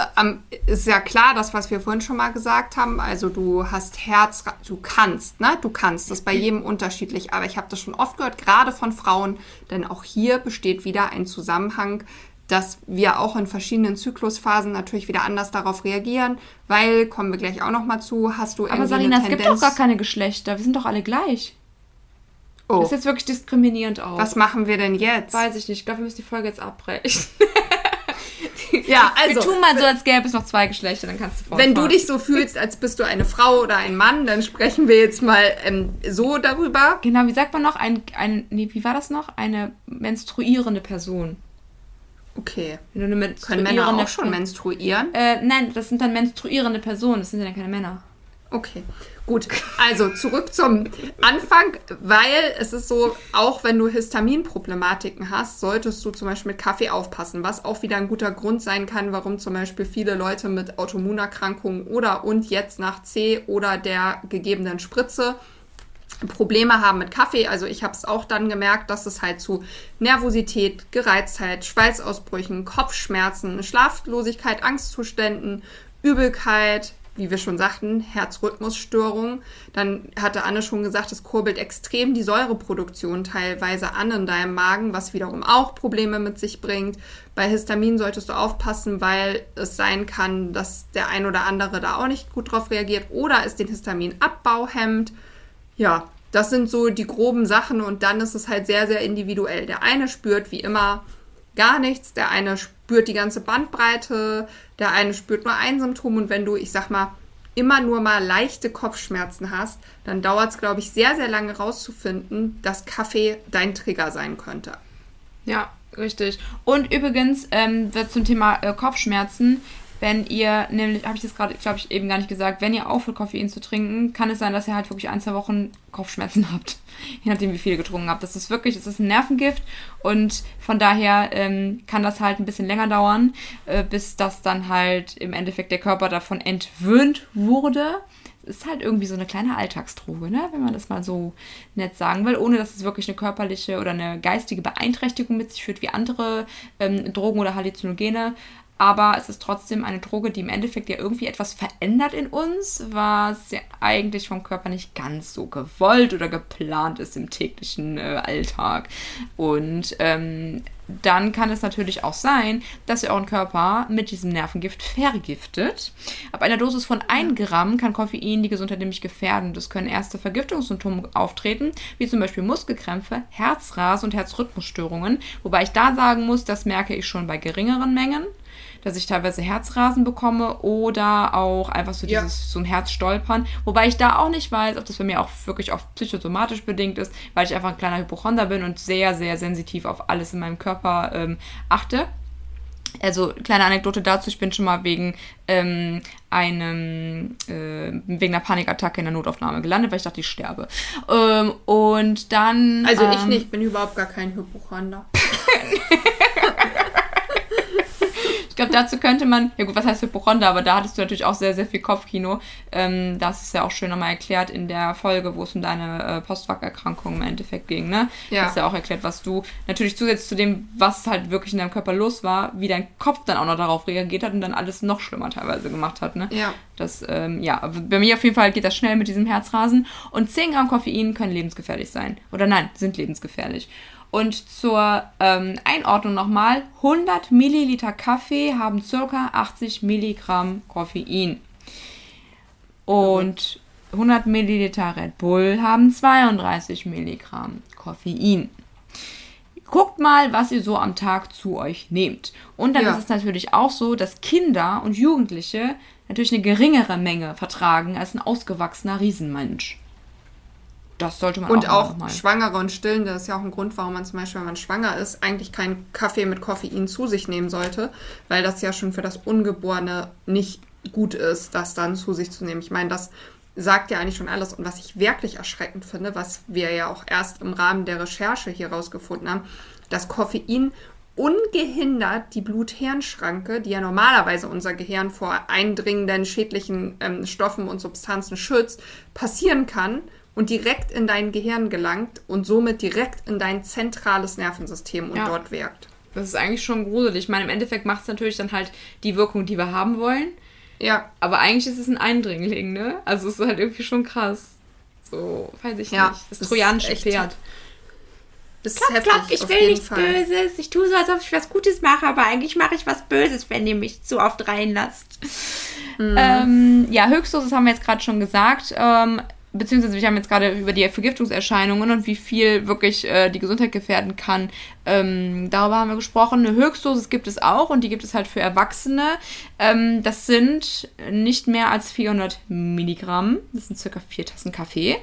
ist 0.67 0.87
ja 0.87 1.01
klar, 1.01 1.35
das, 1.35 1.55
was 1.55 1.71
wir 1.71 1.81
vorhin 1.81 2.01
schon 2.01 2.17
mal 2.17 2.33
gesagt 2.33 2.77
haben. 2.77 2.99
Also 2.99 3.29
du 3.29 3.71
hast 3.71 4.07
Herz, 4.07 4.45
du 4.67 4.77
kannst, 4.77 5.41
ne? 5.41 5.57
Du 5.61 5.69
kannst. 5.69 6.11
Das 6.11 6.19
ist 6.19 6.25
bei 6.25 6.35
jedem 6.35 6.63
unterschiedlich. 6.63 7.33
Aber 7.33 7.45
ich 7.45 7.57
habe 7.57 7.69
das 7.71 7.81
schon 7.81 7.95
oft 7.95 8.17
gehört, 8.17 8.39
gerade 8.39 8.73
von 8.73 8.91
Frauen, 8.91 9.39
denn 9.71 9.85
auch 9.85 10.03
hier 10.03 10.39
besteht 10.39 10.85
wieder 10.85 11.11
ein 11.11 11.27
Zusammenhang, 11.27 12.05
dass 12.49 12.79
wir 12.87 13.21
auch 13.21 13.37
in 13.37 13.47
verschiedenen 13.47 13.97
Zyklusphasen 13.97 14.73
natürlich 14.73 15.09
wieder 15.09 15.23
anders 15.23 15.51
darauf 15.51 15.85
reagieren, 15.85 16.39
weil, 16.69 17.07
kommen 17.07 17.33
wir 17.33 17.39
gleich 17.39 17.63
auch 17.63 17.71
noch 17.71 17.85
mal 17.85 18.01
zu, 18.01 18.37
hast 18.37 18.59
du 18.59 18.69
Aber 18.69 18.87
Sarina, 18.87 19.21
es 19.23 19.29
gibt 19.29 19.47
doch 19.47 19.61
gar 19.61 19.75
keine 19.75 19.97
Geschlechter. 19.97 20.57
Wir 20.59 20.65
sind 20.65 20.77
doch 20.77 20.85
alle 20.85 21.03
gleich. 21.03 21.57
Oh. 22.69 22.77
Das 22.77 22.87
ist 22.87 22.93
jetzt 22.93 23.05
wirklich 23.05 23.25
diskriminierend 23.25 24.01
auch. 24.01 24.19
Was 24.19 24.37
machen 24.37 24.67
wir 24.67 24.79
denn 24.79 24.95
jetzt? 24.95 25.35
Weiß 25.35 25.55
ich 25.57 25.69
nicht. 25.69 25.81
Ich 25.81 25.85
glaube, 25.85 26.01
wir 26.01 26.05
müssen 26.05 26.17
die 26.17 26.23
Folge 26.23 26.49
jetzt 26.49 26.61
abbrechen. 26.61 27.25
Ja, 28.87 29.13
also. 29.17 29.37
Wir 29.37 29.43
tun 29.43 29.61
mal 29.61 29.79
so, 29.79 29.85
als 29.85 30.05
gäbe 30.05 30.27
es 30.27 30.33
noch 30.33 30.45
zwei 30.45 30.67
Geschlechter, 30.67 31.07
dann 31.07 31.19
kannst 31.19 31.45
du 31.47 31.57
Wenn 31.57 31.75
du 31.75 31.87
dich 31.87 32.07
so 32.07 32.19
fühlst, 32.19 32.59
als 32.59 32.77
bist 32.77 32.99
du 32.99 33.05
eine 33.05 33.25
Frau 33.25 33.61
oder 33.61 33.77
ein 33.77 33.97
Mann, 33.97 34.27
dann 34.27 34.43
sprechen 34.43 34.89
wir 34.89 34.99
jetzt 34.99 35.23
mal 35.23 35.45
ähm, 35.65 35.91
so 36.09 36.39
darüber. 36.39 36.99
Genau, 37.03 37.27
wie 37.27 37.33
sagt 37.33 37.53
man 37.53 37.63
noch? 37.63 37.77
Ein, 37.77 38.03
ein, 38.17 38.47
nee, 38.51 38.69
wie 38.73 38.85
war 38.85 38.95
das 38.95 39.11
noch? 39.11 39.29
Eine 39.37 39.73
menstruierende 39.87 40.81
Person. 40.81 41.37
Okay. 42.37 42.79
Wenn 42.95 43.11
du 43.11 43.17
eine 43.17 43.35
Können 43.35 43.63
Männer 43.63 43.89
auch 43.89 44.09
schon 44.09 44.31
menstruieren? 44.31 45.15
Äh, 45.15 45.43
nein, 45.43 45.73
das 45.73 45.89
sind 45.89 46.01
dann 46.01 46.13
menstruierende 46.13 46.81
Personen, 46.81 47.21
das 47.21 47.31
sind 47.31 47.43
ja 47.43 47.53
keine 47.53 47.69
Männer. 47.69 48.03
Okay. 48.51 48.83
Gut, 49.27 49.49
also 49.79 50.11
zurück 50.11 50.53
zum 50.53 50.85
Anfang, 51.23 51.79
weil 52.01 52.55
es 52.59 52.73
ist 52.73 52.89
so, 52.89 53.17
auch 53.33 53.65
wenn 53.65 53.79
du 53.79 53.89
Histaminproblematiken 53.89 55.31
hast, 55.31 55.61
solltest 55.61 56.05
du 56.05 56.11
zum 56.11 56.29
Beispiel 56.29 56.53
mit 56.53 56.61
Kaffee 56.61 56.91
aufpassen, 56.91 57.43
was 57.43 57.65
auch 57.65 57.83
wieder 57.83 57.97
ein 57.97 58.07
guter 58.07 58.31
Grund 58.31 58.63
sein 58.63 58.85
kann, 58.85 59.13
warum 59.13 59.39
zum 59.39 59.55
Beispiel 59.55 59.87
viele 59.87 60.15
Leute 60.15 60.51
mit 60.51 60.79
Autoimmunerkrankungen 60.79 61.87
oder 61.87 62.25
und 62.25 62.51
jetzt 62.51 62.79
nach 62.79 63.03
C 63.03 63.43
oder 63.47 63.79
der 63.79 64.21
gegebenen 64.29 64.79
Spritze 64.79 65.37
Probleme 66.29 66.81
haben 66.81 66.99
mit 66.99 67.11
Kaffee. 67.11 67.47
Also 67.47 67.67
ich 67.67 67.83
habe 67.83 67.95
es 67.95 68.05
auch 68.05 68.25
dann 68.25 68.49
gemerkt, 68.49 68.91
dass 68.91 69.07
es 69.07 69.23
halt 69.23 69.41
zu 69.41 69.65
Nervosität, 69.99 70.91
Gereiztheit, 70.93 71.65
Schweißausbrüchen, 71.65 72.65
Kopfschmerzen, 72.65 73.63
Schlaflosigkeit, 73.63 74.63
Angstzuständen, 74.63 75.63
Übelkeit, 76.03 76.93
wie 77.17 77.31
wir 77.31 77.39
schon 77.39 77.59
sagten, 77.59 78.01
Herzrhythmusstörung. 78.01 79.43
Dann 79.73 80.09
hatte 80.21 80.45
Anne 80.45 80.63
schon 80.63 80.83
gesagt, 80.83 81.13
es 81.13 81.23
kurbelt 81.23 81.59
extrem 81.59 82.13
die 82.13 82.23
Säureproduktion 82.25 83.23
teilweise 83.25 83.93
an 83.93 84.11
in 84.11 84.27
deinem 84.27 84.55
Magen, 84.55 84.93
was 84.93 85.15
wiederum 85.15 85.43
auch 85.43 85.75
Probleme 85.75 86.19
mit 86.19 86.39
sich 86.39 86.61
bringt. 86.61 86.99
Bei 87.35 87.49
Histamin 87.49 87.99
solltest 87.99 88.29
du 88.29 88.33
aufpassen, 88.33 89.01
weil 89.01 89.43
es 89.55 89.77
sein 89.77 90.07
kann, 90.07 90.53
dass 90.53 90.91
der 90.93 91.09
ein 91.09 91.27
oder 91.27 91.47
andere 91.47 91.81
da 91.81 91.97
auch 91.97 92.09
nicht 92.09 92.33
gut 92.33 92.51
drauf 92.51 92.71
reagiert 92.71 93.07
oder 93.11 93.45
es 93.47 93.57
den 93.57 93.69
Histaminabbau 93.69 94.69
hemmt. 94.69 95.13
Ja, 95.77 96.09
das 96.33 96.51
sind 96.51 96.69
so 96.69 96.89
die 96.89 97.07
groben 97.07 97.47
Sachen 97.47 97.81
und 97.81 98.03
dann 98.03 98.21
ist 98.21 98.35
es 98.35 98.49
halt 98.49 98.67
sehr, 98.67 98.87
sehr 98.87 99.01
individuell. 99.01 99.67
Der 99.67 99.83
eine 99.83 100.09
spürt 100.09 100.51
wie 100.51 100.61
immer 100.61 101.05
gar 101.57 101.79
nichts, 101.79 102.13
der 102.13 102.31
eine 102.31 102.57
spürt 102.57 103.09
die 103.09 103.13
ganze 103.13 103.41
Bandbreite, 103.41 104.49
der 104.79 104.91
eine 104.91 105.15
spürt 105.15 105.45
nur 105.45 105.55
ein 105.55 105.81
Symptom 105.81 106.17
und 106.17 106.31
wenn 106.31 106.45
du, 106.45 106.57
ich 106.57 106.73
sag 106.73 106.91
mal, 106.91 107.15
immer 107.55 107.81
nur 107.81 108.01
mal 108.01 108.25
leichte 108.25 108.71
Kopfschmerzen 108.71 109.57
hast, 109.57 109.79
dann 110.05 110.23
dauert 110.23 110.51
es, 110.51 110.59
glaube 110.59 110.81
ich, 110.81 110.91
sehr, 110.91 111.15
sehr 111.15 111.29
lange 111.29 111.57
rauszufinden, 111.57 112.59
dass 112.63 112.85
Kaffee 112.85 113.37
dein 113.51 113.75
Trigger 113.75 114.11
sein 114.11 114.37
könnte. 114.37 114.73
Ja, 115.45 115.71
richtig. 115.97 116.39
Und 116.65 116.93
übrigens 116.93 117.47
ähm, 117.53 117.93
zum 118.11 118.25
Thema 118.25 118.59
äh, 118.63 118.73
Kopfschmerzen, 118.75 119.63
wenn 120.05 120.27
ihr 120.27 120.69
nämlich, 120.71 121.07
habe 121.07 121.17
ich 121.17 121.23
das 121.23 121.35
gerade, 121.35 121.55
glaube 121.55 121.79
ich, 121.79 121.91
eben 121.91 122.11
gar 122.11 122.19
nicht 122.19 122.29
gesagt, 122.29 122.61
wenn 122.61 122.75
ihr 122.75 122.91
aufhört, 122.91 123.17
Koffein 123.17 123.49
zu 123.49 123.59
trinken, 123.59 124.13
kann 124.13 124.29
es 124.29 124.39
sein, 124.39 124.53
dass 124.53 124.69
ihr 124.69 124.75
halt 124.75 124.91
wirklich 124.91 125.09
ein, 125.09 125.23
zwei 125.23 125.33
Wochen 125.33 125.73
Kopfschmerzen 125.93 126.47
habt. 126.53 126.77
Je 127.23 127.33
nachdem, 127.33 127.55
wie 127.55 127.59
viel 127.59 127.73
ihr 127.73 127.79
getrunken 127.79 128.11
habt. 128.11 128.23
Das 128.23 128.37
ist 128.37 128.51
wirklich, 128.51 128.75
das 128.75 128.87
ist 128.87 128.99
ein 128.99 129.07
Nervengift 129.07 129.63
und 130.03 130.43
von 130.61 130.79
daher 130.79 131.31
ähm, 131.33 131.85
kann 131.87 132.03
das 132.03 132.21
halt 132.21 132.39
ein 132.39 132.45
bisschen 132.45 132.67
länger 132.67 132.87
dauern, 132.87 133.33
äh, 133.65 133.83
bis 133.83 134.17
das 134.17 134.43
dann 134.43 134.69
halt 134.69 135.17
im 135.17 135.33
Endeffekt 135.33 135.73
der 135.73 135.79
Körper 135.81 136.11
davon 136.11 136.43
entwöhnt 136.43 137.27
wurde 137.33 138.03
ist 138.47 138.67
halt 138.67 138.83
irgendwie 138.83 139.07
so 139.07 139.15
eine 139.15 139.27
kleine 139.27 139.57
Alltagsdroge, 139.57 140.31
ne? 140.31 140.49
wenn 140.53 140.63
man 140.63 140.73
das 140.73 140.89
mal 140.89 141.03
so 141.03 141.33
nett 141.75 141.97
sagen 141.97 142.25
will, 142.27 142.37
ohne 142.37 142.59
dass 142.59 142.77
es 142.77 142.85
wirklich 142.85 143.09
eine 143.09 143.17
körperliche 143.17 143.81
oder 143.81 143.93
eine 143.93 144.21
geistige 144.21 144.63
Beeinträchtigung 144.63 145.37
mit 145.37 145.51
sich 145.51 145.65
führt, 145.65 145.83
wie 145.83 145.89
andere 145.89 146.47
ähm, 146.79 147.13
Drogen 147.13 147.41
oder 147.41 147.55
Halluzinogene. 147.55 148.35
Aber 148.77 149.15
es 149.17 149.29
ist 149.29 149.41
trotzdem 149.41 149.85
eine 149.85 150.01
Droge, 150.01 150.31
die 150.31 150.41
im 150.41 150.49
Endeffekt 150.49 150.89
ja 150.89 150.99
irgendwie 150.99 151.27
etwas 151.27 151.55
verändert 151.55 152.13
in 152.13 152.27
uns, 152.27 152.85
was 152.91 153.53
ja 153.53 153.61
eigentlich 153.81 154.29
vom 154.29 154.43
Körper 154.43 154.69
nicht 154.69 154.95
ganz 154.95 155.33
so 155.33 155.47
gewollt 155.47 156.13
oder 156.13 156.29
geplant 156.29 156.99
ist 156.99 157.17
im 157.17 157.31
täglichen 157.31 157.99
äh, 157.99 158.21
Alltag. 158.25 158.89
Und 159.37 159.95
ähm, 160.01 160.63
dann 161.03 161.33
kann 161.33 161.51
es 161.51 161.63
natürlich 161.63 162.05
auch 162.05 162.13
sein, 162.13 162.63
dass 162.87 163.03
ihr 163.03 163.11
euren 163.11 163.27
Körper 163.27 163.87
mit 163.89 164.11
diesem 164.11 164.31
Nervengift 164.31 164.83
vergiftet. 164.83 165.93
Ab 166.33 166.43
einer 166.43 166.57
Dosis 166.57 166.85
von 166.85 167.01
1 167.07 167.37
Gramm 167.37 167.77
kann 167.77 167.93
Koffein 167.93 168.43
die 168.43 168.49
Gesundheit 168.49 168.81
nämlich 168.81 169.01
gefährden. 169.01 169.55
Das 169.55 169.71
können 169.71 169.87
erste 169.87 170.19
Vergiftungssymptome 170.19 171.09
auftreten, 171.15 171.73
wie 171.99 172.09
zum 172.09 172.21
Beispiel 172.21 172.43
Muskelkrämpfe, 172.43 173.23
Herzrasen 173.31 174.09
und 174.09 174.15
Herzrhythmusstörungen. 174.15 175.21
Wobei 175.43 175.63
ich 175.63 175.71
da 175.71 175.95
sagen 175.95 176.27
muss, 176.27 176.45
das 176.45 176.65
merke 176.65 176.95
ich 176.95 177.07
schon 177.07 177.27
bei 177.27 177.39
geringeren 177.39 177.95
Mengen 177.95 178.25
dass 178.85 178.97
ich 178.97 179.07
teilweise 179.07 179.43
Herzrasen 179.43 180.05
bekomme 180.05 180.59
oder 180.59 181.35
auch 181.35 181.69
einfach 181.69 181.95
so 181.95 182.07
dieses, 182.07 182.53
so 182.53 182.59
ein 182.59 182.65
Herzstolpern. 182.65 183.47
Wobei 183.65 183.89
ich 183.89 183.97
da 183.97 184.19
auch 184.19 184.29
nicht 184.29 184.53
weiß, 184.53 184.77
ob 184.77 184.85
das 184.85 184.97
bei 184.97 185.05
mir 185.05 185.21
auch 185.21 185.31
wirklich 185.47 185.73
oft 185.73 185.93
psychosomatisch 185.95 186.63
bedingt 186.63 186.99
ist, 186.99 187.13
weil 187.33 187.47
ich 187.47 187.55
einfach 187.55 187.71
ein 187.71 187.79
kleiner 187.79 187.99
Hypochonder 187.99 188.47
bin 188.47 188.63
und 188.63 188.79
sehr, 188.79 189.15
sehr 189.15 189.37
sensitiv 189.37 189.87
auf 189.87 190.09
alles 190.09 190.33
in 190.33 190.41
meinem 190.41 190.59
Körper 190.59 191.11
ähm, 191.15 191.39
achte. 191.69 192.07
Also, 193.01 193.33
kleine 193.43 193.65
Anekdote 193.65 194.03
dazu, 194.03 194.29
ich 194.29 194.39
bin 194.39 194.53
schon 194.53 194.67
mal 194.67 194.85
wegen 194.85 195.17
ähm, 195.49 196.01
einem, 196.31 197.37
äh, 197.49 197.91
wegen 198.07 198.35
einer 198.35 198.45
Panikattacke 198.45 199.01
in 199.01 199.07
der 199.07 199.13
Notaufnahme 199.13 199.63
gelandet, 199.63 199.91
weil 199.91 199.97
ich 199.97 200.05
dachte, 200.05 200.21
ich 200.21 200.29
sterbe. 200.29 200.69
Ähm, 201.09 201.55
und 201.65 202.33
dann. 202.33 202.87
Also 202.87 203.09
ich 203.11 203.23
ähm, 203.23 203.29
nicht, 203.29 203.51
bin 203.51 203.63
überhaupt 203.63 203.97
gar 203.97 204.07
kein 204.07 204.35
Hypochonder. 204.35 205.07
Ich 208.49 208.57
glaube, 208.57 208.73
dazu 208.73 208.99
könnte 208.99 209.27
man, 209.27 209.51
ja 209.57 209.65
gut, 209.65 209.75
was 209.75 209.85
heißt 209.85 210.03
Hypochonder, 210.03 210.49
aber 210.49 210.63
da 210.63 210.77
hattest 210.77 210.97
du 210.97 211.03
natürlich 211.03 211.25
auch 211.25 211.35
sehr, 211.35 211.55
sehr 211.55 211.67
viel 211.67 211.81
Kopfkino. 211.81 212.41
Ähm, 212.71 213.19
das 213.19 213.43
ist 213.43 213.55
ja 213.55 213.63
auch 213.63 213.71
schön 213.71 213.91
nochmal 213.91 214.11
erklärt 214.11 214.51
in 214.51 214.69
der 214.69 214.95
Folge, 214.95 215.35
wo 215.35 215.43
es 215.43 215.55
um 215.55 215.63
deine 215.63 216.03
äh, 216.05 216.21
Postwag-Erkrankung 216.21 217.17
im 217.17 217.23
Endeffekt 217.23 217.69
ging, 217.69 217.89
ne? 217.89 218.09
Ja. 218.31 218.43
Du 218.43 218.47
hast 218.47 218.57
ja 218.57 218.67
auch 218.67 218.75
erklärt, 218.75 219.03
was 219.03 219.23
du 219.23 219.43
natürlich 219.67 219.97
zusätzlich 219.97 220.29
zu 220.29 220.37
dem, 220.37 220.69
was 220.77 221.07
halt 221.07 221.31
wirklich 221.31 221.53
in 221.53 221.59
deinem 221.59 221.71
Körper 221.71 221.93
los 221.93 222.23
war, 222.23 222.53
wie 222.55 222.69
dein 222.69 222.87
Kopf 222.99 223.21
dann 223.27 223.37
auch 223.37 223.47
noch 223.47 223.57
darauf 223.57 223.87
reagiert 223.87 224.23
hat 224.23 224.33
und 224.33 224.41
dann 224.41 224.55
alles 224.55 224.83
noch 224.83 225.01
schlimmer 225.01 225.31
teilweise 225.31 225.69
gemacht 225.69 226.01
hat, 226.01 226.17
ne? 226.17 226.29
Ja. 226.31 226.55
Das, 226.77 227.05
ähm, 227.09 227.43
ja, 227.43 227.71
bei 227.89 227.99
mir 227.99 228.15
auf 228.15 228.25
jeden 228.25 228.35
Fall 228.35 228.53
geht 228.53 228.65
das 228.65 228.77
schnell 228.77 228.97
mit 228.97 229.09
diesem 229.09 229.27
Herzrasen 229.27 229.87
und 230.11 230.31
10 230.31 230.53
Gramm 230.53 230.69
Koffein 230.69 231.15
können 231.15 231.33
lebensgefährlich 231.33 231.91
sein. 231.91 232.19
Oder 232.33 232.47
nein, 232.47 232.71
sind 232.75 232.97
lebensgefährlich. 232.97 233.69
Und 234.15 234.49
zur 234.49 235.03
ähm, 235.19 235.59
Einordnung 235.65 236.15
nochmal, 236.15 236.63
100 236.77 237.33
Milliliter 237.33 237.91
Kaffee 237.91 238.55
haben 238.55 238.81
ca. 238.89 239.31
80 239.33 239.83
Milligramm 239.83 240.63
Koffein. 240.69 241.41
Und 242.85 243.59
100 243.91 244.27
Milliliter 244.27 244.95
Red 244.97 245.19
Bull 245.19 245.59
haben 245.61 245.91
32 245.91 246.87
Milligramm 246.87 247.65
Koffein. 247.75 248.51
Guckt 249.65 249.99
mal, 249.99 250.33
was 250.33 250.53
ihr 250.53 250.63
so 250.63 250.79
am 250.79 250.95
Tag 250.95 251.35
zu 251.35 251.57
euch 251.57 251.91
nehmt. 251.91 252.33
Und 252.57 252.75
dann 252.75 252.85
ja. 252.85 252.93
ist 252.93 252.99
es 252.99 253.09
natürlich 253.09 253.53
auch 253.53 253.73
so, 253.73 253.97
dass 253.97 254.21
Kinder 254.21 254.83
und 254.85 254.97
Jugendliche 254.97 255.75
natürlich 256.07 256.33
eine 256.33 256.43
geringere 256.43 256.99
Menge 256.99 257.35
vertragen 257.35 257.99
als 257.99 258.15
ein 258.15 258.21
ausgewachsener 258.21 259.01
Riesenmensch. 259.01 259.81
Das 260.99 261.19
sollte 261.19 261.41
man 261.41 261.51
und 261.51 261.69
auch, 261.69 261.99
auch 262.01 262.09
Schwangere 262.09 262.57
und 262.57 262.71
Stillende 262.71 263.11
ist 263.13 263.27
ja 263.27 263.37
auch 263.37 263.43
ein 263.43 263.51
Grund, 263.51 263.77
warum 263.77 263.95
man 263.95 264.05
zum 264.05 264.21
Beispiel, 264.21 264.41
wenn 264.41 264.47
man 264.47 264.57
schwanger 264.57 264.97
ist, 264.97 265.23
eigentlich 265.23 265.51
keinen 265.51 265.87
Kaffee 265.93 266.25
mit 266.25 266.41
Koffein 266.41 266.87
zu 266.87 267.07
sich 267.07 267.27
nehmen 267.27 267.51
sollte, 267.51 267.91
weil 268.29 268.43
das 268.43 268.63
ja 268.63 268.73
schon 268.73 268.93
für 268.93 269.03
das 269.03 269.17
Ungeborene 269.17 270.11
nicht 270.27 270.61
gut 270.93 271.15
ist, 271.15 271.55
das 271.55 271.75
dann 271.75 271.97
zu 271.97 272.13
sich 272.13 272.31
zu 272.31 272.45
nehmen. 272.45 272.61
Ich 272.61 272.71
meine, 272.71 272.89
das 272.89 273.11
sagt 273.57 273.91
ja 273.91 273.99
eigentlich 273.99 274.17
schon 274.17 274.29
alles. 274.29 274.53
Und 274.53 274.65
was 274.65 274.79
ich 274.79 274.99
wirklich 274.99 275.37
erschreckend 275.37 275.85
finde, 275.85 276.15
was 276.15 276.43
wir 276.47 276.73
ja 276.73 276.89
auch 276.89 277.05
erst 277.07 277.41
im 277.41 277.53
Rahmen 277.53 277.85
der 277.85 278.01
Recherche 278.01 278.51
hier 278.51 278.73
rausgefunden 278.73 279.29
haben, 279.29 279.43
dass 279.91 280.09
Koffein 280.09 280.73
ungehindert 281.17 282.35
die 282.35 282.41
Blut-Hirn-Schranke, 282.41 283.61
die 283.61 283.71
ja 283.71 283.81
normalerweise 283.81 284.49
unser 284.49 284.75
Gehirn 284.75 285.11
vor 285.11 285.45
eindringenden 285.49 286.25
schädlichen 286.25 286.97
ähm, 287.01 287.25
Stoffen 287.27 287.69
und 287.69 287.81
Substanzen 287.81 288.37
schützt, 288.37 288.83
passieren 289.15 289.67
kann 289.67 290.03
und 290.35 290.51
direkt 290.51 290.91
in 290.91 291.07
dein 291.07 291.33
Gehirn 291.33 291.71
gelangt 291.71 292.21
und 292.27 292.47
somit 292.47 292.83
direkt 292.83 293.29
in 293.29 293.39
dein 293.39 293.65
zentrales 293.65 294.37
Nervensystem 294.37 295.11
und 295.11 295.17
ja. 295.17 295.27
dort 295.27 295.51
wirkt. 295.51 295.89
Das 296.15 296.29
ist 296.29 296.37
eigentlich 296.37 296.65
schon 296.65 296.85
gruselig. 296.85 297.25
Ich 297.25 297.29
meine, 297.29 297.45
im 297.45 297.51
Endeffekt 297.51 297.87
macht 297.87 298.03
es 298.03 298.09
natürlich 298.09 298.37
dann 298.37 298.53
halt 298.53 298.71
die 299.03 299.17
Wirkung, 299.17 299.47
die 299.47 299.59
wir 299.59 299.73
haben 299.73 299.99
wollen. 299.99 300.29
Ja. 300.79 301.11
Aber 301.21 301.39
eigentlich 301.39 301.67
ist 301.67 301.79
es 301.79 301.89
ein 301.89 301.99
Eindringling, 301.99 302.73
ne? 302.73 303.01
Also 303.05 303.29
es 303.29 303.39
ist 303.39 303.47
halt 303.47 303.59
irgendwie 303.59 303.83
schon 303.83 304.05
krass. 304.05 304.51
So, 305.11 305.53
weiß 305.63 305.79
ich 305.79 305.91
ja, 305.91 306.11
nicht. 306.11 306.21
Das, 306.31 306.39
das 306.41 306.49
trojanische 306.49 306.97
Pferd. 306.97 307.37
Das 308.63 308.77
klopp, 308.77 309.03
klopp, 309.03 309.23
ich 309.29 309.47
will 309.49 309.69
nichts 309.69 309.89
Fall. 309.89 310.03
Böses. 310.03 310.59
Ich 310.59 310.71
tue 310.71 310.89
so, 310.89 310.97
als 310.97 311.11
ob 311.11 311.21
ich 311.21 311.31
was 311.33 311.51
Gutes 311.51 311.83
mache, 311.83 312.07
aber 312.07 312.25
eigentlich 312.25 312.57
mache 312.57 312.75
ich 312.75 312.87
was 312.87 313.03
Böses, 313.03 313.51
wenn 313.51 313.67
ihr 313.67 313.75
mich 313.75 314.03
zu 314.03 314.19
oft 314.19 314.49
reinlasst. 314.49 315.19
Mhm. 315.99 316.17
Ähm, 316.17 316.87
ja, 316.91 317.09
Höchstdosis 317.09 317.53
haben 317.53 317.65
wir 317.65 317.73
jetzt 317.73 317.85
gerade 317.85 318.01
schon 318.01 318.21
gesagt. 318.21 318.75
Ähm, 318.77 319.21
beziehungsweise 319.55 319.97
wir 319.97 320.07
haben 320.07 320.17
jetzt 320.17 320.29
gerade 320.29 320.51
über 320.51 320.73
die 320.73 320.87
Vergiftungserscheinungen 320.89 321.91
und 321.91 322.07
wie 322.07 322.17
viel 322.17 322.67
wirklich 322.67 323.09
äh, 323.09 323.31
die 323.31 323.39
Gesundheit 323.39 323.73
gefährden 323.73 324.17
kann. 324.17 324.51
Ähm, 324.85 325.49
darüber 325.49 325.77
haben 325.77 325.89
wir 325.89 325.97
gesprochen. 325.97 326.45
Eine 326.45 326.57
Höchstdosis 326.57 327.09
gibt 327.09 327.27
es 327.27 327.41
auch 327.41 327.71
und 327.71 327.83
die 327.83 327.89
gibt 327.89 328.05
es 328.05 328.15
halt 328.15 328.27
für 328.27 328.41
Erwachsene. 328.41 329.13
Ähm, 329.59 330.03
das 330.03 330.27
sind 330.27 330.91
nicht 331.11 331.47
mehr 331.47 331.71
als 331.71 331.93
400 331.93 332.41
Milligramm. 332.49 333.39
Das 333.53 333.69
sind 333.69 333.79
circa 333.79 334.01
vier 334.09 334.27
Tassen 334.27 334.53
Kaffee. 334.53 334.99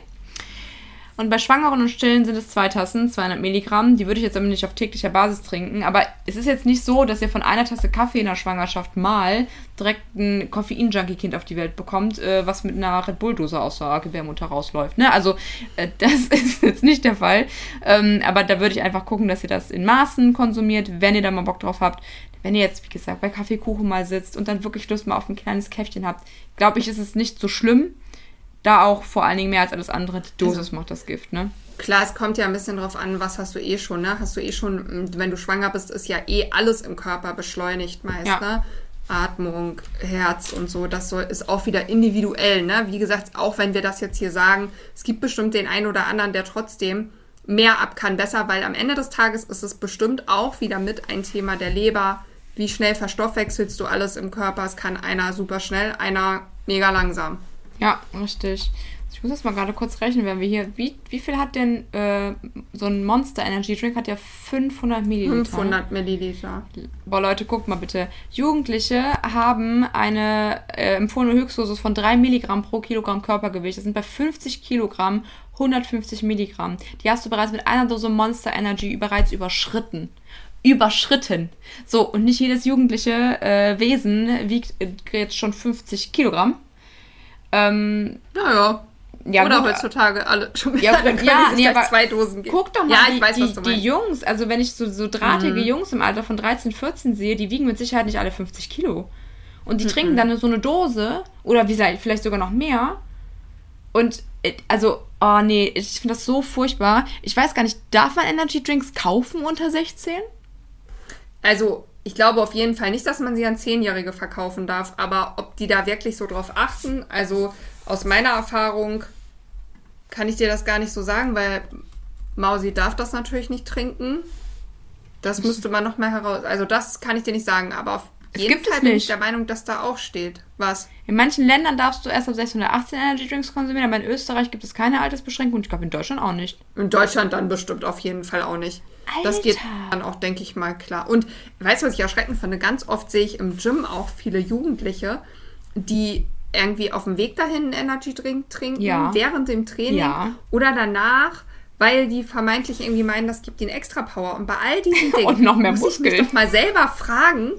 Und 1.22 1.30
bei 1.30 1.38
Schwangeren 1.38 1.82
und 1.82 1.90
Stillen 1.90 2.26
sind 2.26 2.36
es 2.36 2.50
zwei 2.50 2.68
Tassen, 2.68 3.08
200 3.08 3.40
Milligramm. 3.40 3.96
Die 3.96 4.08
würde 4.08 4.20
ich 4.20 4.24
jetzt 4.24 4.36
aber 4.36 4.48
nicht 4.48 4.66
auf 4.66 4.74
täglicher 4.74 5.12
Basis 5.12 5.44
trinken. 5.44 5.84
Aber 5.84 6.04
es 6.26 6.36
ist 6.36 6.48
jetzt 6.48 6.66
nicht 6.66 6.84
so, 6.84 7.06
dass 7.06 7.22
ihr 7.22 7.30
von 7.30 7.44
einer 7.44 7.64
Tasse 7.64 7.92
Kaffee 7.92 8.22
in 8.22 8.26
der 8.26 8.36
Schwangerschaft 8.36 8.98
mal 8.98 9.46
direkt 9.80 10.02
ein 10.16 10.50
Koffein-Junkie-Kind 10.50 11.36
auf 11.36 11.46
die 11.46 11.58
Welt 11.58 11.76
bekommt, 11.76 12.18
äh, 12.18 12.48
was 12.48 12.64
mit 12.64 12.76
einer 12.76 13.08
Red 13.08 13.20
Bull-Dose 13.20 13.62
aus 13.62 13.78
der 13.78 14.00
Gebärmutter 14.00 14.48
rausläuft. 14.48 14.98
Ne? 14.98 15.14
Also 15.14 15.36
äh, 15.76 15.90
das 16.00 16.12
ist 16.12 16.64
jetzt 16.64 16.84
nicht 16.84 17.06
der 17.06 17.16
Fall. 17.16 17.46
Ähm, 17.86 18.24
aber 18.26 18.44
da 18.44 18.60
würde 18.60 18.74
ich 18.74 18.82
einfach 18.82 19.06
gucken, 19.06 19.28
dass 19.28 19.44
ihr 19.44 19.50
das 19.50 19.70
in 19.70 19.86
Maßen 19.86 20.34
konsumiert, 20.34 21.02
wenn 21.02 21.14
ihr 21.14 21.22
da 21.22 21.30
mal 21.30 21.44
Bock 21.44 21.60
drauf 21.60 21.82
habt. 21.82 22.04
Wenn 22.42 22.56
ihr 22.56 22.62
jetzt, 22.62 22.84
wie 22.84 22.90
gesagt, 22.90 23.22
bei 23.22 23.30
Kaffeekuchen 23.30 23.88
mal 23.88 24.08
sitzt 24.08 24.38
und 24.38 24.48
dann 24.48 24.64
wirklich 24.64 24.90
Lust 24.90 25.06
mal 25.06 25.18
auf 25.18 25.30
ein 25.30 25.36
kleines 25.36 25.70
Käffchen 25.70 26.04
habt, 26.04 26.28
glaube 26.58 26.80
ich, 26.80 26.88
ist 26.88 26.98
es 26.98 27.14
nicht 27.14 27.40
so 27.40 27.48
schlimm 27.48 27.94
da 28.64 28.84
auch 28.84 29.04
vor 29.04 29.26
allen 29.26 29.38
Dingen 29.38 29.50
mehr 29.50 29.62
als 29.62 29.74
alles 29.74 29.90
andere, 29.90 30.22
die 30.22 30.30
Dosis 30.38 30.58
also, 30.58 30.76
macht 30.76 30.92
das 30.92 31.06
Gift, 31.06 31.34
ne? 31.34 31.52
Klar, 31.78 32.04
es 32.04 32.14
kommt 32.14 32.38
ja 32.38 32.46
ein 32.46 32.54
bisschen 32.54 32.78
drauf 32.78 32.96
an, 32.96 33.20
was 33.20 33.40
hast 33.40 33.56
du 33.56 33.60
eh 33.60 33.78
schon, 33.78 34.02
ne? 34.02 34.20
Hast 34.20 34.36
du 34.36 34.42
eh 34.42 34.52
schon, 34.52 35.10
wenn 35.18 35.32
du 35.32 35.38
schwanger 35.38 35.70
bist, 35.72 35.90
ist 35.90 36.08
ja 36.08 36.18
eh 36.28 36.52
alles 36.52 36.82
im 36.82 36.96
Körper 36.96 37.34
beschleunigt 37.34 38.04
meist, 38.04 38.28
ja. 38.28 38.40
ne? 38.40 38.64
Atmung, 39.08 39.82
Herz 40.00 40.54
und 40.54 40.70
so, 40.70 40.88
das 40.88 41.10
soll, 41.10 41.24
ist 41.24 41.50
auch 41.50 41.66
wieder 41.66 41.90
individuell, 41.90 42.62
ne? 42.62 42.86
Wie 42.90 43.00
gesagt, 43.00 43.36
auch 43.36 43.58
wenn 43.58 43.74
wir 43.74 43.82
das 43.82 44.00
jetzt 44.00 44.18
hier 44.18 44.32
sagen, 44.32 44.72
es 44.96 45.04
gibt 45.04 45.22
bestimmt 45.22 45.54
den 45.54 45.68
einen 45.68 45.88
oder 45.88 46.08
anderen, 46.08 46.34
der 46.34 46.46
trotzdem 46.46 47.12
mehr 47.46 47.80
ab 47.82 47.96
kann, 47.96 48.18
besser, 48.18 48.48
weil 48.48 48.64
am 48.64 48.76
Ende 48.76 48.96
des 48.96 49.10
Tages 49.10 49.44
ist 49.44 49.64
es 49.64 49.74
bestimmt 49.74 50.28
auch 50.28 50.62
wieder 50.62 50.80
mit 50.80 51.10
ein 51.10 51.24
Thema 51.24 51.56
der 51.56 51.72
Leber. 51.72 52.24
Wie 52.56 52.70
schnell 52.70 52.96
verstoffwechselst 52.96 53.80
du 53.80 53.86
alles 53.86 54.18
im 54.18 54.30
Körper? 54.30 54.66
Es 54.66 54.76
kann 54.76 54.98
einer 54.98 55.34
super 55.34 55.60
schnell, 55.60 55.94
einer 55.98 56.44
mega 56.68 56.92
langsam. 56.92 57.40
Ja, 57.82 58.00
richtig. 58.20 58.72
Ich 59.14 59.22
muss 59.24 59.32
das 59.32 59.44
mal 59.44 59.54
gerade 59.54 59.74
kurz 59.74 60.00
rechnen, 60.00 60.26
wenn 60.26 60.40
wir 60.40 60.48
hier. 60.48 60.72
Wie, 60.78 60.96
wie 61.10 61.20
viel 61.20 61.36
hat 61.36 61.56
denn 61.56 61.92
äh, 61.94 62.34
so 62.72 62.86
ein 62.86 63.04
Monster 63.04 63.44
Energy 63.44 63.76
Drink? 63.76 63.96
Hat 63.96 64.08
ja 64.08 64.16
500 64.16 65.06
Milliliter. 65.06 65.46
500 65.46 65.92
Milliliter. 65.92 66.64
Boah, 67.06 67.22
Leute, 67.22 67.46
guckt 67.46 67.68
mal 67.68 67.76
bitte. 67.76 68.08
Jugendliche 68.32 69.04
haben 69.22 69.84
eine 69.84 70.62
äh, 70.70 70.96
empfohlene 70.96 71.40
Höchstdosis 71.40 71.80
von 71.80 71.94
3 71.94 72.18
Milligramm 72.18 72.62
pro 72.62 72.80
Kilogramm 72.80 73.22
Körpergewicht. 73.22 73.78
Das 73.78 73.84
sind 73.84 73.94
bei 73.94 74.04
50 74.04 74.64
Kilogramm 74.64 75.26
150 75.54 76.24
Milligramm. 76.24 76.78
Die 77.04 77.10
hast 77.10 77.26
du 77.26 77.30
bereits 77.30 77.52
mit 77.52 77.68
einer 77.68 77.88
Dose 77.88 78.10
Monster 78.10 78.54
Energy 78.54 78.96
bereits 78.96 79.32
überschritten 79.32 80.10
überschritten. 80.64 81.50
So, 81.88 82.08
und 82.08 82.24
nicht 82.24 82.40
jedes 82.40 82.66
jugendliche 82.66 83.42
äh, 83.42 83.80
Wesen 83.80 84.48
wiegt 84.48 84.76
äh, 84.80 84.90
jetzt 85.12 85.36
schon 85.36 85.54
50 85.54 86.12
Kilogramm. 86.12 86.56
Ähm, 87.52 88.20
naja. 88.34 88.84
Ja, 89.26 89.46
Oder 89.46 89.62
gut, 89.62 89.74
heutzutage 89.74 90.26
alle 90.26 90.50
schon 90.56 90.80
ja, 90.80 91.00
können 91.00 91.24
ja, 91.24 91.52
nee, 91.56 91.68
aber 91.68 91.84
zwei 91.84 92.08
Dosen 92.08 92.42
geben. 92.42 92.56
Guck 92.56 92.74
doch 92.74 92.84
mal, 92.86 92.92
ja, 92.92 93.14
die, 93.14 93.22
weiß, 93.22 93.36
die, 93.36 93.62
die, 93.62 93.80
Jungs, 93.80 94.24
also 94.24 94.50
wenn 94.50 94.60
ich 94.60 94.74
so, 94.74 94.90
so 94.90 95.08
drahtige 95.08 95.60
mhm. 95.60 95.68
Jungs 95.68 95.94
im 95.94 96.02
Alter 96.02 96.24
von 96.24 96.38
13, 96.38 96.72
14 96.72 97.16
sehe, 97.16 97.36
die 97.36 97.52
wiegen 97.52 97.68
mit 97.68 97.78
Sicherheit 97.78 98.08
nicht 98.08 98.18
alle 98.18 98.32
50 98.32 98.70
Kilo. 98.70 99.10
Und 99.64 99.80
die 99.80 99.86
mhm. 99.86 99.90
trinken 99.90 100.18
dann 100.18 100.36
so 100.38 100.48
eine 100.48 100.58
Dose, 100.58 101.24
oder 101.44 101.68
wie 101.68 101.74
gesagt, 101.74 102.00
vielleicht 102.00 102.24
sogar 102.24 102.40
noch 102.40 102.50
mehr, 102.50 102.98
Und 103.94 104.24
äh, 104.44 104.54
also, 104.68 105.02
oh 105.20 105.42
nee, 105.42 105.72
ich 105.76 106.00
finde 106.00 106.16
das 106.16 106.26
so 106.26 106.42
furchtbar. 106.42 107.06
Ich 107.22 107.36
weiß 107.36 107.54
gar 107.54 107.64
nicht, 107.64 107.78
darf 107.92 108.16
man 108.16 108.26
Energy 108.26 108.64
Drinks 108.64 108.94
kaufen 108.94 109.44
unter 109.44 109.70
16? 109.70 110.14
Also, 111.44 111.86
ich 112.04 112.16
glaube 112.16 112.42
auf 112.42 112.54
jeden 112.54 112.76
Fall 112.76 112.92
nicht, 112.92 113.06
dass 113.06 113.20
man 113.20 113.36
sie 113.36 113.46
an 113.46 113.58
Zehnjährige 113.58 114.14
verkaufen 114.14 114.68
darf, 114.68 114.94
aber 114.98 115.36
ob 115.38 115.56
die 115.58 115.68
da 115.68 115.86
wirklich 115.86 116.18
so 116.18 116.26
drauf 116.26 116.52
achten, 116.56 117.06
also 117.10 117.54
aus 117.86 118.06
meiner 118.06 118.30
Erfahrung 118.30 119.04
kann 120.10 120.28
ich 120.28 120.36
dir 120.36 120.48
das 120.48 120.66
gar 120.66 120.80
nicht 120.80 120.92
so 120.92 121.02
sagen, 121.04 121.36
weil 121.36 121.62
Mausi 122.36 122.74
darf 122.74 122.96
das 122.96 123.14
natürlich 123.14 123.50
nicht 123.50 123.66
trinken. 123.68 124.20
Das 125.22 125.44
müsste 125.44 125.70
man 125.70 125.84
noch 125.84 125.98
mal 125.98 126.12
heraus. 126.12 126.44
Also 126.44 126.66
das 126.66 127.00
kann 127.00 127.16
ich 127.16 127.24
dir 127.24 127.34
nicht 127.34 127.46
sagen, 127.46 127.74
aber 127.74 127.96
auf 127.96 128.04
Es 128.34 128.42
jeden 128.42 128.54
gibt 128.56 128.68
Fall 128.68 128.78
es 128.78 128.82
bin 128.84 128.94
nicht. 128.94 129.04
ich 129.04 129.08
der 129.08 129.18
Meinung, 129.18 129.46
dass 129.46 129.64
da 129.64 129.84
auch 129.84 129.98
steht. 130.00 130.42
Was? 130.58 130.90
In 131.06 131.16
manchen 131.16 131.46
Ländern 131.46 131.78
darfst 131.78 132.06
du 132.06 132.10
erst 132.10 132.28
ab 132.28 132.36
16 132.36 132.62
oder 132.62 132.74
18 132.74 132.98
Energy 132.98 133.28
Drinks 133.28 133.54
konsumieren, 133.54 133.94
aber 133.94 134.04
in 134.04 134.10
Österreich 134.10 134.50
gibt 134.50 134.64
es 134.64 134.74
keine 134.74 135.02
Altersbeschränkung 135.02 135.58
und 135.58 135.66
ich 135.66 135.70
glaube 135.70 135.84
in 135.84 135.90
Deutschland 135.92 136.22
auch 136.22 136.34
nicht. 136.34 136.58
In 136.76 136.90
Deutschland 136.90 137.34
dann 137.34 137.48
bestimmt 137.50 137.86
auf 137.86 138.00
jeden 138.00 138.24
Fall 138.24 138.42
auch 138.42 138.58
nicht. 138.58 138.82
Das 139.24 139.42
geht 139.42 139.58
Alter. 139.58 139.68
dann 139.92 140.02
auch, 140.02 140.16
denke 140.16 140.42
ich 140.44 140.56
mal, 140.56 140.74
klar. 140.78 141.10
Und 141.10 141.28
weißt 141.60 141.82
du, 141.84 141.88
was 141.88 141.94
ich 141.96 142.00
erschreckend 142.00 142.38
finde? 142.40 142.58
Ganz 142.58 142.88
oft 142.88 143.12
sehe 143.12 143.24
ich 143.26 143.40
im 143.40 143.58
Gym 143.58 143.86
auch 143.86 144.10
viele 144.10 144.40
Jugendliche, 144.40 145.22
die 145.76 146.26
irgendwie 146.54 146.92
auf 146.92 147.06
dem 147.06 147.18
Weg 147.18 147.36
dahin 147.36 147.64
einen 147.64 147.74
Energy 147.74 148.14
Drink 148.14 148.50
trinken, 148.50 148.82
Ja. 148.82 149.14
während 149.14 149.48
dem 149.48 149.66
Training 149.66 150.00
Ja. 150.00 150.32
oder 150.50 150.74
danach, 150.76 151.44
weil 151.78 152.08
die 152.10 152.24
vermeintlich 152.24 152.82
irgendwie 152.82 153.04
meinen, 153.04 153.28
das 153.28 153.42
gibt 153.42 153.60
ihnen 153.62 153.70
extra 153.70 154.02
Power. 154.04 154.36
Und 154.36 154.46
bei 154.48 154.56
all 154.56 154.82
diesen 154.82 155.12
Dingen 155.14 155.26
Und 155.28 155.42
noch 155.42 155.56
mehr 155.56 155.72
muss 155.72 155.96
ich 155.96 156.00
mich 156.00 156.12
Muskeln. 156.12 156.26
doch 156.28 156.34
mal 156.34 156.48
selber 156.50 156.88
fragen, 156.90 157.54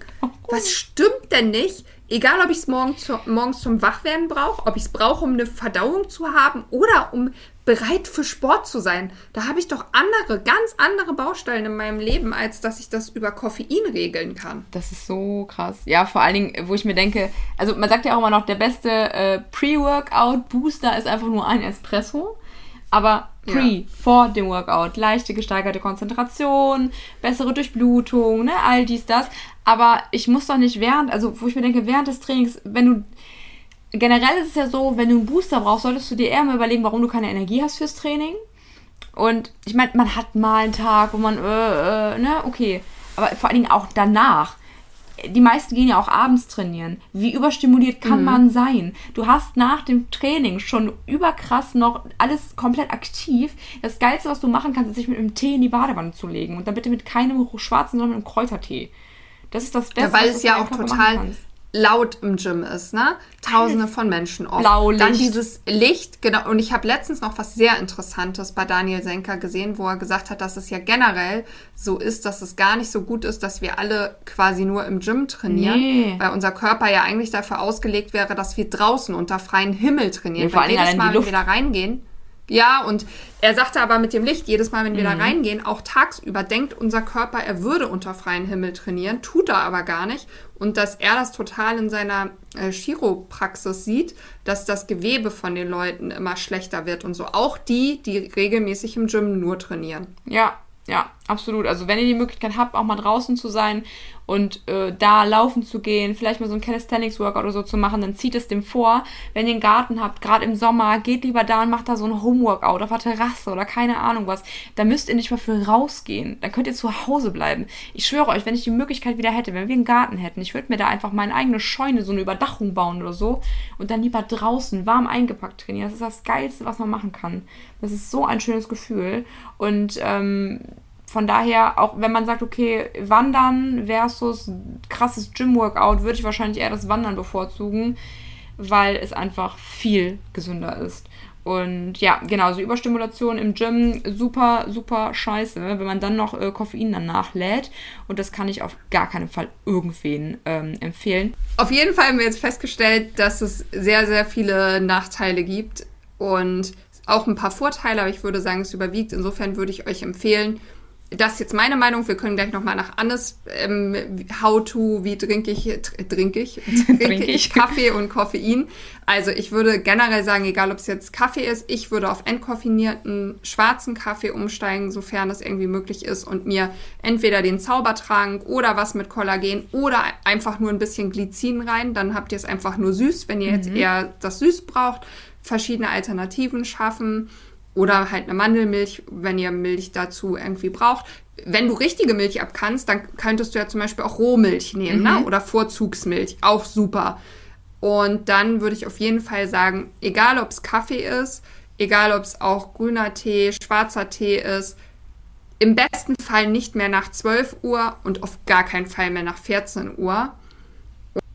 was 0.49 0.71
stimmt 0.71 1.31
denn 1.33 1.51
nicht? 1.51 1.85
Egal, 2.13 2.41
ob 2.45 2.51
ich 2.51 2.59
es 2.59 2.67
morgen 2.69 2.99
zu, 2.99 3.19
morgens 3.25 3.61
zum 3.61 3.81
Wachwerden 3.81 4.29
brauche, 4.29 4.67
ob 4.67 4.77
ich 4.77 4.83
es 4.83 4.89
brauche, 4.91 5.25
um 5.25 5.33
eine 5.33 5.47
Verdauung 5.47 6.11
zu 6.11 6.29
haben 6.29 6.65
oder 6.71 7.09
um 7.13 7.33
bereit 7.65 8.07
für 8.07 8.23
Sport 8.23 8.67
zu 8.67 8.81
sein. 8.81 9.11
Da 9.33 9.47
habe 9.47 9.59
ich 9.61 9.69
doch 9.69 9.87
andere, 9.93 10.43
ganz 10.43 10.75
andere 10.77 11.15
Baustellen 11.15 11.65
in 11.65 11.75
meinem 11.77 12.01
Leben, 12.01 12.35
als 12.35 12.61
dass 12.61 12.81
ich 12.81 12.91
das 12.91 13.09
über 13.09 13.31
Koffein 13.31 13.79
regeln 13.93 14.35
kann. 14.35 14.67
Das 14.73 14.93
ist 14.93 15.07
so 15.07 15.47
krass. 15.47 15.79
Ja, 15.87 16.05
vor 16.05 16.21
allen 16.21 16.35
Dingen, 16.35 16.69
wo 16.69 16.75
ich 16.75 16.85
mir 16.85 16.95
denke, 16.95 17.31
also 17.57 17.75
man 17.77 17.89
sagt 17.89 18.05
ja 18.05 18.15
auch 18.15 18.19
immer 18.19 18.31
noch, 18.31 18.45
der 18.45 18.57
beste 18.57 18.91
äh, 18.91 19.41
Pre-Workout-Booster 19.51 20.99
ist 20.99 21.07
einfach 21.07 21.29
nur 21.29 21.47
ein 21.47 21.63
Espresso. 21.63 22.37
Aber 22.91 23.31
pre, 23.47 23.59
Ja. 23.61 23.83
vor 24.03 24.29
dem 24.29 24.49
Workout, 24.49 24.99
leichte 24.99 25.33
gesteigerte 25.33 25.81
Konzentration, 25.81 26.93
bessere 27.23 27.55
Durchblutung, 27.55 28.45
ne, 28.45 28.53
all 28.67 28.85
dies, 28.85 29.07
das. 29.07 29.29
Aber 29.65 30.03
ich 30.11 30.29
muss 30.29 30.47
doch 30.47 30.57
nicht 30.57 30.81
während, 30.81 31.11
also 31.11 31.41
wo 31.41 31.47
ich 31.47 31.55
mir 31.55 31.63
denke, 31.63 31.87
während 31.87 32.09
des 32.09 32.21
Trainings, 32.21 32.61
wenn 32.65 32.87
du 32.87 33.05
generell 33.93 34.39
ist 34.39 34.49
es 34.49 34.55
ja 34.55 34.69
so, 34.69 34.97
wenn 34.97 35.09
du 35.09 35.19
einen 35.19 35.27
Booster 35.27 35.61
brauchst, 35.61 35.83
solltest 35.83 36.11
du 36.11 36.17
dir 36.17 36.31
eher 36.31 36.45
mal 36.45 36.57
überlegen, 36.57 36.83
warum 36.83 37.03
du 37.03 37.09
keine 37.09 37.31
Energie 37.31 37.63
hast 37.63 37.79
fürs 37.79 37.95
Training. 37.95 38.35
Und 39.15 39.53
ich 39.67 39.75
meine, 39.75 39.93
man 39.95 40.17
hat 40.17 40.35
mal 40.35 40.65
einen 40.65 40.73
Tag, 40.73 41.13
wo 41.13 41.19
man, 41.19 41.37
äh, 41.39 42.15
äh, 42.15 42.19
ne, 42.19 42.45
okay. 42.45 42.83
Aber 43.17 43.29
vor 43.29 43.51
allen 43.51 43.63
Dingen 43.63 43.71
auch 43.71 43.87
danach. 43.95 44.57
Die 45.27 45.43
meisten 45.43 45.75
gehen 45.75 45.89
ja 45.89 46.01
auch 46.01 46.09
abends 46.09 46.49
trainieren. 46.49 47.01
Wie 47.13 47.35
überstimuliert 47.35 48.01
kann 48.01 48.25
man 48.25 48.49
sein? 48.51 48.95
Du 49.13 49.27
hast 49.27 49.57
nach 49.57 49.83
dem 49.83 50.11
Training 50.11 50.59
schon 50.59 50.95
überkrass 51.07 51.75
noch 51.75 52.07
alles 52.17 52.57
komplett 52.57 52.91
aktiv. 52.91 53.53
Das 53.83 53.99
Geilste, 53.99 54.31
was 54.31 54.41
du 54.41 54.49
machen 54.49 54.73
kannst, 54.73 54.89
ist 54.89 54.97
sich 54.97 55.09
mit 55.09 55.19
einem 55.19 55.35
Tee 55.35 55.57
in 55.57 55.61
die 55.61 55.69
Badewanne 55.69 56.13
zu 56.13 56.27
legen. 56.27 56.57
Und 56.57 56.67
dann 56.67 56.75
bitte 56.75 56.89
mit 56.89 57.05
keinem 57.05 57.47
schwarzen, 57.57 57.99
sondern 57.99 58.17
mit 58.17 58.27
einem 58.27 58.33
Kräutertee. 58.33 58.91
Das 59.53 59.65
ist 59.65 59.75
das 59.75 59.87
Beste. 59.91 60.01
Ja, 60.01 60.13
weil 60.13 60.29
es 60.29 60.43
ja 60.43 60.61
auch 60.61 60.69
total 60.69 61.21
laut 61.75 62.19
im 62.21 62.37
Gym 62.37 62.65
ist, 62.65 62.93
ne? 62.93 63.17
Tausende 63.41 63.89
von 63.89 64.07
Menschen 64.07 64.47
oft. 64.47 64.61
Blaulicht. 64.61 65.01
Dann 65.01 65.15
dieses 65.15 65.63
Licht, 65.67 66.21
genau. 66.21 66.51
Und 66.51 66.59
ich 66.59 66.71
habe 66.71 66.87
letztens 66.87 67.23
noch 67.23 67.39
was 67.39 67.55
sehr 67.55 67.79
Interessantes 67.79 68.53
bei 68.53 68.67
Daniel 68.67 69.03
Senker 69.03 69.39
gesehen, 69.39 69.79
wo 69.79 69.89
er 69.89 69.97
gesagt 69.97 70.29
hat, 70.29 70.43
dass 70.43 70.59
es 70.59 70.69
ja 70.69 70.79
generell 70.79 71.45
so 71.75 71.99
ist, 71.99 72.27
dass 72.27 72.43
es 72.43 72.57
gar 72.57 72.77
nicht 72.77 72.91
so 72.91 73.01
gut 73.01 73.25
ist, 73.25 73.43
dass 73.43 73.63
wir 73.63 73.79
alle 73.79 74.17
quasi 74.27 74.67
nur 74.67 74.85
im 74.85 75.01
Gym 75.01 75.29
trainieren, 75.29 75.81
Nee. 75.81 76.15
weil 76.19 76.33
unser 76.33 76.51
Körper 76.51 76.91
ja 76.91 77.05
eigentlich 77.05 77.31
dafür 77.31 77.63
ausgelegt 77.63 78.13
wäre, 78.13 78.35
dass 78.35 78.59
wir 78.59 78.69
draußen 78.69 79.15
unter 79.15 79.39
freiem 79.39 79.73
Himmel 79.73 80.11
trainieren. 80.11 80.49
Nee, 80.49 80.53
vor 80.53 80.63
weil 80.63 80.73
jedes 80.73 80.95
Mal, 80.97 81.15
wenn 81.15 81.25
wir 81.25 81.33
da 81.33 81.43
reingehen, 81.43 82.03
ja, 82.53 82.85
und 82.85 83.07
er 83.41 83.55
sagte 83.55 83.81
aber 83.81 83.99
mit 83.99 84.13
dem 84.13 84.25
Licht, 84.25 84.47
jedes 84.47 84.71
Mal, 84.73 84.85
wenn 84.85 84.97
wir 84.97 85.03
Mhm. 85.05 85.19
da 85.19 85.25
reingehen, 85.25 85.65
auch 85.67 85.81
tagsüber, 85.83 86.43
denkt 86.43 86.75
unser 86.75 87.03
Körper, 87.03 87.39
er 87.39 87.63
würde 87.63 87.89
unter 87.89 88.15
freiem 88.15 88.47
Himmel 88.47 88.73
trainieren, 88.73 89.23
tut 89.23 89.49
er 89.49 89.59
aber 89.59 89.83
gar 89.83 90.07
nicht. 90.07 90.29
Und 90.55 90.77
dass 90.77 90.95
er 90.97 91.15
das 91.15 91.33
total 91.33 91.79
in 91.79 91.91
seiner 91.91 92.31
äh, 92.57 92.71
Chiropraxis 92.71 93.85
sieht, 93.85 94.15
dass 94.45 94.65
das 94.65 94.87
Gewebe 94.87 95.31
von 95.31 95.55
den 95.55 95.69
Leuten 95.69 96.11
immer 96.11 96.37
schlechter 96.37 96.87
wird 96.87 97.05
und 97.05 97.15
so. 97.15 97.27
Auch 97.27 97.59
die, 97.59 98.01
die 98.03 98.19
regelmäßig 98.19 98.97
im 98.97 99.07
Gym 99.09 99.41
nur 99.41 99.59
trainieren. 99.59 100.07
Ja, 100.25 100.59
ja, 100.87 101.11
absolut. 101.29 101.67
Also 101.67 101.87
wenn 101.89 101.99
ihr 101.99 102.07
die 102.07 102.15
Möglichkeit 102.15 102.57
habt, 102.57 102.75
auch 102.75 102.83
mal 102.85 102.97
draußen 102.97 103.37
zu 103.37 103.49
sein 103.49 103.85
und 104.33 104.67
äh, 104.67 104.95
da 104.99 105.25
laufen 105.25 105.63
zu 105.63 105.81
gehen, 105.81 106.15
vielleicht 106.15 106.41
mal 106.41 106.49
so 106.49 106.55
ein 106.55 106.63
Calisthenics-Workout 106.63 107.43
oder 107.43 107.53
so 107.53 107.63
zu 107.63 107.77
machen, 107.77 108.01
dann 108.01 108.15
zieht 108.15 108.35
es 108.35 108.49
dem 108.49 108.63
vor. 108.63 109.05
Wenn 109.35 109.47
ihr 109.47 109.53
einen 109.53 109.61
Garten 109.61 110.01
habt, 110.01 110.23
gerade 110.23 110.47
im 110.47 110.55
Sommer, 110.55 111.01
geht 111.01 111.25
lieber 111.25 111.45
da 111.45 111.61
und 111.61 111.69
macht 111.69 111.91
da 111.91 111.97
so 111.97 112.07
ein 112.07 112.23
Homeworkout 112.23 112.81
auf 112.81 112.89
der 112.89 112.99
Terrasse 112.99 113.51
oder 113.53 113.67
keine 113.67 113.99
Ahnung 113.99 114.27
was. 114.27 114.43
Da 114.75 114.85
müsst 114.85 115.11
ihr 115.11 115.17
nicht 115.17 115.31
mal 115.31 115.37
für 115.37 115.67
rausgehen. 115.67 116.39
Dann 116.41 116.51
könnt 116.51 116.67
ihr 116.67 116.73
zu 116.73 117.07
Hause 117.07 117.31
bleiben. 117.31 117.67
Ich 117.93 118.07
schwöre 118.07 118.29
euch, 118.29 118.47
wenn 118.47 118.55
ich 118.55 118.65
die 118.65 118.71
Möglichkeit 118.71 119.19
wieder 119.19 119.31
hätte, 119.31 119.53
wenn 119.53 119.69
wir 119.69 119.75
einen 119.75 119.85
Garten 119.85 120.17
hätten, 120.17 120.41
ich 120.41 120.55
würde 120.55 120.69
mir 120.71 120.79
da 120.79 120.89
einfach 120.89 121.13
meine 121.13 121.35
eigene 121.35 121.61
Scheune, 121.61 122.03
so 122.03 122.13
eine 122.13 122.23
Überdachung 122.23 122.73
bauen 122.73 123.03
oder 123.03 123.13
so 123.13 123.43
und 123.77 123.91
dann 123.91 124.03
lieber 124.03 124.23
draußen 124.23 124.87
warm 124.87 125.09
eingepackt 125.09 125.61
trainieren. 125.61 125.91
Das 125.91 126.01
ist 126.01 126.01
das 126.01 126.25
Geilste, 126.25 126.65
was 126.65 126.79
man 126.79 126.89
machen 126.89 127.13
kann. 127.13 127.43
Das 127.83 127.93
ist 127.93 128.11
so 128.11 128.25
ein 128.25 128.41
schönes 128.41 128.71
Gefühl. 128.71 129.27
Und 129.59 130.01
ähm, 130.03 130.61
von 131.13 131.27
daher, 131.27 131.79
auch 131.79 132.01
wenn 132.01 132.11
man 132.11 132.25
sagt, 132.25 132.43
okay, 132.43 132.89
Wandern 132.99 133.87
versus 133.87 134.51
krasses 134.89 135.31
Gym-Workout, 135.35 136.01
würde 136.03 136.15
ich 136.15 136.25
wahrscheinlich 136.25 136.59
eher 136.59 136.71
das 136.71 136.89
Wandern 136.89 137.17
bevorzugen, 137.17 137.99
weil 138.57 138.97
es 138.97 139.13
einfach 139.13 139.59
viel 139.59 140.19
gesünder 140.33 140.79
ist. 140.79 141.07
Und 141.45 141.99
ja, 141.99 142.21
genau, 142.27 142.55
so 142.55 142.63
Überstimulation 142.63 143.37
im 143.37 143.53
Gym, 143.53 144.01
super, 144.07 144.65
super 144.69 145.13
scheiße, 145.13 145.61
wenn 145.61 145.85
man 145.85 146.01
dann 146.01 146.17
noch 146.17 146.41
äh, 146.41 146.51
Koffein 146.51 146.93
danach 146.93 147.35
lädt. 147.35 147.71
Und 148.09 148.19
das 148.19 148.33
kann 148.33 148.49
ich 148.49 148.63
auf 148.63 148.77
gar 148.91 149.11
keinen 149.11 149.29
Fall 149.29 149.49
irgendwen 149.67 150.39
ähm, 150.47 150.77
empfehlen. 150.81 151.35
Auf 151.59 151.71
jeden 151.71 151.93
Fall 151.93 152.07
haben 152.07 152.19
wir 152.19 152.25
jetzt 152.25 152.39
festgestellt, 152.39 153.19
dass 153.19 153.43
es 153.43 153.67
sehr, 153.71 154.07
sehr 154.07 154.25
viele 154.25 154.81
Nachteile 154.81 155.45
gibt 155.45 155.85
und 156.17 156.73
auch 157.05 157.27
ein 157.27 157.35
paar 157.35 157.51
Vorteile, 157.51 158.01
aber 158.01 158.11
ich 158.11 158.25
würde 158.25 158.41
sagen, 158.41 158.63
es 158.63 158.73
überwiegt. 158.73 159.13
Insofern 159.13 159.57
würde 159.57 159.73
ich 159.73 159.87
euch 159.87 160.03
empfehlen, 160.03 160.59
das 161.17 161.35
ist 161.35 161.41
jetzt 161.41 161.55
meine 161.55 161.77
Meinung. 161.77 162.07
Wir 162.09 162.17
können 162.17 162.37
gleich 162.37 162.53
nochmal 162.53 162.77
nach 162.77 162.97
Annes 162.97 163.39
ähm, 163.49 163.95
How-to, 164.43 165.05
wie 165.05 165.17
trinke 165.19 165.51
ich, 165.51 165.67
tr- 165.67 166.09
trinke 166.09 166.41
ich, 166.41 166.61
trinke 166.87 167.25
ich. 167.25 167.51
Kaffee 167.51 167.91
und 167.91 168.09
Koffein. 168.09 168.69
Also 169.07 169.31
ich 169.31 169.51
würde 169.53 169.81
generell 169.81 170.23
sagen, 170.25 170.45
egal 170.45 170.71
ob 170.71 170.79
es 170.79 170.87
jetzt 170.87 171.13
Kaffee 171.13 171.45
ist, 171.45 171.65
ich 171.69 171.91
würde 171.91 172.11
auf 172.11 172.23
entkoffinierten 172.25 173.39
schwarzen 173.43 173.95
Kaffee 173.95 174.31
umsteigen, 174.31 174.93
sofern 174.93 175.29
es 175.31 175.41
irgendwie 175.41 175.67
möglich 175.67 176.05
ist 176.05 176.25
und 176.25 176.47
mir 176.47 176.71
entweder 177.03 177.43
den 177.43 177.59
Zaubertrank 177.59 178.45
oder 178.47 178.77
was 178.77 178.95
mit 178.95 179.09
Kollagen 179.09 179.67
oder 179.73 180.03
einfach 180.25 180.61
nur 180.61 180.71
ein 180.71 180.79
bisschen 180.79 181.11
Glycin 181.11 181.63
rein. 181.63 181.95
Dann 181.95 182.15
habt 182.15 182.33
ihr 182.33 182.37
es 182.37 182.45
einfach 182.45 182.77
nur 182.77 182.93
süß, 182.93 183.29
wenn 183.29 183.41
ihr 183.41 183.51
jetzt 183.51 183.71
eher 183.71 184.13
das 184.21 184.39
süß 184.39 184.67
braucht. 184.67 185.03
Verschiedene 185.43 185.89
Alternativen 185.91 186.65
schaffen 186.65 187.29
oder 187.75 188.11
halt 188.11 188.25
eine 188.25 188.35
Mandelmilch, 188.35 189.03
wenn 189.11 189.39
ihr 189.39 189.51
Milch 189.51 189.93
dazu 189.93 190.37
irgendwie 190.37 190.71
braucht. 190.71 191.07
Wenn 191.45 191.69
du 191.69 191.75
richtige 191.75 192.15
Milch 192.15 192.43
abkannst, 192.43 192.89
dann 192.89 193.17
könntest 193.17 193.55
du 193.55 193.59
ja 193.59 193.67
zum 193.67 193.81
Beispiel 193.81 194.05
auch 194.05 194.19
Rohmilch 194.19 194.75
nehmen, 194.75 195.03
ne? 195.03 195.25
oder 195.25 195.41
Vorzugsmilch, 195.41 196.37
auch 196.43 196.65
super. 196.65 197.19
Und 197.81 198.29
dann 198.29 198.61
würde 198.61 198.77
ich 198.77 198.87
auf 198.87 198.99
jeden 198.99 199.21
Fall 199.21 199.49
sagen, 199.49 199.91
egal 200.01 200.39
ob 200.39 200.51
es 200.51 200.63
Kaffee 200.63 201.03
ist, 201.03 201.43
egal 201.79 202.13
ob 202.13 202.23
es 202.23 202.41
auch 202.41 202.75
grüner 202.75 203.15
Tee, 203.15 203.53
schwarzer 203.53 204.09
Tee 204.09 204.37
ist, 204.37 204.77
im 205.59 205.75
besten 205.75 206.15
Fall 206.23 206.49
nicht 206.49 206.75
mehr 206.75 206.89
nach 206.89 207.11
12 207.11 207.57
Uhr 207.63 207.97
und 208.05 208.23
auf 208.23 208.39
gar 208.47 208.65
keinen 208.65 208.87
Fall 208.87 209.11
mehr 209.11 209.23
nach 209.23 209.39
14 209.39 209.97
Uhr. 209.97 210.33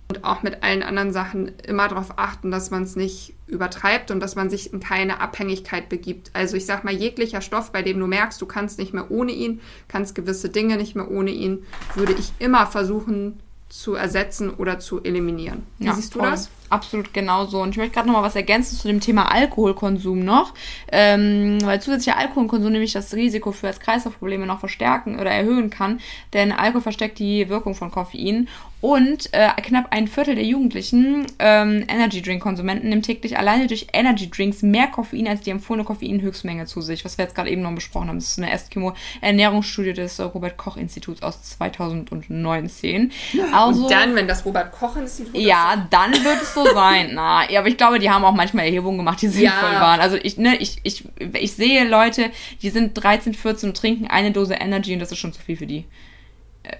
Und 0.10 0.24
auch 0.24 0.42
mit 0.42 0.64
allen 0.64 0.84
anderen 0.84 1.12
Sachen 1.12 1.52
immer 1.68 1.90
darauf 1.90 2.18
achten, 2.18 2.50
dass 2.50 2.72
man 2.72 2.84
es 2.84 2.96
nicht 2.96 3.34
übertreibt 3.46 4.10
und 4.10 4.22
dass 4.22 4.36
man 4.36 4.50
sich 4.50 4.72
in 4.72 4.80
keine 4.80 5.20
Abhängigkeit 5.20 5.90
begibt. 5.90 6.32
Also 6.34 6.56
ich 6.56 6.66
sag 6.66 6.86
mal, 6.86 6.94
jeglicher 6.94 7.42
Stoff, 7.42 7.72
bei 7.74 7.82
dem 7.82 8.00
du 8.00 8.08
merkst, 8.08 8.42
du 8.42 8.46
kannst 8.46 8.80
nicht 8.80 8.94
mehr 8.94 9.12
ohne 9.12 9.34
ihn, 9.34 9.60
kannst 9.90 10.16
gewisse 10.16 10.48
Dinge 10.50 10.78
nicht 10.78 10.96
mehr 10.96 11.12
ohne 11.12 11.32
ihn, 11.32 11.66
würde 11.96 12.14
ich 12.14 12.32
immer 12.40 12.68
versuchen 12.68 13.40
zu 13.68 13.96
ersetzen 13.96 14.50
oder 14.50 14.80
zu 14.80 15.04
eliminieren. 15.04 15.64
Wie 15.78 15.88
Ja, 15.88 15.94
siehst 15.94 16.16
du 16.16 16.20
voll. 16.20 16.32
das? 16.32 16.50
Absolut 16.70 17.14
genauso. 17.14 17.62
Und 17.62 17.72
ich 17.72 17.78
möchte 17.78 17.94
gerade 17.94 18.08
noch 18.08 18.16
mal 18.16 18.24
was 18.24 18.36
ergänzen 18.36 18.78
zu 18.78 18.88
dem 18.88 19.00
Thema 19.00 19.32
Alkoholkonsum 19.32 20.20
noch, 20.20 20.54
ähm, 20.92 21.60
weil 21.64 21.82
zusätzlicher 21.82 22.18
Alkoholkonsum 22.18 22.72
nämlich 22.72 22.94
das 22.94 23.14
Risiko 23.14 23.52
für 23.52 23.68
Herz-Kreislauf-Probleme 23.68 24.46
noch 24.46 24.60
verstärken 24.60 25.20
oder 25.20 25.32
erhöhen 25.32 25.70
kann, 25.70 26.00
denn 26.34 26.52
Alkohol 26.52 26.82
versteckt 26.82 27.20
die 27.20 27.50
Wirkung 27.50 27.76
von 27.76 27.92
Koffein 27.92 28.48
und 28.80 29.34
äh, 29.34 29.50
knapp 29.64 29.88
ein 29.90 30.08
Viertel 30.08 30.36
der 30.36 30.44
Jugendlichen 30.44 31.26
ähm, 31.40 31.84
Energy 31.88 32.22
Drink 32.22 32.44
Konsumenten 32.44 32.90
nimmt 32.90 33.06
täglich 33.06 33.38
alleine 33.38 33.66
durch 33.66 33.88
Energy 33.92 34.30
Drinks 34.30 34.62
mehr 34.62 34.88
Koffein 34.88 35.28
als 35.28 35.42
die 35.42 35.50
empfohlene 35.50 35.84
Koffeinhöchstmenge 35.84 36.68
zu 36.68 36.82
sich, 36.82 37.04
was 37.04 37.18
wir 37.18 37.26
jetzt 37.26 37.34
gerade 37.34 37.50
eben 37.50 37.64
noch 37.64 37.74
besprochen 37.74 38.10
haben. 38.10 38.20
Das 38.20 38.28
ist 38.28 38.38
eine 38.38 38.52
Eskimo 38.52 38.94
Ernährungsstudie 39.22 39.94
des 39.94 40.20
Robert 40.20 40.58
Koch 40.58 40.78
Instituts 40.78 41.24
aus 41.24 41.42
2019. 41.42 43.12
Also, 43.52 43.84
und 43.84 43.92
dann, 43.92 44.16
wenn 44.16 44.28
das 44.28 44.46
Robert 44.46 44.72
Koch 44.72 44.96
Institut 44.96 45.36
Ja, 45.36 45.88
dann 45.90 46.12
wird 46.12 46.44
es 46.44 46.54
so 46.64 46.74
sein. 46.74 47.12
Na, 47.14 47.50
ja, 47.50 47.60
aber 47.60 47.70
ich 47.70 47.78
glaube, 47.78 48.00
die 48.00 48.10
haben 48.10 48.26
auch 48.26 48.34
manchmal 48.34 48.66
Erhebungen 48.66 48.98
gemacht, 48.98 49.22
die 49.22 49.28
sinnvoll 49.28 49.74
ja. 49.74 49.82
waren. 49.82 50.00
Also 50.00 50.18
ich, 50.22 50.38
ne, 50.38 50.58
ich, 50.58 50.78
ich, 50.84 51.06
ich 51.34 51.54
sehe 51.54 51.88
Leute, 51.88 52.32
die 52.62 52.70
sind 52.70 52.94
13, 52.94 53.34
14 53.34 53.70
und 53.70 53.78
trinken 53.78 54.08
eine 54.08 54.32
Dose 54.32 54.56
Energy 54.56 54.94
und 54.94 55.00
das 55.00 55.12
ist 55.12 55.20
schon 55.20 55.34
zu 55.34 55.42
viel 55.42 55.58
für 55.58 55.68
die 55.68 55.86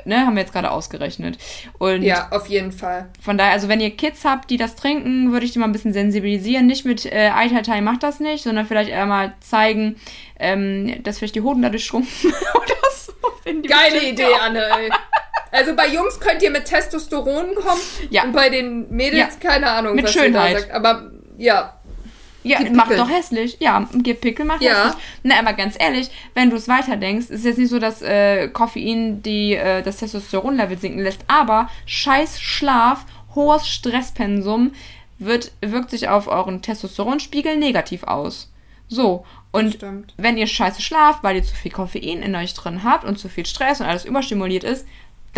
ne, 0.06 0.26
haben 0.26 0.36
wir 0.36 0.42
jetzt 0.42 0.54
gerade 0.54 0.72
ausgerechnet. 0.72 1.38
Und 1.78 2.02
ja, 2.02 2.30
auf 2.32 2.48
jeden 2.48 2.72
Fall. 2.72 3.10
Von 3.22 3.38
daher, 3.38 3.54
also 3.54 3.68
wenn 3.68 3.80
ihr 3.80 3.92
Kids 3.92 4.26
habt, 4.26 4.50
die 4.50 4.58
das 4.58 4.76
trinken, 4.76 5.32
würde 5.32 5.46
ich 5.46 5.52
die 5.52 5.60
mal 5.60 5.66
ein 5.66 5.72
bisschen 5.72 5.94
sensibilisieren. 5.94 6.68
Nicht 6.68 6.86
mit 6.86 7.06
äh, 7.06 7.32
Eitelteil 7.34 7.82
macht 7.82 8.04
das 8.04 8.20
nicht, 8.20 8.44
sondern 8.44 8.66
vielleicht 8.66 8.90
eher 8.90 9.06
mal 9.06 9.34
zeigen, 9.40 9.98
ähm, 10.40 11.04
dass 11.04 11.20
vielleicht 11.20 11.36
die 11.36 11.42
Hoden 11.42 11.62
dadurch 11.62 11.86
schrumpfen 11.86 12.32
oder 12.56 12.76
so. 12.92 13.14
Geile 13.46 14.10
Idee, 14.10 14.26
auch. 14.26 14.42
Anne, 14.42 14.64
ey. 14.78 14.90
Also 15.52 15.76
bei 15.76 15.88
Jungs 15.88 16.20
könnt 16.20 16.42
ihr 16.42 16.52
mit 16.52 16.66
Testosteron 16.66 17.56
kommen 17.56 17.82
ja. 18.10 18.24
und 18.24 18.34
bei 18.34 18.50
den 18.50 18.90
Mädels 18.90 19.38
ja. 19.42 19.50
keine 19.50 19.70
Ahnung, 19.70 19.96
mit 19.96 20.06
was 20.06 20.14
Schönheit. 20.14 20.52
ihr 20.52 20.54
da 20.56 20.60
sagt. 20.60 20.72
Aber 20.74 21.12
ja, 21.38 21.78
ja, 22.48 22.60
macht 22.72 22.92
doch 22.92 23.10
hässlich. 23.10 23.58
Ja, 23.60 23.88
gib 23.94 24.22
Pickel, 24.22 24.46
macht 24.46 24.62
ja. 24.62 24.86
hässlich. 24.86 25.04
Na, 25.24 25.40
aber 25.40 25.54
ganz 25.54 25.76
ehrlich, 25.78 26.10
wenn 26.34 26.50
du 26.50 26.56
es 26.56 26.68
weiterdenkst, 26.68 27.30
ist 27.30 27.46
jetzt 27.46 27.58
nicht 27.58 27.70
so, 27.70 27.80
dass 27.80 28.02
äh, 28.02 28.48
Koffein 28.50 29.22
die, 29.22 29.56
äh, 29.56 29.82
das 29.82 29.98
Testosteronlevel 29.98 30.78
sinken 30.78 31.00
lässt, 31.00 31.22
aber 31.28 31.70
scheiß 31.86 32.40
Schlaf, 32.40 33.06
hohes 33.36 33.68
Stresspensum 33.68 34.74
wird, 35.20 35.52
wirkt 35.62 35.90
sich 35.90 36.10
auf 36.10 36.28
euren 36.28 36.62
Testosteronspiegel 36.62 37.58
negativ 37.58 38.04
aus. 38.04 38.52
So, 38.88 39.26
und 39.52 39.80
wenn 40.18 40.38
ihr 40.38 40.48
scheiße 40.48 40.82
schlaft, 40.82 41.24
weil 41.24 41.36
ihr 41.36 41.44
zu 41.44 41.56
viel 41.56 41.72
Koffein 41.72 42.22
in 42.22 42.36
euch 42.36 42.54
drin 42.54 42.84
habt 42.84 43.04
und 43.04 43.18
zu 43.18 43.28
viel 43.28 43.46
Stress 43.46 43.82
und 43.82 43.88
alles 43.88 44.06
überstimuliert 44.06 44.64
ist, 44.64 44.86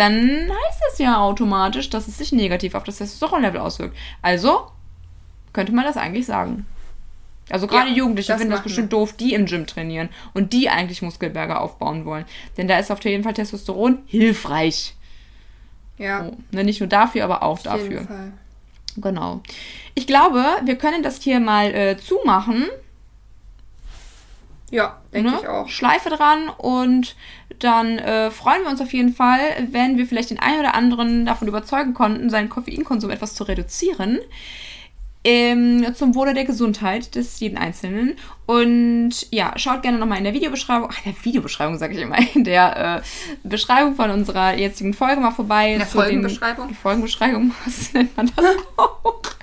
dann 0.00 0.50
heißt 0.50 0.82
es 0.92 0.98
ja 0.98 1.18
automatisch, 1.18 1.90
dass 1.90 2.08
es 2.08 2.18
sich 2.18 2.32
negativ 2.32 2.74
auf 2.74 2.84
das 2.84 2.98
Testosteronlevel 2.98 3.60
auswirkt. 3.60 3.96
Also 4.22 4.70
könnte 5.52 5.72
man 5.72 5.84
das 5.84 5.96
eigentlich 5.96 6.26
sagen. 6.26 6.66
Also 7.50 7.66
gerade 7.66 7.90
ja, 7.90 7.96
Jugendliche 7.96 8.36
finden 8.36 8.52
das 8.52 8.62
bestimmt 8.62 8.92
wir. 8.92 8.98
doof, 8.98 9.12
die 9.12 9.34
im 9.34 9.46
Gym 9.46 9.66
trainieren 9.66 10.08
und 10.34 10.52
die 10.52 10.70
eigentlich 10.70 11.02
Muskelberge 11.02 11.58
aufbauen 11.58 12.04
wollen. 12.04 12.24
Denn 12.56 12.68
da 12.68 12.78
ist 12.78 12.90
auf 12.90 13.04
jeden 13.04 13.24
Fall 13.24 13.34
Testosteron 13.34 13.98
hilfreich. 14.06 14.94
Ja. 15.98 16.24
So, 16.24 16.36
ne, 16.52 16.64
nicht 16.64 16.80
nur 16.80 16.88
dafür, 16.88 17.24
aber 17.24 17.42
auch 17.42 17.58
auf 17.58 17.62
dafür. 17.62 17.90
Jeden 17.90 18.06
Fall. 18.06 18.32
Genau. 18.96 19.42
Ich 19.94 20.06
glaube, 20.06 20.44
wir 20.64 20.76
können 20.76 21.02
das 21.02 21.20
hier 21.20 21.40
mal 21.40 21.74
äh, 21.74 21.96
zumachen. 21.98 22.66
Ja, 24.70 24.98
denke 25.12 25.30
ne? 25.30 25.38
ich 25.40 25.48
auch. 25.48 25.68
Schleife 25.68 26.10
dran 26.10 26.48
und 26.56 27.16
dann 27.58 27.98
äh, 27.98 28.30
freuen 28.30 28.62
wir 28.62 28.70
uns 28.70 28.80
auf 28.80 28.92
jeden 28.92 29.12
Fall, 29.12 29.40
wenn 29.70 29.98
wir 29.98 30.06
vielleicht 30.06 30.30
den 30.30 30.38
einen 30.38 30.60
oder 30.60 30.74
anderen 30.74 31.26
davon 31.26 31.48
überzeugen 31.48 31.94
konnten, 31.94 32.30
seinen 32.30 32.48
Koffeinkonsum 32.48 33.10
etwas 33.10 33.34
zu 33.34 33.44
reduzieren 33.44 34.20
ähm, 35.22 35.94
zum 35.94 36.14
Wohle 36.14 36.32
der 36.34 36.44
Gesundheit 36.44 37.14
des 37.14 37.40
jeden 37.40 37.58
Einzelnen. 37.58 38.16
Und 38.46 39.10
ja, 39.30 39.52
schaut 39.56 39.82
gerne 39.82 39.98
nochmal 39.98 40.18
in 40.18 40.24
der 40.24 40.32
Videobeschreibung, 40.32 40.88
ach, 40.90 41.04
in 41.04 41.12
der 41.12 41.24
Videobeschreibung 41.24 41.78
sage 41.78 41.94
ich 41.94 42.00
immer, 42.00 42.16
in 42.34 42.44
der 42.44 43.02
äh, 43.02 43.02
Beschreibung 43.42 43.96
von 43.96 44.10
unserer 44.10 44.56
jetzigen 44.56 44.94
Folge 44.94 45.20
mal 45.20 45.30
vorbei. 45.30 45.72
In 45.72 45.78
der 45.78 45.86
Folgenbeschreibung? 45.86 46.66
Den, 46.66 46.74
die 46.74 46.80
Folgenbeschreibung, 46.80 47.54
was 47.64 47.92
nennt 47.92 48.16
man 48.16 48.30
das 48.34 48.46
auch? 48.76 49.22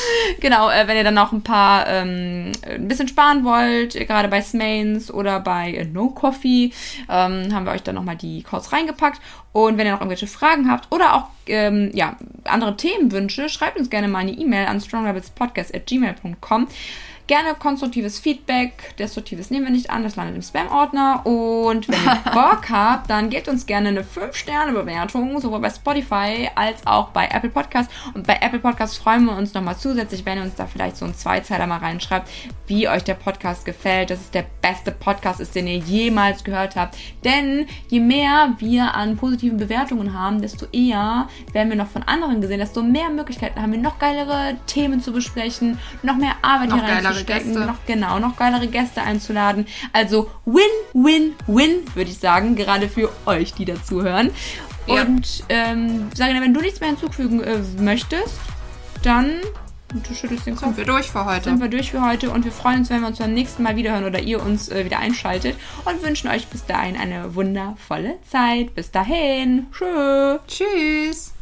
genau, 0.40 0.70
äh, 0.70 0.86
wenn 0.86 0.96
ihr 0.96 1.04
dann 1.04 1.14
noch 1.14 1.32
ein 1.32 1.42
paar 1.42 1.86
ähm, 1.86 2.52
ein 2.66 2.88
bisschen 2.88 3.08
sparen 3.08 3.44
wollt, 3.44 3.94
gerade 3.94 4.28
bei 4.28 4.42
Smains 4.42 5.12
oder 5.12 5.40
bei 5.40 5.72
äh, 5.72 5.84
No 5.84 6.08
Coffee, 6.08 6.72
ähm, 7.08 7.54
haben 7.54 7.64
wir 7.64 7.72
euch 7.72 7.82
dann 7.82 7.94
nochmal 7.94 8.16
die 8.16 8.42
Codes 8.42 8.72
reingepackt. 8.72 9.20
Und 9.52 9.78
wenn 9.78 9.86
ihr 9.86 9.92
noch 9.92 10.00
irgendwelche 10.00 10.26
Fragen 10.26 10.70
habt 10.70 10.92
oder 10.92 11.14
auch 11.14 11.24
ähm, 11.46 11.90
ja, 11.94 12.16
andere 12.44 12.76
Themenwünsche, 12.76 13.48
schreibt 13.48 13.78
uns 13.78 13.90
gerne 13.90 14.08
mal 14.08 14.18
eine 14.18 14.32
E-Mail 14.32 14.66
an 14.66 14.80
strongrabbitspodcast.gmail.com. 14.80 16.68
Gerne 17.28 17.54
konstruktives 17.58 18.18
Feedback. 18.18 18.96
Destruktives 18.98 19.50
nehmen 19.50 19.66
wir 19.66 19.70
nicht 19.70 19.90
an, 19.90 20.02
das 20.02 20.16
landet 20.16 20.34
im 20.34 20.40
Spam-Ordner. 20.40 21.26
Und 21.26 21.86
wenn 21.86 22.02
ihr 22.02 22.20
Bock 22.32 22.70
habt, 22.70 23.10
dann 23.10 23.28
gebt 23.28 23.48
uns 23.48 23.66
gerne 23.66 23.90
eine 23.90 24.00
5-Sterne-Bewertung, 24.00 25.38
sowohl 25.38 25.60
bei 25.60 25.68
Spotify 25.68 26.48
als 26.54 26.86
auch 26.86 27.10
bei 27.10 27.28
Apple 27.30 27.50
Podcasts. 27.50 27.92
Und 28.14 28.26
bei 28.26 28.38
Apple 28.40 28.60
Podcasts 28.60 28.96
freuen 28.96 29.26
wir 29.26 29.36
uns 29.36 29.52
nochmal 29.52 29.76
zusätzlich, 29.76 30.24
wenn 30.24 30.38
ihr 30.38 30.44
uns 30.44 30.54
da 30.54 30.66
vielleicht 30.66 30.96
so 30.96 31.04
ein 31.04 31.14
Zweizeiler 31.14 31.66
mal 31.66 31.76
reinschreibt, 31.76 32.30
wie 32.66 32.88
euch 32.88 33.04
der 33.04 33.12
Podcast 33.12 33.66
gefällt, 33.66 34.08
dass 34.08 34.20
es 34.20 34.30
der 34.30 34.46
beste 34.62 34.90
Podcast 34.90 35.40
ist, 35.40 35.54
den 35.54 35.66
ihr 35.66 35.76
jemals 35.76 36.44
gehört 36.44 36.76
habt. 36.76 36.96
Denn 37.24 37.66
je 37.88 38.00
mehr 38.00 38.54
wir 38.56 38.94
an 38.94 39.18
positiven 39.18 39.58
Bewertungen 39.58 40.18
haben, 40.18 40.40
desto 40.40 40.64
eher 40.72 41.28
werden 41.52 41.68
wir 41.68 41.76
noch 41.76 41.88
von 41.88 42.04
anderen 42.04 42.40
gesehen, 42.40 42.60
desto 42.60 42.82
mehr 42.82 43.10
Möglichkeiten 43.10 43.60
haben 43.60 43.72
wir, 43.72 43.78
noch 43.78 43.98
geilere 43.98 44.56
Themen 44.66 45.02
zu 45.02 45.12
besprechen, 45.12 45.78
noch 46.02 46.16
mehr 46.16 46.32
Arbeit 46.40 46.70
noch 46.70 46.76
hier 46.76 46.84
reinzustecken 46.84 47.17
stecken, 47.18 47.54
Gäste. 47.54 47.66
noch 47.66 47.86
genau, 47.86 48.18
noch 48.18 48.36
geilere 48.36 48.66
Gäste 48.66 49.02
einzuladen. 49.02 49.66
Also 49.92 50.30
Win, 50.44 50.62
Win, 50.92 51.34
Win, 51.46 51.80
würde 51.94 52.10
ich 52.10 52.18
sagen, 52.18 52.56
gerade 52.56 52.88
für 52.88 53.10
euch, 53.26 53.54
die 53.54 53.64
dazuhören. 53.64 54.30
Ja. 54.86 55.02
Und 55.02 55.44
ähm, 55.48 56.08
Sarina, 56.14 56.40
wenn 56.40 56.54
du 56.54 56.60
nichts 56.60 56.80
mehr 56.80 56.88
hinzufügen 56.88 57.42
äh, 57.42 57.58
möchtest, 57.78 58.38
dann 59.02 59.40
du 59.92 60.14
schüttelst 60.14 60.46
den 60.46 60.56
Kopf. 60.56 60.66
Sind 60.66 60.76
wir 60.76 60.84
durch 60.84 61.06
für 61.06 61.24
heute. 61.24 61.44
Sind 61.44 61.60
wir 61.60 61.68
durch 61.68 61.90
für 61.90 62.02
heute 62.02 62.30
und 62.30 62.44
wir 62.44 62.52
freuen 62.52 62.80
uns, 62.80 62.90
wenn 62.90 63.00
wir 63.00 63.08
uns 63.08 63.18
beim 63.18 63.34
nächsten 63.34 63.62
Mal 63.62 63.76
wiederhören 63.76 64.04
oder 64.04 64.20
ihr 64.20 64.42
uns 64.42 64.68
äh, 64.68 64.84
wieder 64.84 64.98
einschaltet 64.98 65.56
und 65.84 66.02
wünschen 66.02 66.28
euch 66.28 66.46
bis 66.48 66.66
dahin 66.66 66.96
eine 66.96 67.34
wundervolle 67.34 68.18
Zeit. 68.30 68.74
Bis 68.74 68.90
dahin. 68.90 69.66
Tschö. 69.72 70.38
Tschüss. 70.46 71.32